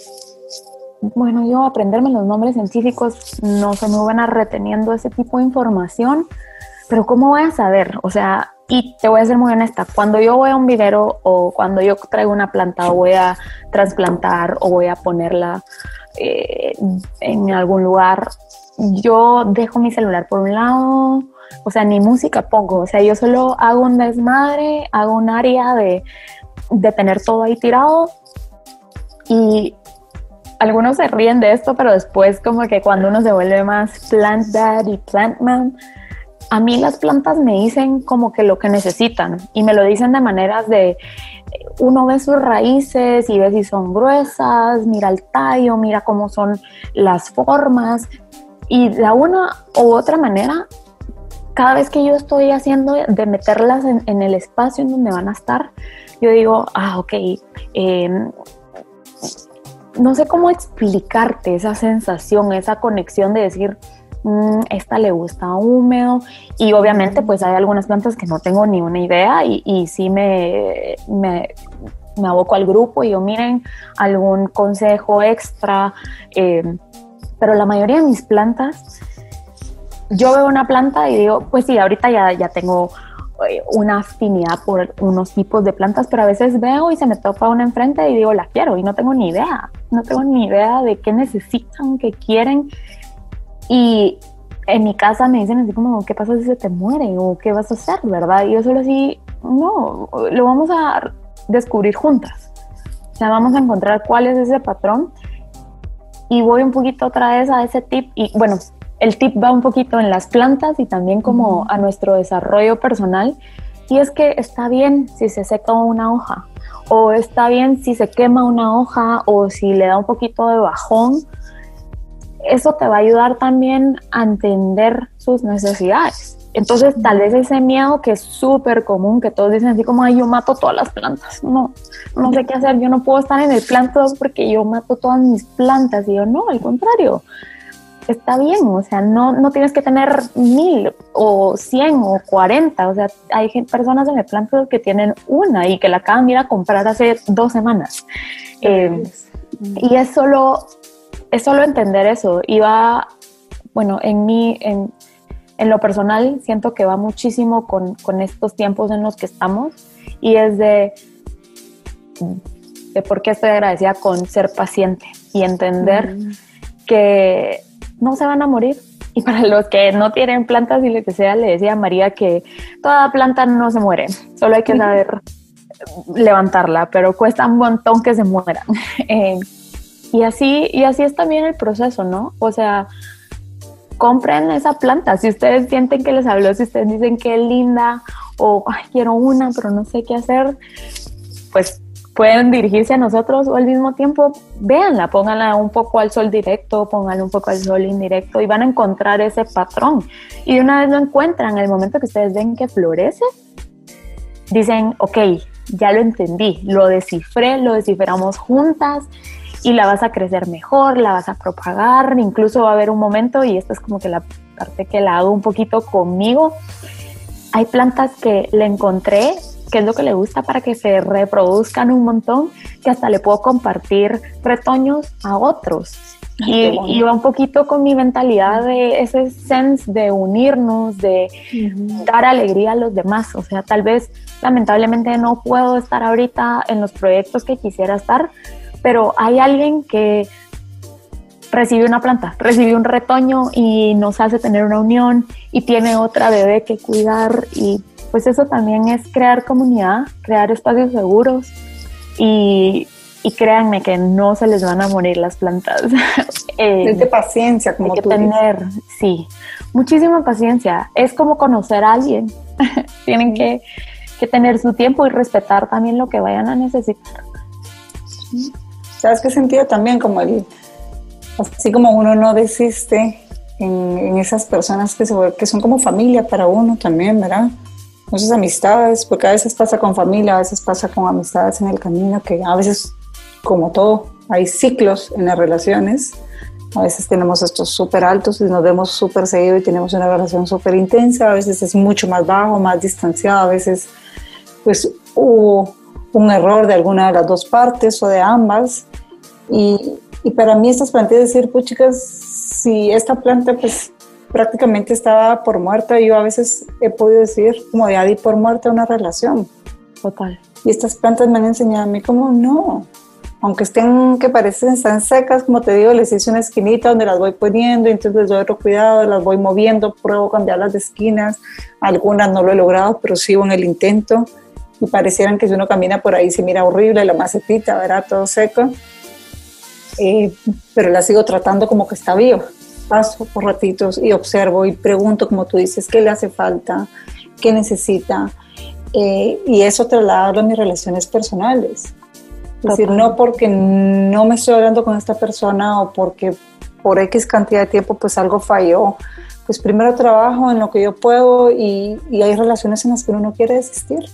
bueno, 1.03 1.45
yo 1.47 1.65
aprenderme 1.65 2.11
los 2.11 2.25
nombres 2.25 2.55
científicos 2.55 3.41
no 3.43 3.75
soy 3.75 3.91
muy 3.91 4.01
buena 4.01 4.27
reteniendo 4.27 4.93
ese 4.93 5.11
tipo 5.11 5.39
de 5.39 5.45
información, 5.45 6.27
pero 6.89 7.05
¿cómo 7.05 7.29
voy 7.29 7.43
a 7.43 7.51
saber? 7.51 7.99
O 8.03 8.11
sea, 8.11 8.53
y 8.69 8.97
te 9.01 9.09
voy 9.09 9.21
a 9.21 9.25
ser 9.25 9.37
muy 9.37 9.53
honesta, 9.53 9.85
cuando 9.95 10.21
yo 10.21 10.37
voy 10.37 10.51
a 10.51 10.57
un 10.57 10.67
vivero 10.67 11.19
o 11.25 11.53
cuando 11.53 11.83
yo 11.83 11.97
traigo 11.97 12.33
una 12.33 12.53
planta 12.53 12.91
o 12.91 12.95
voy 12.95 13.13
a 13.13 13.37
trasplantar 13.71 14.57
o 14.61 14.71
voy 14.71 14.87
a 14.87 14.95
ponerla 14.95 15.63
eh, 16.17 16.73
en 17.21 17.51
algún 17.51 17.83
lugar, 17.83 18.29
yo 18.79 19.45
dejo 19.47 19.81
mi 19.81 19.91
celular 19.91 20.29
por 20.29 20.39
un 20.39 20.55
lado, 20.55 21.23
o 21.65 21.71
sea, 21.71 21.85
ni 21.85 21.99
música 21.99 22.49
pongo, 22.49 22.79
o 22.81 22.87
sea, 22.87 23.03
yo 23.03 23.17
solo 23.17 23.57
hago 23.59 23.81
un 23.81 23.99
desmadre, 23.99 24.89
hago 24.93 25.15
un 25.15 25.29
área 25.29 25.75
de, 25.75 26.05
de 26.71 26.93
tener 26.93 27.23
todo 27.23 27.43
ahí 27.43 27.57
tirado 27.57 28.09
y 29.29 29.75
algunos 30.63 30.97
se 30.97 31.09
ríen 31.09 31.41
de 31.41 31.51
esto, 31.51 31.75
pero 31.75 31.91
después 31.93 32.39
como 32.39 32.61
que 32.69 32.81
cuando 32.81 33.09
uno 33.09 33.21
se 33.21 33.33
vuelve 33.33 33.65
más 33.65 34.09
plant 34.11 34.47
dad 34.49 34.87
y 34.87 34.97
plant 34.97 35.41
man, 35.41 35.77
a 36.51 36.61
mí 36.61 36.77
las 36.77 36.99
plantas 36.99 37.37
me 37.39 37.55
dicen 37.55 38.01
como 38.01 38.33
que 38.33 38.45
lo 38.45 38.61
que 38.61 38.69
necesitan 38.69 39.39
y 39.55 39.65
me 39.65 39.75
lo 39.75 39.83
dicen 39.83 40.13
de 40.13 40.21
maneras 40.21 40.69
de 40.69 40.97
uno 41.81 42.07
ve 42.07 42.21
sus 42.21 42.41
raíces 42.41 43.29
y 43.29 43.41
ve 43.41 43.51
si 43.51 43.65
son 43.65 43.93
gruesas, 43.93 44.87
mira 44.87 45.09
el 45.09 45.25
tallo, 45.25 45.77
mira 45.77 46.03
cómo 46.03 46.29
son 46.29 46.61
las 46.95 47.31
formas 47.31 48.09
y 48.69 48.89
de 48.89 49.11
una 49.11 49.57
u 49.77 49.93
otra 49.93 50.17
manera, 50.17 50.69
cada 51.55 51.75
vez 51.75 51.91
que 51.91 52.05
yo 52.05 52.15
estoy 52.15 52.53
haciendo 52.53 52.95
de 53.09 53.27
meterlas 53.27 53.85
en, 53.85 54.23
el 54.23 54.35
espacio 54.35 54.83
en 54.85 54.93
donde 54.93 55.11
van 55.11 55.29
a 55.29 55.33
estar, 55.33 55.73
yo 56.21 56.31
digo, 56.31 56.67
ah, 56.75 57.01
ok, 57.01 57.15
eh, 57.75 58.31
no 59.99 60.15
sé 60.15 60.27
cómo 60.27 60.51
explicarte 60.51 61.55
esa 61.55 61.75
sensación, 61.75 62.53
esa 62.53 62.77
conexión 62.77 63.35
de 63.35 63.43
decir, 63.43 63.77
mm, 64.23 64.61
esta 64.71 64.99
le 64.99 65.11
gusta 65.11 65.55
húmedo 65.55 66.21
y 66.59 66.73
obviamente 66.73 67.23
pues 67.23 67.43
hay 67.43 67.55
algunas 67.55 67.87
plantas 67.87 68.17
que 68.17 68.27
no 68.27 68.41
tengo 68.41 68.67
ni 68.67 68.81
una 68.81 69.01
idea 69.01 69.45
y, 69.45 69.63
y 69.65 69.87
sí 69.87 70.11
me, 70.11 70.97
me, 71.09 71.49
me, 72.17 72.29
aboco 72.29 72.55
al 72.55 72.67
grupo 72.67 73.05
y 73.05 73.11
yo 73.11 73.21
miren 73.21 73.63
algún 73.99 74.47
consejo 74.47 75.23
extra, 75.23 75.95
eh, 76.35 76.77
pero 77.39 77.55
la 77.55 77.67
mayoría 77.67 77.97
de 77.97 78.03
mis 78.03 78.23
plantas, 78.23 79.01
yo 80.11 80.35
veo 80.35 80.47
una 80.47 80.67
planta 80.67 81.09
y 81.09 81.17
digo, 81.17 81.49
pues 81.51 81.67
sí, 81.67 81.79
ahorita 81.79 82.11
ya, 82.11 82.33
ya 82.33 82.49
tengo 82.49 82.91
una 83.73 83.99
afinidad 83.99 84.61
por 84.65 84.95
unos 85.01 85.33
tipos 85.33 85.65
de 85.65 85.73
plantas, 85.73 86.07
pero 86.09 86.23
a 86.23 86.27
veces 86.27 86.61
veo 86.61 86.91
y 86.91 86.97
se 86.97 87.07
me 87.07 87.17
topa 87.17 87.49
una 87.49 87.65
enfrente 87.65 88.09
y 88.09 88.17
digo, 88.17 88.33
la 88.33 88.47
quiero 88.47 88.77
y 88.77 88.83
no 88.83 88.95
tengo 88.95 89.15
ni 89.15 89.29
idea, 89.29 89.71
no 89.91 90.03
tengo 90.03 90.25
ni 90.25 90.47
idea 90.47 90.83
de 90.83 90.99
qué 91.01 91.13
necesitan, 91.13 91.99
qué 91.99 92.13
quieren. 92.13 92.71
Y 93.69 94.19
en 94.67 94.85
mi 94.85 94.95
casa 94.95 95.29
me 95.29 95.41
dicen 95.41 95.59
así 95.59 95.73
como, 95.73 96.05
¿qué 96.05 96.15
pasa 96.15 96.37
si 96.37 96.45
se 96.45 96.57
te 96.57 96.69
muere? 96.69 97.15
¿O 97.19 97.37
qué 97.39 97.53
vas 97.53 97.71
a 97.71 97.75
hacer? 97.75 98.01
¿Verdad? 98.03 98.47
Y 98.47 98.53
yo 98.53 98.63
solo 98.63 98.81
así, 98.81 99.21
no, 99.43 100.09
lo 100.31 100.45
vamos 100.45 100.71
a 100.71 101.13
descubrir 101.49 101.95
juntas. 101.95 102.53
O 103.13 103.17
sea, 103.17 103.29
vamos 103.29 103.55
a 103.55 103.59
encontrar 103.59 104.03
cuál 104.07 104.27
es 104.27 104.39
ese 104.39 104.61
patrón. 104.61 105.13
Y 106.29 106.43
voy 106.43 106.63
un 106.63 106.71
poquito 106.71 107.07
otra 107.07 107.39
vez 107.39 107.51
a 107.51 107.63
ese 107.63 107.83
tip. 107.83 108.11
Y 108.15 108.37
bueno, 108.39 108.57
el 109.01 109.19
tip 109.19 109.43
va 109.43 109.51
un 109.51 109.63
poquito 109.63 109.99
en 109.99 110.11
las 110.11 110.27
plantas 110.27 110.79
y 110.79 110.87
también 110.87 111.21
como 111.21 111.67
a 111.69 111.79
nuestro 111.79 112.15
desarrollo 112.15 112.79
personal. 112.79 113.37
Y 113.89 113.99
es 113.99 114.11
que 114.11 114.35
está 114.39 114.69
bien 114.69 115.09
si 115.09 115.29
se 115.29 115.45
seca 115.45 115.73
una 115.73 116.13
hoja, 116.13 116.47
o 116.89 117.13
está 117.13 117.49
bien 117.49 117.83
si 117.83 117.95
se 117.95 118.09
quema 118.09 118.45
una 118.45 118.79
hoja, 118.79 119.23
o 119.27 119.51
si 119.51 119.73
le 119.73 119.87
da 119.87 119.99
un 119.99 120.05
poquito 120.05 120.49
de 120.49 120.59
bajón. 120.59 121.17
Eso 122.45 122.75
te 122.75 122.89
va 122.89 122.97
a 122.97 123.01
ayudar 123.01 123.37
también 123.37 123.99
a 124.11 124.23
entender 124.23 125.09
sus 125.19 125.43
necesidades. 125.43 126.39
Entonces, 126.55 126.95
tal 127.03 127.19
vez 127.19 127.33
ese 127.33 127.61
miedo 127.61 128.03
que 128.03 128.13
es 128.13 128.21
súper 128.21 128.85
común, 128.85 129.21
que 129.21 129.31
todos 129.31 129.53
dicen 129.53 129.69
así 129.69 129.85
como, 129.85 130.03
ay, 130.03 130.19
yo 130.19 130.27
mato 130.27 130.55
todas 130.55 130.77
las 130.77 130.91
plantas. 130.91 131.43
No, 131.43 131.73
no 132.15 132.33
sé 132.33 132.45
qué 132.45 132.55
hacer, 132.55 132.79
yo 132.79 132.89
no 132.91 133.03
puedo 133.03 133.21
estar 133.21 133.41
en 133.41 133.53
el 133.53 133.63
plan 133.63 133.91
porque 134.19 134.51
yo 134.51 134.65
mato 134.65 134.97
todas 134.97 135.21
mis 135.21 135.45
plantas. 135.45 136.07
Y 136.09 136.15
yo, 136.15 136.27
no, 136.27 136.49
al 136.51 136.61
contrario, 136.61 137.23
está 138.09 138.39
bien, 138.39 138.67
o 138.67 138.83
sea, 138.83 139.01
no, 139.01 139.33
no 139.33 139.51
tienes 139.51 139.73
que 139.73 139.83
tener 139.83 140.23
mil 140.35 140.93
o 141.13 141.57
cien 141.57 141.97
o 142.03 142.21
cuarenta, 142.27 142.89
o 142.89 142.95
sea, 142.95 143.07
hay 143.33 143.49
personas 143.63 144.09
en 144.09 144.19
el 144.19 144.25
plan 144.25 144.49
que 144.69 144.79
tienen 144.79 145.15
una 145.27 145.69
y 145.69 145.79
que 145.79 145.89
la 145.89 145.99
acaban 145.99 146.27
de 146.27 146.33
ir 146.33 146.39
a 146.39 146.49
comprar 146.49 146.87
hace 146.87 147.19
dos 147.29 147.53
semanas. 147.53 148.07
Eh, 148.61 149.03
y 149.61 149.95
es 149.95 150.11
solo, 150.11 150.67
es 151.31 151.43
solo 151.43 151.63
entender 151.63 152.07
eso. 152.07 152.41
Y 152.47 152.61
va, 152.61 153.09
bueno, 153.75 153.99
en 154.03 154.25
mí, 154.27 154.59
en, 154.61 154.93
en 155.59 155.69
lo 155.69 155.79
personal, 155.79 156.41
siento 156.43 156.75
que 156.75 156.85
va 156.85 156.97
muchísimo 156.97 157.67
con, 157.67 157.95
con, 157.97 158.21
estos 158.21 158.57
tiempos 158.57 158.91
en 158.91 159.03
los 159.03 159.17
que 159.17 159.27
estamos 159.27 159.73
y 160.21 160.37
es 160.37 160.59
de, 160.59 160.93
de 162.95 163.03
por 163.03 163.23
qué 163.23 163.31
estoy 163.31 163.51
agradecida 163.51 163.95
con 163.95 164.27
ser 164.27 164.51
paciente 164.55 165.07
y 165.33 165.43
entender 165.43 166.17
que 166.87 167.61
no 168.03 168.17
se 168.17 168.27
van 168.27 168.43
a 168.43 168.47
morir. 168.47 168.77
Y 169.15 169.23
para 169.23 169.43
los 169.47 169.69
que 169.69 169.93
no 169.93 170.13
tienen 170.13 170.47
plantas 170.47 170.83
y 170.85 170.91
lo 170.91 171.03
que 171.05 171.13
sea, 171.13 171.37
le 171.37 171.53
decía 171.53 171.75
a 171.75 171.77
María 171.77 172.11
que 172.11 172.43
toda 172.83 173.13
planta 173.13 173.47
no 173.47 173.71
se 173.71 173.79
muere, 173.79 174.09
solo 174.39 174.57
hay 174.57 174.63
que 174.63 174.77
saber 174.77 175.21
levantarla, 176.15 176.91
pero 176.91 177.15
cuesta 177.15 177.47
un 177.47 177.59
montón 177.59 178.03
que 178.03 178.15
se 178.15 178.25
mueran. 178.25 178.65
Eh, 179.09 179.39
y, 180.13 180.23
así, 180.23 180.69
y 180.73 180.85
así 180.85 181.03
es 181.03 181.15
también 181.15 181.45
el 181.45 181.55
proceso, 181.55 182.05
¿no? 182.05 182.35
O 182.39 182.53
sea, 182.53 182.89
compren 183.97 184.51
esa 184.51 184.75
planta. 184.75 185.17
Si 185.17 185.29
ustedes 185.29 185.69
sienten 185.69 186.05
que 186.05 186.13
les 186.13 186.27
habló, 186.27 186.53
si 186.55 186.65
ustedes 186.65 186.89
dicen 186.89 187.17
que 187.17 187.35
es 187.35 187.41
linda 187.41 188.03
o 188.37 188.65
quiero 188.93 189.15
una, 189.15 189.51
pero 189.55 189.71
no 189.71 189.85
sé 189.85 190.03
qué 190.05 190.15
hacer, 190.15 190.57
pues 191.51 191.81
pueden 192.23 192.53
dirigirse 192.53 192.95
a 192.95 192.99
nosotros 192.99 193.49
o 193.49 193.57
al 193.57 193.65
mismo 193.65 193.95
tiempo 193.95 194.31
véanla, 194.61 195.11
pónganla 195.11 195.57
un 195.57 195.71
poco 195.71 195.99
al 195.99 196.13
sol 196.13 196.31
directo, 196.31 196.89
pónganla 196.89 197.25
un 197.25 197.31
poco 197.31 197.51
al 197.51 197.57
sol 197.59 197.83
indirecto 197.83 198.41
y 198.41 198.47
van 198.47 198.63
a 198.63 198.65
encontrar 198.65 199.21
ese 199.21 199.45
patrón. 199.45 200.09
Y 200.45 200.55
de 200.55 200.61
una 200.61 200.83
vez 200.83 200.91
lo 200.91 200.99
encuentran, 200.99 201.59
en 201.59 201.65
el 201.65 201.69
momento 201.69 201.99
que 201.99 202.07
ustedes 202.07 202.33
ven 202.33 202.55
que 202.55 202.69
florece, 202.69 203.25
dicen, 204.53 204.95
ok, 204.99 205.19
ya 205.73 205.91
lo 205.91 206.01
entendí, 206.01 206.61
lo 206.63 206.87
descifré, 206.87 207.59
lo 207.59 207.73
desciframos 207.73 208.39
juntas 208.39 209.03
y 209.65 209.73
la 209.73 209.87
vas 209.87 210.05
a 210.05 210.13
crecer 210.13 210.47
mejor, 210.47 210.99
la 210.99 211.11
vas 211.11 211.29
a 211.29 211.35
propagar, 211.35 212.15
incluso 212.21 212.63
va 212.63 212.71
a 212.71 212.75
haber 212.75 212.91
un 212.91 213.01
momento, 213.01 213.43
y 213.43 213.57
esta 213.57 213.73
es 213.73 213.81
como 213.81 213.99
que 213.99 214.09
la 214.09 214.23
parte 214.57 214.87
que 214.87 215.01
la 215.01 215.19
hago 215.19 215.33
un 215.33 215.41
poquito 215.41 215.85
conmigo, 215.85 216.53
hay 217.51 217.65
plantas 217.65 218.13
que 218.15 218.49
le 218.53 218.65
encontré 218.65 219.35
qué 219.73 219.79
es 219.79 219.85
lo 219.85 219.95
que 219.95 220.03
le 220.03 220.13
gusta 220.13 220.43
para 220.43 220.61
que 220.61 220.75
se 220.77 221.01
reproduzcan 221.01 221.91
un 221.91 222.05
montón, 222.05 222.51
que 222.85 222.91
hasta 222.91 223.09
le 223.09 223.19
puedo 223.19 223.41
compartir 223.41 224.21
retoños 224.45 225.13
a 225.25 225.37
otros. 225.39 225.99
Y, 226.47 227.01
va 227.03 227.13
un 227.13 227.23
poquito 227.23 227.67
con 227.67 227.83
mi 227.83 227.95
mentalidad 227.95 228.65
de 228.65 229.01
ese 229.01 229.31
sense 229.31 229.91
de 229.93 230.11
unirnos, 230.11 230.99
de 230.99 231.29
dar 232.05 232.25
alegría 232.25 232.73
a 232.73 232.75
los 232.75 232.95
demás. 232.95 233.35
O 233.35 233.43
sea, 233.43 233.63
tal 233.63 233.83
vez 233.83 234.11
lamentablemente 234.43 235.17
no 235.19 235.43
puedo 235.43 235.77
estar 235.77 236.03
ahorita 236.03 236.65
en 236.69 236.81
los 236.81 236.91
proyectos 236.93 237.45
que 237.45 237.57
quisiera 237.59 237.95
estar, 237.95 238.31
pero 238.83 239.15
hay 239.17 239.39
alguien 239.39 239.85
que 239.85 240.27
recibe 241.53 241.85
una 241.85 242.01
planta, 242.01 242.35
recibe 242.39 242.75
un 242.75 242.85
retoño 242.85 243.51
y 243.53 243.95
nos 243.95 244.21
hace 244.21 244.39
tener 244.39 244.65
una 244.65 244.81
unión 244.81 245.27
y 245.53 245.63
tiene 245.63 245.97
otra 245.97 246.31
bebé 246.31 246.65
que 246.65 246.79
cuidar 246.79 247.45
y 247.55 247.83
pues 248.13 248.27
eso 248.27 248.45
también 248.45 248.89
es 248.89 249.09
crear 249.11 249.45
comunidad, 249.45 250.03
crear 250.21 250.51
espacios 250.53 250.93
seguros 250.93 251.51
y, 252.19 252.87
créanme 253.39 253.81
que 253.83 253.97
no 253.97 254.35
se 254.37 254.47
les 254.47 254.63
van 254.63 254.83
a 254.83 254.89
morir 254.89 255.17
las 255.17 255.37
plantas. 255.37 255.83
eh, 256.59 256.95
de 256.95 257.07
paciencia, 257.07 257.75
como 257.75 257.95
hay 257.95 258.01
que 258.01 258.09
tener, 258.09 258.67
sí, 259.01 259.27
muchísima 259.73 260.23
paciencia. 260.25 260.91
Es 260.95 261.15
como 261.15 261.39
conocer 261.39 261.83
a 261.85 261.95
alguien. 261.95 262.31
Tienen 263.07 263.35
que, 263.35 263.63
tener 264.31 264.61
su 264.61 264.73
tiempo 264.75 265.05
y 265.05 265.11
respetar 265.11 265.69
también 265.69 265.99
lo 265.99 266.09
que 266.09 266.21
vayan 266.21 266.49
a 266.49 266.55
necesitar. 266.55 267.25
¿Sabes 268.99 269.21
qué 269.21 269.31
sentido 269.31 269.67
también? 269.67 269.99
Como 269.99 270.21
el, 270.21 270.47
así 271.39 271.73
como 271.73 271.91
uno 271.91 272.15
no 272.15 272.33
desiste 272.33 273.19
en, 273.59 274.19
esas 274.19 274.45
personas 274.45 274.95
que, 274.95 275.07
que 275.37 275.47
son 275.47 275.61
como 275.61 275.81
familia 275.81 276.25
para 276.25 276.47
uno 276.47 276.77
también, 276.77 277.21
¿verdad? 277.21 277.49
Muchas 278.13 278.31
amistades, 278.31 279.07
porque 279.07 279.27
a 279.27 279.33
veces 279.33 279.55
pasa 279.55 279.79
con 279.79 279.95
familia, 279.95 280.37
a 280.37 280.39
veces 280.39 280.61
pasa 280.61 280.87
con 280.89 281.09
amistades 281.09 281.61
en 281.63 281.69
el 281.69 281.81
camino, 281.81 282.23
que 282.23 282.43
a 282.45 282.55
veces, 282.55 282.95
como 283.43 283.73
todo, 283.73 284.09
hay 284.29 284.47
ciclos 284.47 285.13
en 285.17 285.25
las 285.25 285.39
relaciones, 285.39 286.13
A 286.75 286.83
veces 286.83 287.07
tenemos 287.07 287.43
estos 287.43 287.69
súper 287.69 288.03
altos 288.03 288.41
y 288.41 288.45
nos 288.45 288.63
vemos 288.63 288.91
súper 288.91 289.27
seguido 289.27 289.59
y 289.59 289.63
tenemos 289.63 289.93
una 289.93 290.09
relación 290.09 290.47
súper 290.47 290.75
intensa, 290.75 291.31
a 291.31 291.35
veces 291.35 291.63
es 291.63 291.75
mucho 291.75 292.09
más 292.09 292.25
bajo, 292.25 292.59
más 292.59 292.81
distanciado, 292.81 293.41
a 293.41 293.47
veces 293.53 293.89
pues 294.65 294.91
hubo 295.15 295.75
un 296.13 296.31
error 296.31 296.67
de 296.67 296.75
alguna 296.75 297.09
de 297.09 297.13
las 297.13 297.27
dos 297.27 297.45
partes 297.45 298.03
o 298.03 298.09
de 298.09 298.21
ambas. 298.21 298.87
Y, 299.51 299.99
y 300.25 300.31
para 300.31 300.55
mí 300.55 300.71
estas 300.71 300.91
plantas 300.91 301.19
decir, 301.19 301.51
pues 301.53 301.67
chicas, 301.67 302.03
si 302.03 302.91
esta 302.91 303.17
planta 303.17 303.55
pues 303.55 303.93
prácticamente 304.33 304.93
estaba 304.93 305.43
por 305.45 305.59
muerta, 305.59 306.01
yo 306.01 306.17
a 306.17 306.23
veces 306.23 306.67
he 306.81 306.91
podido 306.91 307.21
decir 307.21 307.55
como 307.71 307.89
ya 307.91 308.05
di 308.05 308.17
por 308.17 308.37
muerta 308.37 308.71
una 308.71 308.87
relación. 308.87 309.47
Total. 310.01 310.41
Y 310.65 310.71
estas 310.71 310.97
plantas 310.97 311.29
me 311.29 311.39
han 311.39 311.45
enseñado 311.45 311.85
a 311.85 311.87
mí 311.87 312.01
como 312.01 312.31
no, 312.31 312.87
aunque 313.43 313.65
estén 313.65 314.19
que 314.19 314.29
parecen 314.29 314.73
están 314.73 315.01
secas, 315.01 315.43
como 315.43 315.61
te 315.61 315.75
digo, 315.75 315.93
les 315.93 316.13
hice 316.13 316.31
una 316.31 316.39
esquinita 316.39 316.91
donde 316.91 317.05
las 317.05 317.19
voy 317.19 317.33
poniendo, 317.33 317.89
entonces 317.89 318.23
les 318.23 318.31
doy 318.31 318.39
otro 318.39 318.57
cuidado, 318.57 319.05
las 319.05 319.23
voy 319.23 319.37
moviendo, 319.37 319.95
pruebo 319.95 320.31
cambiarlas 320.31 320.73
de 320.73 320.79
esquinas, 320.79 321.39
algunas 321.81 322.31
no 322.31 322.43
lo 322.43 322.53
he 322.53 322.55
logrado, 322.55 323.01
pero 323.03 323.17
sigo 323.17 323.45
en 323.45 323.51
el 323.51 323.65
intento 323.65 324.25
y 324.81 324.87
parecieran 324.87 325.39
que 325.39 325.49
si 325.49 325.55
uno 325.55 325.67
camina 325.67 326.03
por 326.03 326.15
ahí 326.15 326.31
se 326.31 326.43
mira 326.43 326.65
horrible, 326.65 327.05
la 327.05 327.15
macetita, 327.15 327.79
¿verdad? 327.79 328.07
Todo 328.09 328.29
seco, 328.29 328.71
eh, 329.99 330.33
pero 330.73 330.91
la 330.91 331.03
sigo 331.03 331.25
tratando 331.25 331.67
como 331.67 331.89
que 331.89 331.97
está 331.97 332.15
viva. 332.15 332.45
Paso 332.93 333.25
por 333.25 333.45
ratitos 333.45 333.99
y 333.99 334.13
observo 334.13 334.67
y 334.67 334.73
pregunto, 334.73 335.29
como 335.29 335.47
tú 335.47 335.57
dices, 335.57 335.89
qué 335.89 336.01
le 336.01 336.11
hace 336.11 336.29
falta, 336.29 336.87
qué 337.41 337.53
necesita, 337.53 338.31
eh, 338.93 339.41
y 339.47 339.63
eso 339.63 339.87
trasladarlo 339.87 340.41
a 340.41 340.43
mis 340.43 340.59
relaciones 340.59 341.07
personales 341.07 341.95
es 342.63 342.71
decir, 342.71 342.91
no 342.91 343.17
porque 343.17 343.49
no 343.49 344.25
me 344.25 344.37
estoy 344.37 344.55
hablando 344.55 344.85
con 344.85 344.97
esta 344.97 345.15
persona 345.15 345.81
o 345.81 345.93
porque 345.93 346.33
por 346.81 346.99
X 347.01 347.27
cantidad 347.27 347.63
de 347.63 347.67
tiempo 347.67 347.95
pues 347.95 348.17
algo 348.19 348.39
falló. 348.39 348.97
Pues 349.47 349.59
primero 349.59 349.97
trabajo 349.97 350.51
en 350.53 350.61
lo 350.61 350.71
que 350.71 350.81
yo 350.81 350.95
puedo 350.95 351.51
y, 351.51 351.99
hay 352.13 352.37
relaciones 352.37 352.85
en 352.85 352.93
las 352.93 353.03
que 353.03 353.11
uno 353.11 353.19
no 353.19 353.33
quiere 353.33 353.55
desistir. 353.55 354.05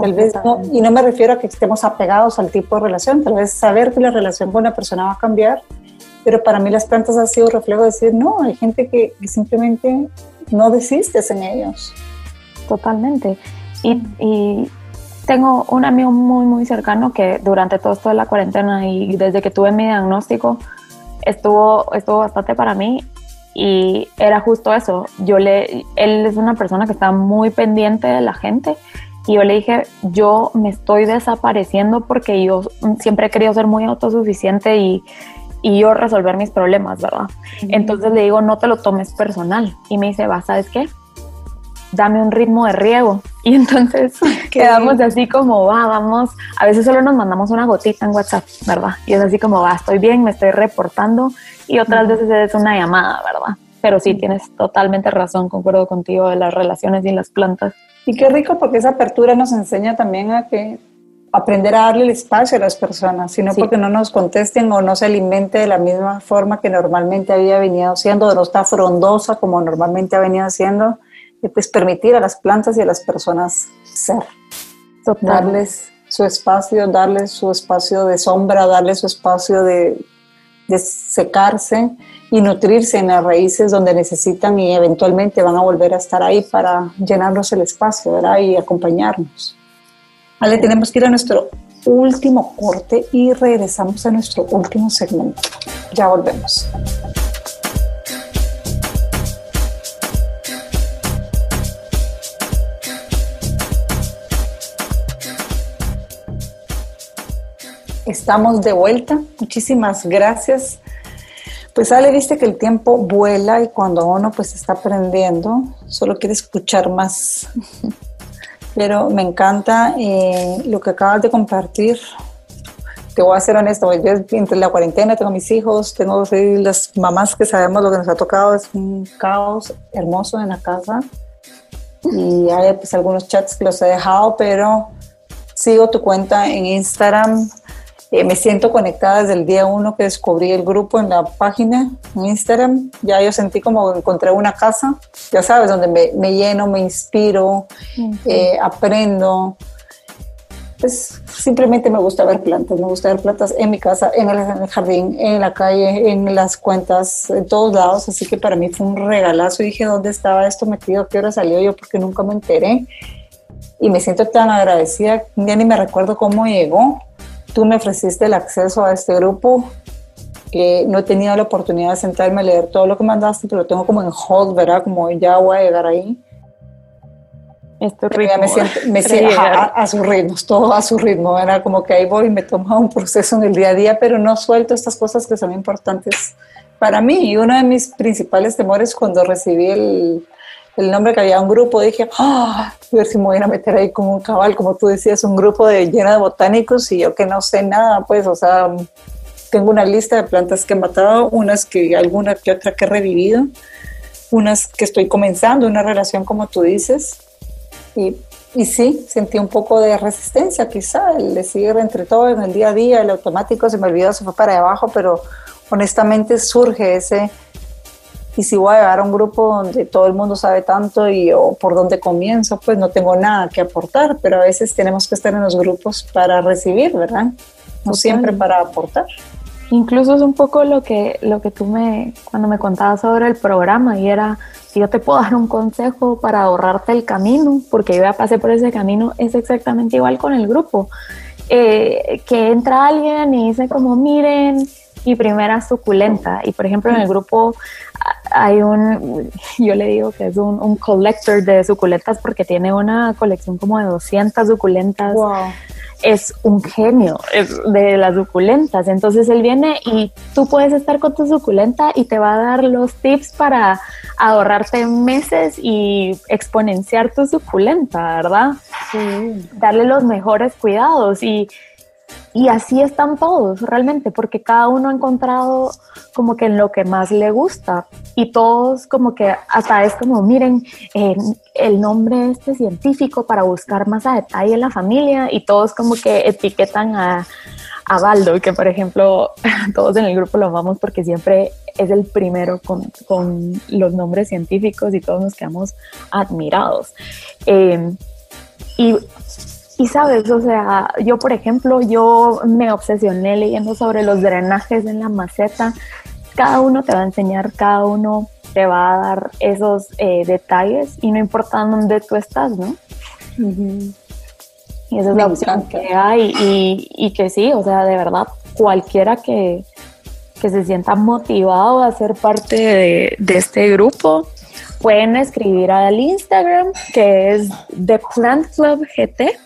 Tal 0.00 0.14
vez 0.14 0.32
no, 0.44 0.62
y 0.72 0.80
no 0.80 0.90
me 0.90 1.02
refiero 1.02 1.34
a 1.34 1.38
que 1.38 1.48
estemos 1.48 1.84
apegados 1.84 2.38
al 2.38 2.50
tipo 2.50 2.76
de 2.76 2.82
relación, 2.82 3.22
tal 3.22 3.34
vez 3.34 3.52
saber 3.52 3.92
que 3.92 4.00
la 4.00 4.10
relación 4.10 4.50
con 4.50 4.60
una 4.60 4.72
persona 4.72 5.04
va 5.04 5.12
a 5.12 5.18
cambiar, 5.18 5.62
pero 6.24 6.42
para 6.42 6.58
mí 6.58 6.70
las 6.70 6.86
plantas 6.86 7.16
han 7.16 7.26
sido 7.26 7.48
reflejo 7.48 7.82
de 7.82 7.86
decir, 7.86 8.14
no, 8.14 8.42
hay 8.42 8.54
gente 8.54 8.88
que, 8.88 9.14
que 9.20 9.28
simplemente 9.28 10.08
no 10.50 10.70
desistes 10.70 11.30
en 11.30 11.42
ellos. 11.42 11.92
Totalmente. 12.68 13.38
Y, 13.82 14.02
y, 14.18 14.70
tengo 15.26 15.64
un 15.68 15.84
amigo 15.84 16.10
muy, 16.10 16.44
muy 16.44 16.66
cercano 16.66 17.12
que 17.12 17.38
durante 17.38 17.78
todo 17.78 17.92
esto 17.92 18.08
de 18.08 18.16
la 18.16 18.26
cuarentena 18.26 18.88
y 18.88 19.16
desde 19.16 19.40
que 19.40 19.50
tuve 19.50 19.70
mi 19.70 19.84
diagnóstico 19.84 20.58
estuvo, 21.22 21.92
estuvo 21.94 22.18
bastante 22.18 22.56
para 22.56 22.74
mí 22.74 23.04
y 23.54 24.08
era 24.18 24.40
justo 24.40 24.74
eso. 24.74 25.06
Yo 25.18 25.38
le, 25.38 25.84
él 25.94 26.26
es 26.26 26.36
una 26.36 26.54
persona 26.54 26.86
que 26.86 26.92
está 26.92 27.12
muy 27.12 27.50
pendiente 27.50 28.08
de 28.08 28.20
la 28.22 28.34
gente 28.34 28.76
y 29.26 29.34
yo 29.34 29.44
le 29.44 29.54
dije, 29.54 29.82
yo 30.02 30.50
me 30.54 30.70
estoy 30.70 31.04
desapareciendo 31.04 32.00
porque 32.00 32.42
yo 32.42 32.62
siempre 32.98 33.26
he 33.26 33.30
querido 33.30 33.54
ser 33.54 33.66
muy 33.66 33.84
autosuficiente 33.84 34.78
y, 34.78 35.04
y 35.62 35.80
yo 35.80 35.94
resolver 35.94 36.36
mis 36.36 36.50
problemas, 36.50 37.00
¿verdad? 37.00 37.28
Entonces 37.62 38.12
le 38.12 38.22
digo, 38.22 38.40
no 38.40 38.58
te 38.58 38.66
lo 38.66 38.76
tomes 38.78 39.12
personal. 39.12 39.76
Y 39.88 39.98
me 39.98 40.08
dice, 40.08 40.26
va, 40.26 40.42
¿sabes 40.42 40.68
qué? 40.70 40.88
dame 41.92 42.22
un 42.22 42.30
ritmo 42.30 42.66
de 42.66 42.72
riego. 42.72 43.22
Y 43.42 43.54
entonces 43.54 44.20
quedamos 44.50 45.00
así 45.00 45.26
como, 45.26 45.64
va, 45.64 45.86
vamos, 45.86 46.28
a 46.58 46.66
veces 46.66 46.84
solo 46.84 47.00
nos 47.00 47.14
mandamos 47.14 47.50
una 47.50 47.64
gotita 47.64 48.04
en 48.04 48.12
WhatsApp, 48.12 48.44
¿verdad? 48.66 48.90
Y 49.06 49.14
es 49.14 49.20
así 49.22 49.38
como, 49.38 49.62
va, 49.62 49.76
estoy 49.76 49.96
bien, 49.96 50.22
me 50.22 50.32
estoy 50.32 50.50
reportando. 50.50 51.32
Y 51.66 51.78
otras 51.78 52.06
veces 52.06 52.28
es 52.30 52.54
una 52.54 52.76
llamada, 52.76 53.22
¿verdad? 53.24 53.56
Pero 53.80 53.98
sí, 53.98 54.14
tienes 54.14 54.54
totalmente 54.56 55.10
razón, 55.10 55.48
concuerdo 55.48 55.86
contigo 55.86 56.28
de 56.28 56.36
las 56.36 56.52
relaciones 56.52 57.02
y 57.06 57.12
las 57.12 57.30
plantas. 57.30 57.72
Y 58.04 58.14
qué 58.14 58.28
rico 58.28 58.58
porque 58.58 58.76
esa 58.76 58.90
apertura 58.90 59.34
nos 59.34 59.52
enseña 59.52 59.96
también 59.96 60.32
a 60.32 60.48
que 60.48 60.78
aprender 61.32 61.74
a 61.74 61.86
darle 61.86 62.04
el 62.04 62.10
espacio 62.10 62.56
a 62.56 62.60
las 62.60 62.76
personas, 62.76 63.32
sino 63.32 63.54
porque 63.54 63.76
no 63.76 63.88
nos 63.88 64.10
contesten 64.10 64.70
o 64.72 64.82
no 64.82 64.96
se 64.96 65.06
alimente 65.06 65.58
de 65.58 65.66
la 65.66 65.78
misma 65.78 66.20
forma 66.20 66.60
que 66.60 66.70
normalmente 66.70 67.32
había 67.32 67.58
venido 67.58 67.94
siendo, 67.96 68.26
o 68.26 68.34
no 68.34 68.42
está 68.42 68.64
frondosa 68.64 69.36
como 69.36 69.60
normalmente 69.60 70.16
ha 70.16 70.20
venido 70.20 70.46
haciendo 70.46 70.98
y 71.42 71.48
pues 71.48 71.68
permitir 71.68 72.16
a 72.16 72.20
las 72.20 72.36
plantas 72.36 72.76
y 72.76 72.80
a 72.80 72.84
las 72.84 73.00
personas 73.00 73.68
ser, 73.84 74.22
darles 75.20 75.92
su 76.08 76.24
espacio, 76.24 76.88
darles 76.88 77.30
su 77.30 77.50
espacio 77.50 78.06
de 78.06 78.18
sombra, 78.18 78.66
darles 78.66 79.00
su 79.00 79.06
espacio 79.06 79.62
de, 79.62 80.04
de 80.66 80.78
secarse 80.78 81.90
y 82.32 82.40
nutrirse 82.40 82.98
en 82.98 83.06
las 83.06 83.22
raíces 83.22 83.70
donde 83.70 83.94
necesitan 83.94 84.58
y 84.58 84.74
eventualmente 84.74 85.42
van 85.42 85.56
a 85.56 85.62
volver 85.62 85.94
a 85.94 85.98
estar 85.98 86.22
ahí 86.22 86.42
para 86.42 86.92
llenarnos 86.98 87.52
el 87.52 87.62
espacio 87.62 88.12
¿verdad? 88.12 88.38
y 88.38 88.56
acompañarnos. 88.56 89.56
Vale, 90.40 90.56
tenemos 90.56 90.90
que 90.90 90.98
ir 90.98 91.04
a 91.04 91.10
nuestro 91.10 91.50
último 91.84 92.56
corte 92.56 93.04
y 93.12 93.34
regresamos 93.34 94.06
a 94.06 94.10
nuestro 94.10 94.44
último 94.44 94.88
segmento. 94.88 95.42
Ya 95.92 96.08
volvemos. 96.08 96.66
Estamos 108.06 108.62
de 108.62 108.72
vuelta. 108.72 109.20
Muchísimas 109.38 110.06
gracias. 110.06 110.78
Pues 111.74 111.92
Ale, 111.92 112.10
viste 112.12 112.38
que 112.38 112.46
el 112.46 112.56
tiempo 112.56 112.96
vuela 112.96 113.62
y 113.62 113.68
cuando 113.68 114.06
uno 114.06 114.30
pues 114.30 114.54
está 114.54 114.72
aprendiendo, 114.72 115.64
solo 115.86 116.18
quiere 116.18 116.32
escuchar 116.32 116.88
más. 116.88 117.46
Pero 118.74 119.10
me 119.10 119.22
encanta 119.22 119.94
eh, 119.98 120.62
lo 120.66 120.80
que 120.80 120.90
acabas 120.90 121.22
de 121.22 121.30
compartir. 121.30 121.98
Te 123.14 123.22
voy 123.22 123.36
a 123.36 123.40
ser 123.40 123.56
honesto, 123.56 123.92
yo 123.92 124.12
entre 124.30 124.56
la 124.56 124.68
cuarentena 124.68 125.16
tengo 125.16 125.30
mis 125.30 125.50
hijos, 125.50 125.94
tengo 125.94 126.22
las 126.30 126.96
mamás 126.96 127.34
que 127.34 127.44
sabemos 127.44 127.82
lo 127.82 127.90
que 127.90 127.98
nos 127.98 128.08
ha 128.08 128.14
tocado, 128.14 128.54
es 128.54 128.68
un 128.72 129.04
caos 129.18 129.74
hermoso 129.92 130.40
en 130.40 130.48
la 130.48 130.58
casa. 130.58 131.00
Y 132.04 132.48
hay 132.50 132.72
pues 132.74 132.94
algunos 132.94 133.26
chats 133.28 133.56
que 133.56 133.64
los 133.64 133.82
he 133.82 133.86
dejado, 133.86 134.36
pero 134.36 134.88
sigo 135.54 135.90
tu 135.90 136.00
cuenta 136.00 136.46
en 136.46 136.64
Instagram, 136.64 137.50
eh, 138.12 138.24
me 138.24 138.34
siento 138.34 138.72
conectada 138.72 139.22
desde 139.22 139.34
el 139.34 139.46
día 139.46 139.66
uno 139.66 139.94
que 139.94 140.02
descubrí 140.02 140.50
el 140.50 140.64
grupo 140.64 140.98
en 140.98 141.10
la 141.10 141.22
página, 141.22 141.92
en 142.16 142.26
Instagram. 142.26 142.90
Ya 143.02 143.22
yo 143.22 143.30
sentí 143.30 143.60
como 143.60 143.94
encontré 143.94 144.32
una 144.32 144.52
casa, 144.52 144.96
ya 145.30 145.42
sabes, 145.42 145.70
donde 145.70 145.86
me, 145.86 146.34
lleno, 146.34 146.66
me 146.66 146.80
inspiro, 146.80 147.66
eh, 148.24 148.58
aprendo. 148.60 149.56
Pues 150.80 151.22
simplemente 151.30 151.88
me 151.88 151.98
gusta 151.98 152.24
ver 152.24 152.42
plantas, 152.42 152.80
me 152.80 152.86
gusta 152.86 153.10
ver 153.10 153.20
plantas 153.22 153.54
en 153.56 153.70
mi 153.70 153.78
casa, 153.78 154.10
en 154.12 154.28
el, 154.30 154.66
jardín, 154.68 155.14
en 155.20 155.40
la 155.40 155.52
calle, 155.52 156.10
en 156.10 156.34
las 156.34 156.56
cuentas, 156.56 157.30
en 157.30 157.46
todos 157.46 157.72
lados. 157.72 158.08
Así 158.08 158.26
que 158.26 158.38
para 158.38 158.56
mí 158.56 158.70
fue 158.70 158.88
un 158.88 158.96
regalazo. 158.96 159.62
Y 159.62 159.66
dije, 159.66 159.84
¿dónde 159.84 160.10
estaba 160.10 160.48
esto 160.48 160.66
metido? 160.66 161.06
¿Qué 161.06 161.18
hora 161.18 161.30
salió 161.30 161.60
yo? 161.60 161.76
Porque 161.76 162.00
nunca 162.00 162.24
me 162.24 162.32
enteré. 162.32 162.86
Y 163.78 163.88
me 163.88 164.00
siento 164.00 164.26
tan 164.26 164.50
agradecida, 164.50 165.22
ya 165.36 165.54
ni 165.54 165.64
me 165.64 165.76
recuerdo 165.76 166.16
cómo 166.16 166.46
llegó, 166.46 167.00
tú 167.52 167.64
me 167.64 167.76
ofreciste 167.76 168.26
el 168.26 168.34
acceso 168.34 168.84
a 168.84 168.92
este 168.92 169.14
grupo. 169.14 169.70
que 170.50 170.84
no 170.88 170.98
he 170.98 171.02
tenido 171.04 171.36
la 171.36 171.42
oportunidad 171.42 171.90
de 171.90 171.96
sentarme 171.96 172.40
a 172.40 172.44
leer 172.44 172.66
todo 172.66 172.84
lo 172.84 172.98
que 172.98 173.04
mandaste, 173.04 173.46
pero 173.46 173.62
lo 173.62 173.66
tengo 173.68 173.86
como 173.86 174.02
en 174.02 174.10
hold, 174.10 174.56
¿verdad? 174.56 174.82
Como 174.82 175.08
ya 175.12 175.38
voy 175.38 175.58
a 175.58 175.62
llegar 175.62 175.86
ahí. 175.86 176.18
Este 177.78 178.08
ritmo, 178.08 178.38
me 178.38 178.48
siento, 178.48 178.80
me 178.88 179.02
siento 179.04 179.40
a, 179.40 179.86
su 179.86 180.02
ritmo, 180.02 180.34
todo 180.46 180.74
a 180.74 180.82
su 180.82 180.98
ritmo, 180.98 181.38
era 181.38 181.62
como 181.62 181.82
que 181.84 181.94
ahí 181.94 182.04
voy 182.04 182.26
y 182.26 182.30
me 182.30 182.42
toma 182.42 182.76
un 182.78 182.88
proceso 182.90 183.36
en 183.36 183.44
el 183.44 183.54
día 183.54 183.68
a 183.68 183.74
día, 183.74 183.98
pero 183.98 184.18
no 184.18 184.36
suelto 184.36 184.74
estas 184.74 184.96
cosas 184.96 185.26
que 185.26 185.36
son 185.36 185.52
importantes 185.52 186.34
para 186.80 187.00
mí. 187.00 187.30
Y 187.30 187.36
uno 187.36 187.54
de 187.54 187.62
mis 187.62 187.88
principales 187.88 188.56
temores 188.56 188.94
cuando 188.94 189.22
recibí 189.22 189.70
el, 189.70 190.26
el 190.76 190.90
nombre 190.90 191.14
que 191.14 191.20
había 191.20 191.40
un 191.40 191.48
grupo, 191.48 191.80
dije, 191.80 192.08
ah, 192.18 192.74
a 192.80 192.96
ver 192.96 193.06
si 193.06 193.18
me 193.18 193.24
voy 193.24 193.38
a 193.38 193.46
meter 193.46 193.76
ahí 193.76 193.90
como 193.90 194.14
un 194.14 194.20
cabal, 194.20 194.54
como 194.56 194.76
tú 194.76 194.86
decías, 194.86 195.24
un 195.24 195.36
grupo 195.36 195.66
de, 195.66 195.90
lleno 195.90 196.10
de 196.10 196.16
botánicos 196.16 196.90
y 196.92 196.98
yo 196.98 197.14
que 197.14 197.26
no 197.26 197.40
sé 197.40 197.62
nada, 197.62 198.06
pues, 198.06 198.26
o 198.26 198.34
sea, 198.34 198.74
tengo 199.50 199.70
una 199.70 199.84
lista 199.84 200.16
de 200.16 200.24
plantas 200.24 200.64
que 200.64 200.74
he 200.74 200.76
matado, 200.76 201.28
unas 201.30 201.66
que, 201.66 201.96
alguna 201.96 202.34
que 202.34 202.52
otra 202.52 202.74
que 202.74 202.84
he 202.84 202.88
revivido, 202.88 203.46
unas 204.30 204.68
que 204.68 204.84
estoy 204.84 205.08
comenzando 205.08 205.66
una 205.66 205.82
relación 205.82 206.24
como 206.24 206.46
tú 206.46 206.62
dices, 206.62 207.18
y, 207.96 208.16
y 208.54 208.64
sí, 208.64 209.04
sentí 209.08 209.38
un 209.38 209.48
poco 209.48 209.80
de 209.80 209.98
resistencia 209.98 210.68
quizá, 210.68 211.12
el 211.18 211.34
decir 211.34 211.76
entre 211.78 212.06
todo 212.06 212.28
en 212.28 212.40
el 212.42 212.52
día 212.52 212.68
a 212.68 212.74
día, 212.74 213.00
el 213.02 213.10
automático 213.10 213.68
se 213.68 213.78
me 213.78 213.88
olvidó, 213.88 214.12
se 214.12 214.24
fue 214.24 214.34
para 214.34 214.58
abajo, 214.58 214.88
pero 214.94 215.20
honestamente 215.70 216.38
surge 216.38 216.96
ese 216.96 217.30
y 218.36 218.42
si 218.42 218.56
voy 218.56 218.74
a 218.74 218.78
llegar 218.78 219.00
a 219.00 219.02
un 219.02 219.12
grupo 219.12 219.56
donde 219.62 219.84
todo 219.84 220.06
el 220.06 220.14
mundo 220.14 220.36
sabe 220.36 220.62
tanto 220.62 221.08
y 221.08 221.32
o 221.32 221.54
por 221.54 221.74
dónde 221.74 221.98
comienzo, 221.98 222.60
pues 222.64 222.78
no 222.78 222.88
tengo 222.88 223.16
nada 223.16 223.48
que 223.48 223.60
aportar, 223.60 224.18
pero 224.22 224.36
a 224.36 224.44
veces 224.44 224.74
tenemos 224.74 225.08
que 225.08 225.14
estar 225.14 225.34
en 225.34 225.42
los 225.42 225.56
grupos 225.56 226.06
para 226.12 226.40
recibir, 226.40 226.92
¿verdad? 226.96 227.26
No 227.84 227.94
siempre 227.94 228.32
para 228.32 228.60
aportar. 228.60 229.06
Incluso 229.70 230.16
es 230.16 230.22
un 230.22 230.32
poco 230.32 230.64
lo 230.64 230.82
que, 230.82 231.18
lo 231.22 231.40
que 231.40 231.50
tú 231.50 231.64
me, 231.64 232.12
cuando 232.24 232.48
me 232.48 232.58
contabas 232.58 233.02
sobre 233.02 233.28
el 233.28 233.36
programa, 233.36 233.98
y 233.98 234.08
era, 234.08 234.38
si 234.66 234.80
yo 234.80 234.88
te 234.88 234.98
puedo 234.98 235.20
dar 235.20 235.34
un 235.34 235.46
consejo 235.46 236.20
para 236.20 236.42
ahorrarte 236.42 236.92
el 236.92 237.04
camino, 237.04 237.60
porque 237.70 237.96
yo 237.96 238.02
ya 238.02 238.12
pasé 238.12 238.38
por 238.38 238.50
ese 238.50 238.72
camino, 238.72 239.12
es 239.18 239.34
exactamente 239.34 239.96
igual 239.96 240.18
con 240.18 240.34
el 240.34 240.46
grupo. 240.48 240.88
Eh, 241.52 242.22
que 242.26 242.48
entra 242.52 242.86
alguien 242.86 243.34
y 243.34 243.48
dice 243.48 243.68
como, 243.68 243.96
miren, 243.96 244.68
mi 245.04 245.16
primera 245.16 245.60
suculenta. 245.60 246.40
Y 246.44 246.52
por 246.52 246.66
ejemplo, 246.66 246.90
en 246.90 247.00
el 247.00 247.08
grupo 247.08 247.54
hay 248.30 248.62
un, 248.62 249.30
yo 249.58 249.74
le 249.74 249.86
digo 249.86 250.12
que 250.12 250.28
es 250.28 250.36
un, 250.36 250.60
un 250.62 250.76
collector 250.76 251.42
de 251.42 251.64
suculentas 251.64 252.18
porque 252.18 252.44
tiene 252.44 252.72
una 252.72 253.14
colección 253.18 253.58
como 253.58 253.78
de 253.78 253.84
200 253.86 254.46
suculentas. 254.46 255.16
Es 256.02 256.32
un 256.44 256.62
genio 256.62 257.18
de 257.66 257.98
las 257.98 258.14
suculentas. 258.14 258.88
Entonces 258.88 259.28
él 259.28 259.42
viene 259.42 259.78
y 259.84 260.10
tú 260.34 260.48
puedes 260.48 260.72
estar 260.72 260.98
con 260.98 261.14
tu 261.14 261.26
suculenta 261.26 261.92
y 261.94 262.04
te 262.04 262.18
va 262.18 262.34
a 262.34 262.38
dar 262.38 262.64
los 262.64 262.94
tips 262.94 263.32
para 263.32 263.78
ahorrarte 264.16 264.86
meses 264.86 265.58
y 265.58 266.18
exponenciar 266.28 267.12
tu 267.12 267.26
suculenta, 267.26 268.16
¿verdad? 268.16 268.52
Sí. 268.90 269.48
Darle 269.52 269.84
los 269.84 270.02
mejores 270.04 270.54
cuidados 270.54 271.22
y 271.22 271.48
y 272.32 272.48
así 272.48 272.80
están 272.80 273.16
todos 273.16 273.60
realmente, 273.60 274.10
porque 274.10 274.42
cada 274.42 274.68
uno 274.68 274.88
ha 274.88 274.92
encontrado 274.92 275.72
como 276.14 276.36
que 276.36 276.46
en 276.46 276.56
lo 276.56 276.70
que 276.70 276.84
más 276.84 277.10
le 277.10 277.30
gusta 277.30 277.86
y 278.14 278.32
todos 278.32 278.86
como 278.86 279.14
que 279.14 279.34
hasta 279.48 279.84
es 279.84 279.94
como, 279.94 280.22
miren, 280.22 280.64
eh, 280.94 281.16
el 281.54 281.80
nombre 281.80 282.30
este 282.30 282.54
científico 282.54 283.26
para 283.26 283.42
buscar 283.42 283.88
más 283.88 284.06
a 284.06 284.14
detalle 284.14 284.54
en 284.54 284.60
la 284.60 284.70
familia 284.70 285.28
y 285.30 285.44
todos 285.44 285.74
como 285.74 285.94
que 285.94 286.22
etiquetan 286.26 286.94
a, 286.94 287.26
a 287.84 287.98
Baldo, 287.98 288.40
que 288.40 288.52
por 288.52 288.68
ejemplo 288.68 289.32
todos 289.74 289.96
en 289.96 290.04
el 290.04 290.14
grupo 290.14 290.38
lo 290.38 290.46
amamos 290.46 290.78
porque 290.78 291.02
siempre 291.04 291.50
es 291.76 291.90
el 291.90 292.04
primero 292.04 292.60
con, 292.64 292.92
con 293.06 293.60
los 293.68 293.92
nombres 293.94 294.28
científicos 294.28 294.94
y 294.94 295.00
todos 295.00 295.22
nos 295.22 295.34
quedamos 295.34 295.74
admirados. 296.10 296.94
Eh, 297.46 297.92
y 298.76 298.96
y 299.80 299.86
sabes, 299.86 300.30
o 300.30 300.42
sea, 300.42 300.92
yo 301.02 301.18
por 301.18 301.32
ejemplo, 301.32 301.80
yo 301.80 302.42
me 302.44 302.70
obsesioné 302.70 303.38
leyendo 303.38 303.74
sobre 303.74 304.02
los 304.02 304.20
drenajes 304.20 304.84
en 304.84 305.00
la 305.00 305.08
maceta. 305.08 305.72
Cada 306.34 306.60
uno 306.60 306.82
te 306.82 306.92
va 306.92 307.00
a 307.00 307.04
enseñar, 307.04 307.50
cada 307.54 307.86
uno 307.86 308.28
te 308.52 308.66
va 308.66 308.92
a 308.92 308.98
dar 308.98 309.30
esos 309.40 309.86
eh, 309.96 310.24
detalles 310.26 310.98
y 311.00 311.10
no 311.10 311.18
importa 311.18 311.64
dónde 311.64 311.98
tú 312.02 312.16
estás, 312.16 312.52
¿no? 312.58 312.76
Y 313.38 314.98
esa 314.98 315.10
es 315.12 315.16
la 315.16 315.26
opción 315.26 315.66
que 315.68 315.94
hay 315.94 316.34
y, 316.38 316.86
y, 316.90 317.14
que 317.14 317.30
sí, 317.30 317.50
o 317.54 317.64
sea, 317.64 317.86
de 317.86 317.96
verdad, 317.96 318.26
cualquiera 318.52 319.16
que, 319.16 319.64
que 320.42 320.50
se 320.50 320.62
sienta 320.66 320.94
motivado 320.94 321.82
a 321.82 321.90
ser 321.92 322.12
parte 322.16 322.56
de, 322.56 323.16
de 323.18 323.38
este 323.38 323.70
grupo, 323.70 324.26
pueden 324.82 325.16
escribir 325.16 325.70
al 325.70 325.98
Instagram 325.98 326.66
que 326.92 327.30
es 327.34 327.48
The 327.86 327.98
Plant 328.14 328.54
Club 328.54 328.86
GT 328.94 329.38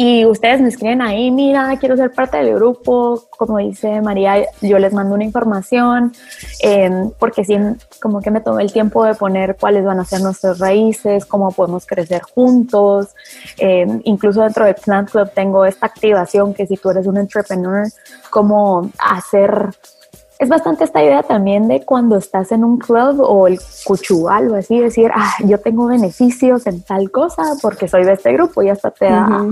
y 0.00 0.24
ustedes 0.26 0.60
me 0.60 0.68
escriben 0.68 1.02
ahí, 1.02 1.32
mira, 1.32 1.76
quiero 1.80 1.96
ser 1.96 2.12
parte 2.12 2.36
del 2.36 2.54
grupo, 2.54 3.24
como 3.36 3.58
dice 3.58 4.00
María, 4.00 4.46
yo 4.62 4.78
les 4.78 4.92
mando 4.92 5.16
una 5.16 5.24
información, 5.24 6.12
em, 6.60 7.10
porque 7.18 7.44
sí, 7.44 7.58
como 8.00 8.20
que 8.20 8.30
me 8.30 8.40
tomé 8.40 8.62
el 8.62 8.72
tiempo 8.72 9.02
de 9.02 9.16
poner 9.16 9.56
cuáles 9.56 9.84
van 9.84 9.98
a 9.98 10.04
ser 10.04 10.20
nuestras 10.20 10.60
raíces, 10.60 11.26
cómo 11.26 11.50
podemos 11.50 11.84
crecer 11.84 12.22
juntos. 12.22 13.08
Em, 13.56 14.00
incluso 14.04 14.40
dentro 14.42 14.66
de 14.66 14.74
Plant 14.74 15.10
Club 15.10 15.32
tengo 15.34 15.64
esta 15.64 15.86
activación 15.86 16.54
que 16.54 16.68
si 16.68 16.76
tú 16.76 16.90
eres 16.90 17.08
un 17.08 17.16
entrepreneur, 17.16 17.88
cómo 18.30 18.88
hacer 19.00 19.70
es 20.38 20.48
bastante 20.48 20.84
esta 20.84 21.02
idea 21.02 21.24
también 21.24 21.66
de 21.66 21.84
cuando 21.84 22.16
estás 22.16 22.52
en 22.52 22.62
un 22.62 22.78
club 22.78 23.20
o 23.20 23.48
el 23.48 23.58
cuchual 23.84 24.52
o 24.52 24.54
así, 24.54 24.78
decir, 24.78 25.10
ah, 25.12 25.34
yo 25.44 25.58
tengo 25.58 25.86
beneficios 25.86 26.64
en 26.68 26.80
tal 26.82 27.10
cosa 27.10 27.42
porque 27.60 27.88
soy 27.88 28.04
de 28.04 28.12
este 28.12 28.32
grupo 28.34 28.62
y 28.62 28.68
hasta 28.68 28.92
te 28.92 29.06
da 29.06 29.44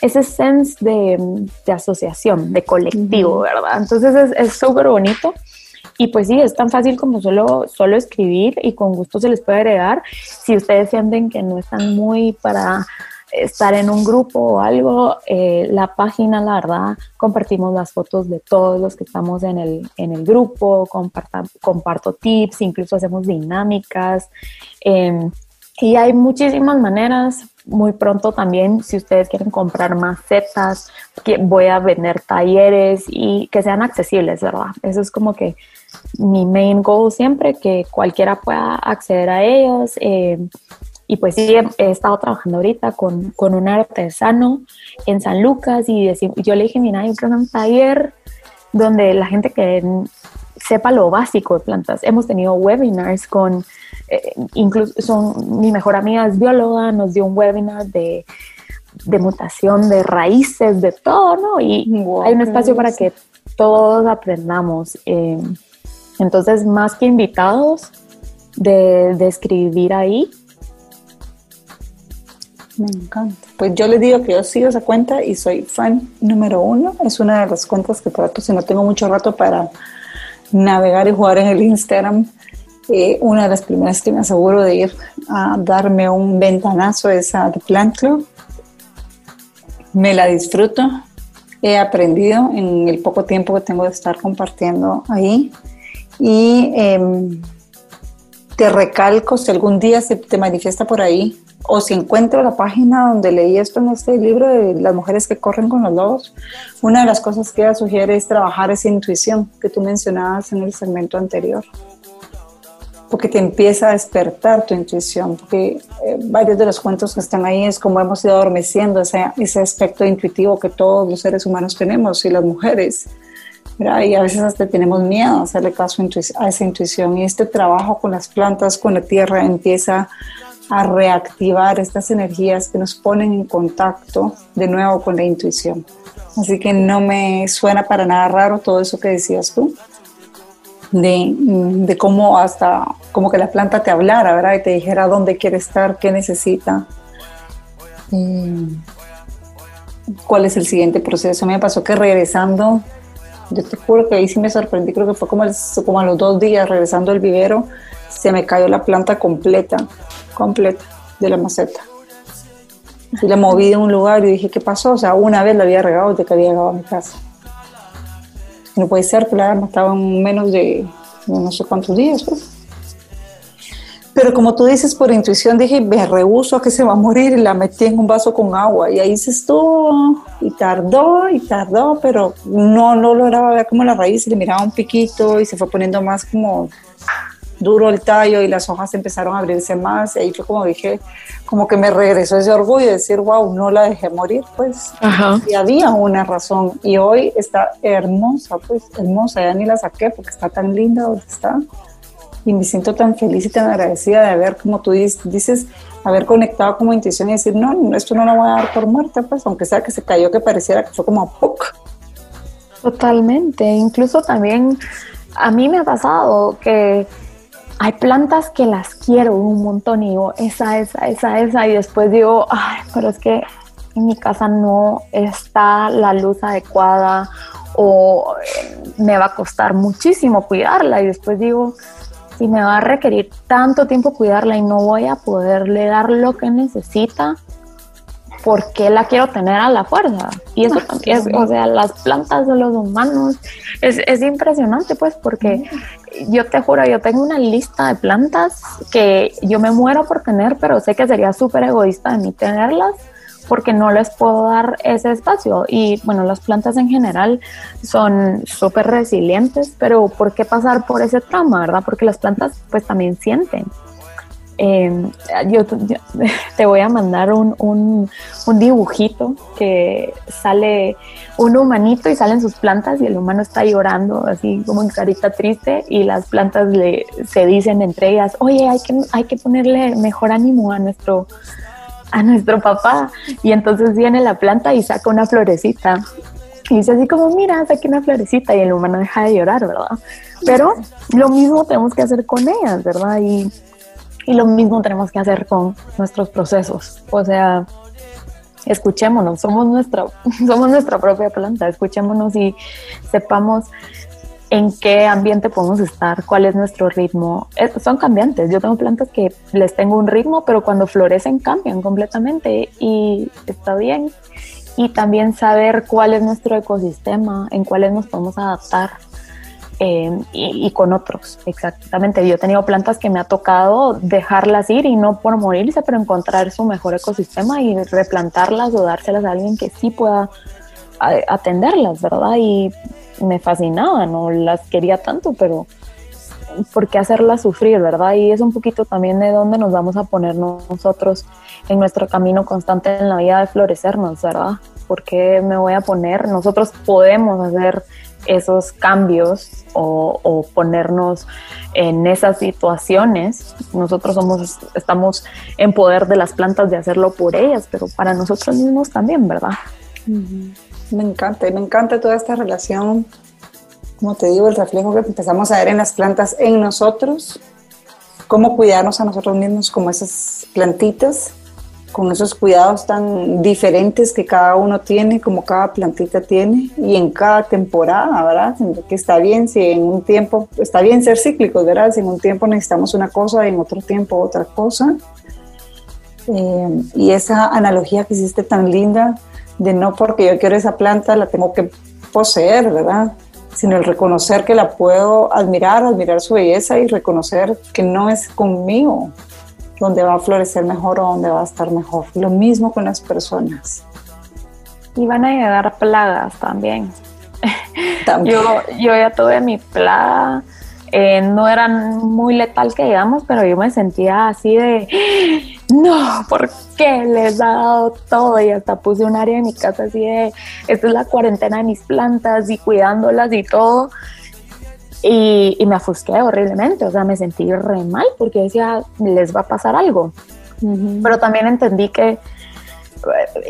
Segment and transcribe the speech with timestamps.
[0.00, 3.78] ese sense de, asociación, de colectivo, ¿verdad?
[3.82, 5.34] Entonces es súper bonito.
[5.98, 9.42] Y pues sí, es tan fácil como solo, solo escribir y con gusto se les
[9.42, 10.02] puede agregar.
[10.12, 12.86] Si ustedes sienten que no están muy para
[13.32, 18.40] estar en un grupo o algo, eh, la página, la verdad, compartimos las fotos de
[18.40, 20.88] todos los que estamos en el, en el grupo,
[21.60, 24.30] comparto tips, incluso hacemos dinámicas.
[24.80, 25.30] Em,
[25.80, 27.44] y hay muchísimas maneras.
[27.66, 30.90] Muy pronto también, si ustedes quieren comprar macetas,
[31.24, 34.68] que voy a vender talleres y que sean accesibles, ¿verdad?
[34.82, 35.56] Eso es como que
[36.18, 39.92] mi main goal siempre, que cualquiera pueda acceder a ellos.
[40.00, 40.38] Eh,
[41.06, 44.62] y pues sí, he, estado trabajando ahorita con, con, un artesano
[45.06, 48.14] en San Lucas y yo le dije, mira, hay un taller
[48.72, 49.82] donde la gente que
[50.56, 52.00] sepa lo básico de plantas.
[52.04, 53.64] Hemos tenido webinars con,
[54.10, 58.26] eh, incluso son, mi mejor amiga es bióloga, nos dio un webinar de,
[59.04, 61.60] de mutación de raíces, de todo, ¿no?
[61.60, 61.90] Y
[62.24, 63.12] hay un espacio para que
[63.56, 64.98] todos aprendamos.
[65.06, 65.38] Eh,
[66.18, 67.90] entonces, más que invitados
[68.56, 70.30] de, de escribir ahí,
[72.76, 73.36] me encanta.
[73.56, 76.96] Pues yo les digo que yo sigo esa cuenta y soy fan número uno.
[77.04, 79.70] Es una de las cuentas que trato si no tengo mucho rato para
[80.50, 82.26] navegar y jugar en el Instagram.
[82.92, 84.96] Eh, una de las primeras que me aseguro de ir
[85.28, 88.26] a darme un ventanazo es a The Plant Club.
[89.92, 90.82] Me la disfruto.
[91.62, 95.52] He aprendido en el poco tiempo que tengo de estar compartiendo ahí.
[96.18, 97.40] Y em,
[98.56, 101.38] te recalco, si algún día se te manifiesta por ahí
[101.68, 105.36] o si encuentro la página donde leí esto en este libro de las mujeres que
[105.36, 106.34] corren con los lobos,
[106.82, 110.64] una de las cosas que ella sugiere es trabajar esa intuición que tú mencionabas en
[110.64, 111.64] el segmento anterior.
[113.10, 117.44] Porque te empieza a despertar tu intuición, porque eh, varios de los cuentos que están
[117.44, 121.74] ahí es como hemos ido adormeciendo ese, ese aspecto intuitivo que todos los seres humanos
[121.76, 123.08] tenemos y las mujeres.
[123.80, 126.06] Y a veces hasta tenemos miedo a hacerle caso
[126.38, 127.16] a esa intuición.
[127.16, 130.08] Y este trabajo con las plantas, con la tierra, empieza
[130.68, 135.86] a reactivar estas energías que nos ponen en contacto de nuevo con la intuición.
[136.36, 139.74] Así que no me suena para nada raro todo eso que decías tú,
[140.92, 144.54] de, de cómo hasta como que la planta te hablara, ¿verdad?
[144.54, 146.86] Y te dijera dónde quiere estar, qué necesita.
[150.26, 151.46] ¿Cuál es el siguiente proceso?
[151.46, 152.80] Me pasó que regresando,
[153.50, 155.44] yo te juro que ahí sí me sorprendí, creo que fue como,
[155.84, 157.66] como a los dos días regresando al vivero,
[158.08, 159.76] se me cayó la planta completa
[160.40, 160.84] completa
[161.18, 161.80] de la maceta.
[163.20, 164.92] Y la moví de un lugar y dije, ¿qué pasó?
[164.92, 167.18] O sea, una vez la había regado desde que había llegado a mi casa.
[168.76, 170.86] No puede ser que la en menos de
[171.26, 172.60] no sé cuántos días, pues.
[174.12, 177.32] Pero como tú dices, por intuición dije, me rehuso a que se va a morir
[177.32, 178.90] y la metí en un vaso con agua.
[178.90, 183.94] Y ahí se estuvo y tardó y tardó, pero no, no lograba ver como la
[183.94, 186.68] raíz, le miraba un piquito y se fue poniendo más como
[187.60, 190.16] duro el tallo y las hojas empezaron a abrirse más.
[190.16, 190.98] Y ahí fue como dije,
[191.46, 194.92] como que me regresó ese orgullo de decir, wow, no la dejé morir, pues.
[195.46, 196.80] Y había una razón.
[196.82, 199.42] Y hoy está hermosa, pues, hermosa.
[199.42, 201.60] Ya ni la saqué porque está tan linda donde está
[202.44, 205.66] y me siento tan feliz y tan agradecida de haber, como tú dices,
[206.04, 209.22] haber conectado como intuición y decir, no, esto no lo voy a dar por muerta,
[209.22, 211.74] pues, aunque sea que se cayó, que pareciera que fue como ¡puc!
[212.82, 214.78] Totalmente, incluso también
[215.34, 217.06] a mí me ha pasado que
[217.82, 222.10] hay plantas que las quiero un montón y digo, esa, esa, esa, esa, y después
[222.10, 223.42] digo, ay, pero es que
[223.94, 227.30] en mi casa no está la luz adecuada
[227.76, 231.74] o eh, me va a costar muchísimo cuidarla y después digo,
[232.36, 236.36] si me va a requerir tanto tiempo cuidarla y no voy a poderle dar lo
[236.36, 237.36] que necesita,
[238.44, 240.28] ¿por qué la quiero tener a la fuerza?
[240.54, 243.36] Y eso también, o sea, las plantas de los humanos,
[243.80, 245.64] es, es impresionante pues porque
[246.28, 250.56] yo te juro, yo tengo una lista de plantas que yo me muero por tener,
[250.56, 252.94] pero sé que sería súper egoísta de mí tenerlas
[253.48, 255.64] porque no les puedo dar ese espacio.
[255.66, 257.40] Y bueno, las plantas en general
[257.82, 261.82] son súper resilientes, pero ¿por qué pasar por ese trauma, verdad?
[261.84, 263.64] Porque las plantas pues también sienten.
[264.62, 265.10] Em,
[265.46, 265.64] yo,
[266.58, 268.10] te voy a mandar un, un,
[268.46, 270.98] un, dibujito que sale
[271.38, 275.30] un humanito y salen sus plantas y el humano está llorando así como en carita
[275.30, 279.96] triste y las plantas le, se dicen entre ellas, oye, hay que, hay que ponerle
[279.96, 281.26] mejor ánimo a nuestro,
[282.10, 283.10] a nuestro papá.
[283.42, 286.00] Y entonces viene la planta y saca una florecita.
[286.68, 289.98] Y dice así como, mira, saqué una florecita y el humano deja de llorar, ¿verdad?
[290.44, 290.74] Pero
[291.14, 293.20] lo mismo tenemos que hacer con ellas, ¿verdad?
[293.22, 293.50] Y,
[294.26, 297.02] y lo mismo tenemos que hacer con nuestros procesos.
[297.10, 297.66] O sea,
[298.66, 300.06] escuchémonos, somos nuestra,
[300.46, 302.54] somos nuestra propia planta, escuchémonos y
[303.10, 303.66] sepamos
[304.50, 307.48] en qué ambiente podemos estar, cuál es nuestro ritmo.
[307.82, 308.50] son cambiantes.
[308.50, 313.76] Yo tengo plantas que les tengo un ritmo, pero cuando florecen cambian completamente y está
[313.76, 314.10] bien.
[314.76, 318.90] Y también saber cuál es nuestro ecosistema, en cuáles nos podemos adaptar
[319.82, 321.38] eh, y, y, con otros.
[321.46, 322.26] Exactamente.
[322.28, 325.98] Yo he tenido plantas que me ha tocado dejarlas ir y no por morirse, pero
[325.98, 330.28] encontrar su mejor ecosistema y replantarlas o dárselas a alguien que sí pueda
[331.00, 332.34] atenderlas, ¿verdad?
[332.36, 332.70] Y
[333.22, 335.66] me fascinaban, no las quería tanto, pero
[336.72, 338.14] ¿por qué hacerlas sufrir, verdad?
[338.14, 341.24] Y es un poquito también de dónde nos vamos a poner nosotros
[341.68, 344.52] en nuestro camino constante en la vida de florecernos, ¿verdad?
[344.86, 346.28] ¿Por qué me voy a poner?
[346.28, 347.84] Nosotros podemos hacer
[348.26, 351.26] esos cambios o, ponernos
[351.74, 353.54] en esas situaciones.
[353.72, 355.24] Nosotros somos, estamos
[355.56, 359.54] en poder de las plantas de hacerlo por ellas, pero para nosotros mismos también, ¿verdad?
[360.06, 363.06] Me encanta, me encanta toda esta relación,
[363.98, 367.40] como te digo, el reflejo que empezamos a ver en las plantas en nosotros,
[368.26, 371.32] cómo cuidarnos a nosotros mismos como esas plantitas,
[371.92, 377.10] con esos cuidados tan diferentes que cada uno tiene, como cada plantita tiene, y en
[377.10, 378.56] cada temporada, ¿verdad?
[378.88, 381.92] Que está bien si en un tiempo, está bien ser cíclicos, ¿verdad?
[381.92, 384.96] Si en un tiempo necesitamos una cosa y en otro tiempo otra cosa.
[386.28, 389.16] Eh, y esa analogía que hiciste tan linda
[389.58, 391.70] de no porque yo quiero esa planta la tengo que
[392.12, 393.12] poseer, ¿verdad?
[393.54, 398.28] Sino el reconocer que la puedo admirar, admirar su belleza y reconocer que no es
[398.28, 399.12] conmigo
[399.80, 402.04] donde va a florecer mejor o donde va a estar mejor.
[402.14, 403.84] Lo mismo con las personas.
[404.94, 406.92] Y van a llegar plagas también.
[408.06, 408.36] también.
[408.36, 410.44] Yo, yo ya tuve mi plaga
[410.92, 414.88] eh, no eran muy letal que digamos, pero yo me sentía así de,
[415.72, 418.40] no, ¿por qué les ha dado todo?
[418.40, 420.32] Y hasta puse un área en mi casa así de,
[420.66, 423.90] esta es la cuarentena de mis plantas y cuidándolas y todo.
[425.02, 429.48] Y, me afusqué horriblemente, o sea, me sentí re mal porque decía, les va a
[429.48, 430.12] pasar algo.
[431.02, 432.18] Pero también entendí que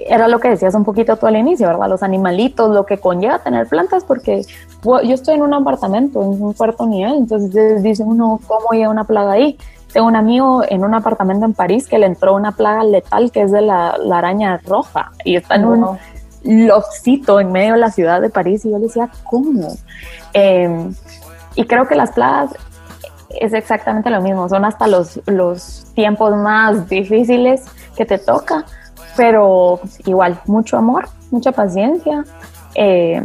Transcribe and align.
era 0.06 0.28
lo 0.28 0.38
que 0.38 0.50
decías 0.50 0.74
un 0.74 0.84
poquito 0.84 1.16
tú 1.16 1.26
al 1.26 1.36
inicio, 1.36 1.66
¿verdad? 1.66 1.88
Los 1.88 2.02
animalitos, 2.02 2.70
lo 2.70 2.86
que 2.86 2.98
conlleva 2.98 3.40
tener 3.40 3.66
plantas, 3.66 4.04
porque 4.04 4.42
yo 4.84 5.14
estoy 5.14 5.34
en 5.34 5.42
un 5.42 5.54
apartamento, 5.54 6.22
en 6.22 6.42
un 6.42 6.52
cuarto 6.52 6.86
nivel, 6.86 7.14
entonces 7.14 7.82
dice 7.82 8.02
uno, 8.02 8.40
¿cómo 8.46 8.70
llega 8.72 8.90
una 8.90 9.04
plaga 9.04 9.32
ahí? 9.32 9.58
Tengo 9.92 10.06
un 10.06 10.16
amigo 10.16 10.62
en 10.68 10.84
un 10.84 10.94
apartamento 10.94 11.46
en 11.46 11.52
París 11.52 11.88
que 11.88 11.98
le 11.98 12.06
entró 12.06 12.34
una 12.34 12.52
plaga 12.52 12.84
letal 12.84 13.32
que 13.32 13.42
es 13.42 13.50
de 13.50 13.60
la, 13.60 13.96
araña 14.12 14.60
roja 14.64 15.10
y 15.24 15.36
está 15.36 15.56
en 15.56 15.64
un 15.64 15.98
lofcito 16.44 17.40
en 17.40 17.50
medio 17.50 17.72
de 17.72 17.80
la 17.80 17.90
ciudad 17.90 18.20
de 18.20 18.30
París 18.30 18.64
y 18.64 18.70
yo 18.70 18.78
le 18.78 18.86
decía, 18.86 19.10
¿cómo? 19.24 19.68
Em, 20.32 20.94
y 21.54 21.66
creo 21.66 21.86
que 21.86 21.94
las 21.94 22.12
plagas 22.12 22.50
es 23.28 23.52
exactamente 23.52 24.10
lo 24.10 24.20
mismo, 24.20 24.48
son 24.48 24.64
hasta 24.64 24.86
los, 24.86 25.20
los 25.26 25.86
tiempos 25.94 26.36
más 26.36 26.88
difíciles 26.88 27.64
que 27.96 28.04
te 28.04 28.18
toca 28.18 28.64
pero 29.16 29.80
igual, 30.06 30.40
mucho 30.46 30.76
amor, 30.76 31.08
mucha 31.30 31.52
paciencia. 31.52 32.24
Eh, 32.74 33.22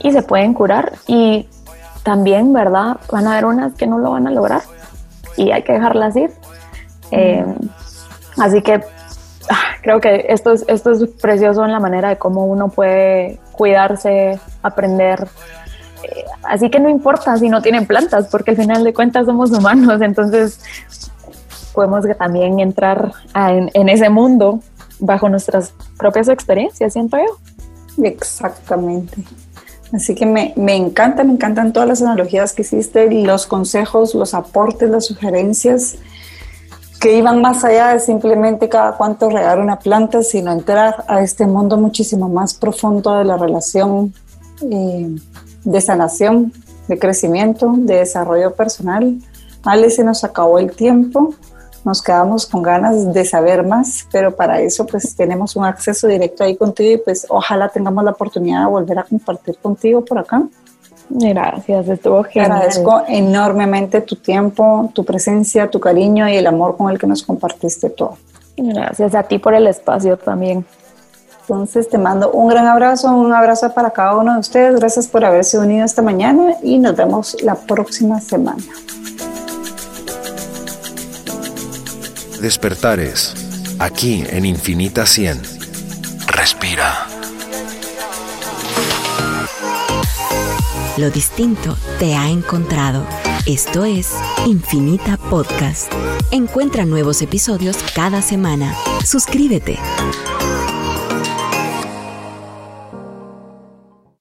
y 0.00 0.12
se 0.12 0.22
pueden 0.22 0.52
curar 0.52 0.92
y 1.06 1.48
también, 2.02 2.52
¿verdad? 2.52 2.98
Van 3.10 3.26
a 3.26 3.32
haber 3.32 3.46
unas 3.46 3.74
que 3.74 3.86
no 3.86 3.98
lo 3.98 4.10
van 4.10 4.26
a 4.26 4.30
lograr 4.30 4.62
y 5.36 5.50
hay 5.50 5.62
que 5.62 5.72
dejarlas 5.72 6.14
ir. 6.14 6.30
Eh, 7.10 7.44
así 8.38 8.60
que 8.60 8.74
ah, 9.50 9.76
creo 9.82 10.00
que 10.00 10.26
esto 10.28 10.52
es, 10.52 10.64
esto 10.68 10.92
es 10.92 11.08
precioso 11.20 11.64
en 11.64 11.72
la 11.72 11.80
manera 11.80 12.10
de 12.10 12.18
cómo 12.18 12.44
uno 12.44 12.68
puede 12.68 13.40
cuidarse, 13.52 14.38
aprender. 14.62 15.26
Así 16.48 16.70
que 16.70 16.80
no 16.80 16.88
importa 16.88 17.36
si 17.36 17.48
no 17.48 17.62
tienen 17.62 17.86
plantas, 17.86 18.28
porque 18.28 18.52
al 18.52 18.56
final 18.56 18.84
de 18.84 18.92
cuentas 18.92 19.26
somos 19.26 19.50
humanos, 19.50 20.00
entonces 20.00 20.60
podemos 21.72 22.04
también 22.18 22.60
entrar 22.60 23.12
en, 23.34 23.70
en 23.74 23.88
ese 23.88 24.08
mundo 24.08 24.60
bajo 24.98 25.28
nuestras 25.28 25.72
propias 25.98 26.28
experiencias, 26.28 26.92
siento 26.92 27.18
yo. 27.18 28.04
Exactamente. 28.04 29.24
Así 29.92 30.14
que 30.14 30.26
me, 30.26 30.52
me 30.56 30.74
encanta, 30.74 31.22
me 31.22 31.32
encantan 31.32 31.72
todas 31.72 31.88
las 31.88 32.02
analogías 32.02 32.52
que 32.52 32.62
hiciste, 32.62 33.10
los 33.10 33.46
consejos, 33.46 34.14
los 34.14 34.34
aportes, 34.34 34.90
las 34.90 35.06
sugerencias 35.06 35.96
que 37.00 37.18
iban 37.18 37.42
más 37.42 37.62
allá 37.64 37.88
de 37.88 38.00
simplemente 38.00 38.68
cada 38.68 38.96
cuánto 38.96 39.28
regar 39.28 39.60
una 39.60 39.78
planta, 39.78 40.22
sino 40.22 40.50
entrar 40.50 41.04
a 41.06 41.20
este 41.20 41.46
mundo 41.46 41.76
muchísimo 41.76 42.30
más 42.30 42.54
profundo 42.54 43.18
de 43.18 43.24
la 43.24 43.36
relación 43.36 44.14
eh, 44.62 45.14
de 45.64 45.80
sanación, 45.80 46.52
de 46.88 46.98
crecimiento, 46.98 47.74
de 47.76 47.98
desarrollo 47.98 48.54
personal. 48.54 49.18
Ale, 49.64 49.90
se 49.90 50.04
nos 50.04 50.24
acabó 50.24 50.58
el 50.58 50.72
tiempo 50.72 51.34
nos 51.84 52.00
quedamos 52.00 52.46
con 52.46 52.62
ganas 52.62 53.12
de 53.12 53.24
saber 53.24 53.62
más, 53.64 54.08
pero 54.10 54.34
para 54.34 54.60
eso 54.60 54.86
pues 54.86 55.14
tenemos 55.14 55.54
un 55.54 55.64
acceso 55.64 56.08
directo 56.08 56.42
ahí 56.42 56.56
contigo 56.56 56.94
y 56.94 56.96
pues 56.96 57.26
ojalá 57.28 57.68
tengamos 57.68 58.02
la 58.04 58.12
oportunidad 58.12 58.60
de 58.60 58.70
volver 58.70 58.98
a 58.98 59.02
compartir 59.04 59.56
contigo 59.58 60.02
por 60.04 60.18
acá. 60.18 60.42
Gracias, 61.10 61.86
estuvo 61.88 62.24
genial. 62.24 62.52
agradezco 62.52 63.02
enormemente 63.06 64.00
tu 64.00 64.16
tiempo, 64.16 64.90
tu 64.94 65.04
presencia, 65.04 65.68
tu 65.68 65.78
cariño 65.78 66.26
y 66.28 66.36
el 66.36 66.46
amor 66.46 66.76
con 66.78 66.90
el 66.90 66.98
que 66.98 67.06
nos 67.06 67.22
compartiste 67.22 67.90
todo. 67.90 68.16
Gracias 68.56 69.14
a 69.14 69.22
ti 69.24 69.38
por 69.38 69.54
el 69.54 69.66
espacio 69.66 70.16
también. 70.16 70.64
Entonces 71.46 71.88
te 71.88 71.98
mando 71.98 72.30
un 72.30 72.48
gran 72.48 72.66
abrazo, 72.66 73.10
un 73.10 73.32
abrazo 73.32 73.72
para 73.72 73.90
cada 73.90 74.16
uno 74.16 74.34
de 74.34 74.40
ustedes. 74.40 74.80
Gracias 74.80 75.06
por 75.06 75.24
haberse 75.24 75.58
unido 75.58 75.84
esta 75.84 76.02
mañana 76.02 76.54
y 76.62 76.78
nos 76.78 76.96
vemos 76.96 77.36
la 77.42 77.54
próxima 77.54 78.20
semana. 78.20 78.62
despertares, 82.44 83.32
aquí 83.78 84.22
en 84.28 84.44
Infinita 84.44 85.06
100. 85.06 85.40
Respira. 86.26 87.06
Lo 90.98 91.08
distinto 91.10 91.74
te 91.98 92.14
ha 92.14 92.28
encontrado. 92.28 93.02
Esto 93.46 93.86
es 93.86 94.12
Infinita 94.44 95.16
Podcast. 95.16 95.90
Encuentra 96.32 96.84
nuevos 96.84 97.22
episodios 97.22 97.78
cada 97.94 98.20
semana. 98.20 98.74
Suscríbete. 99.06 99.78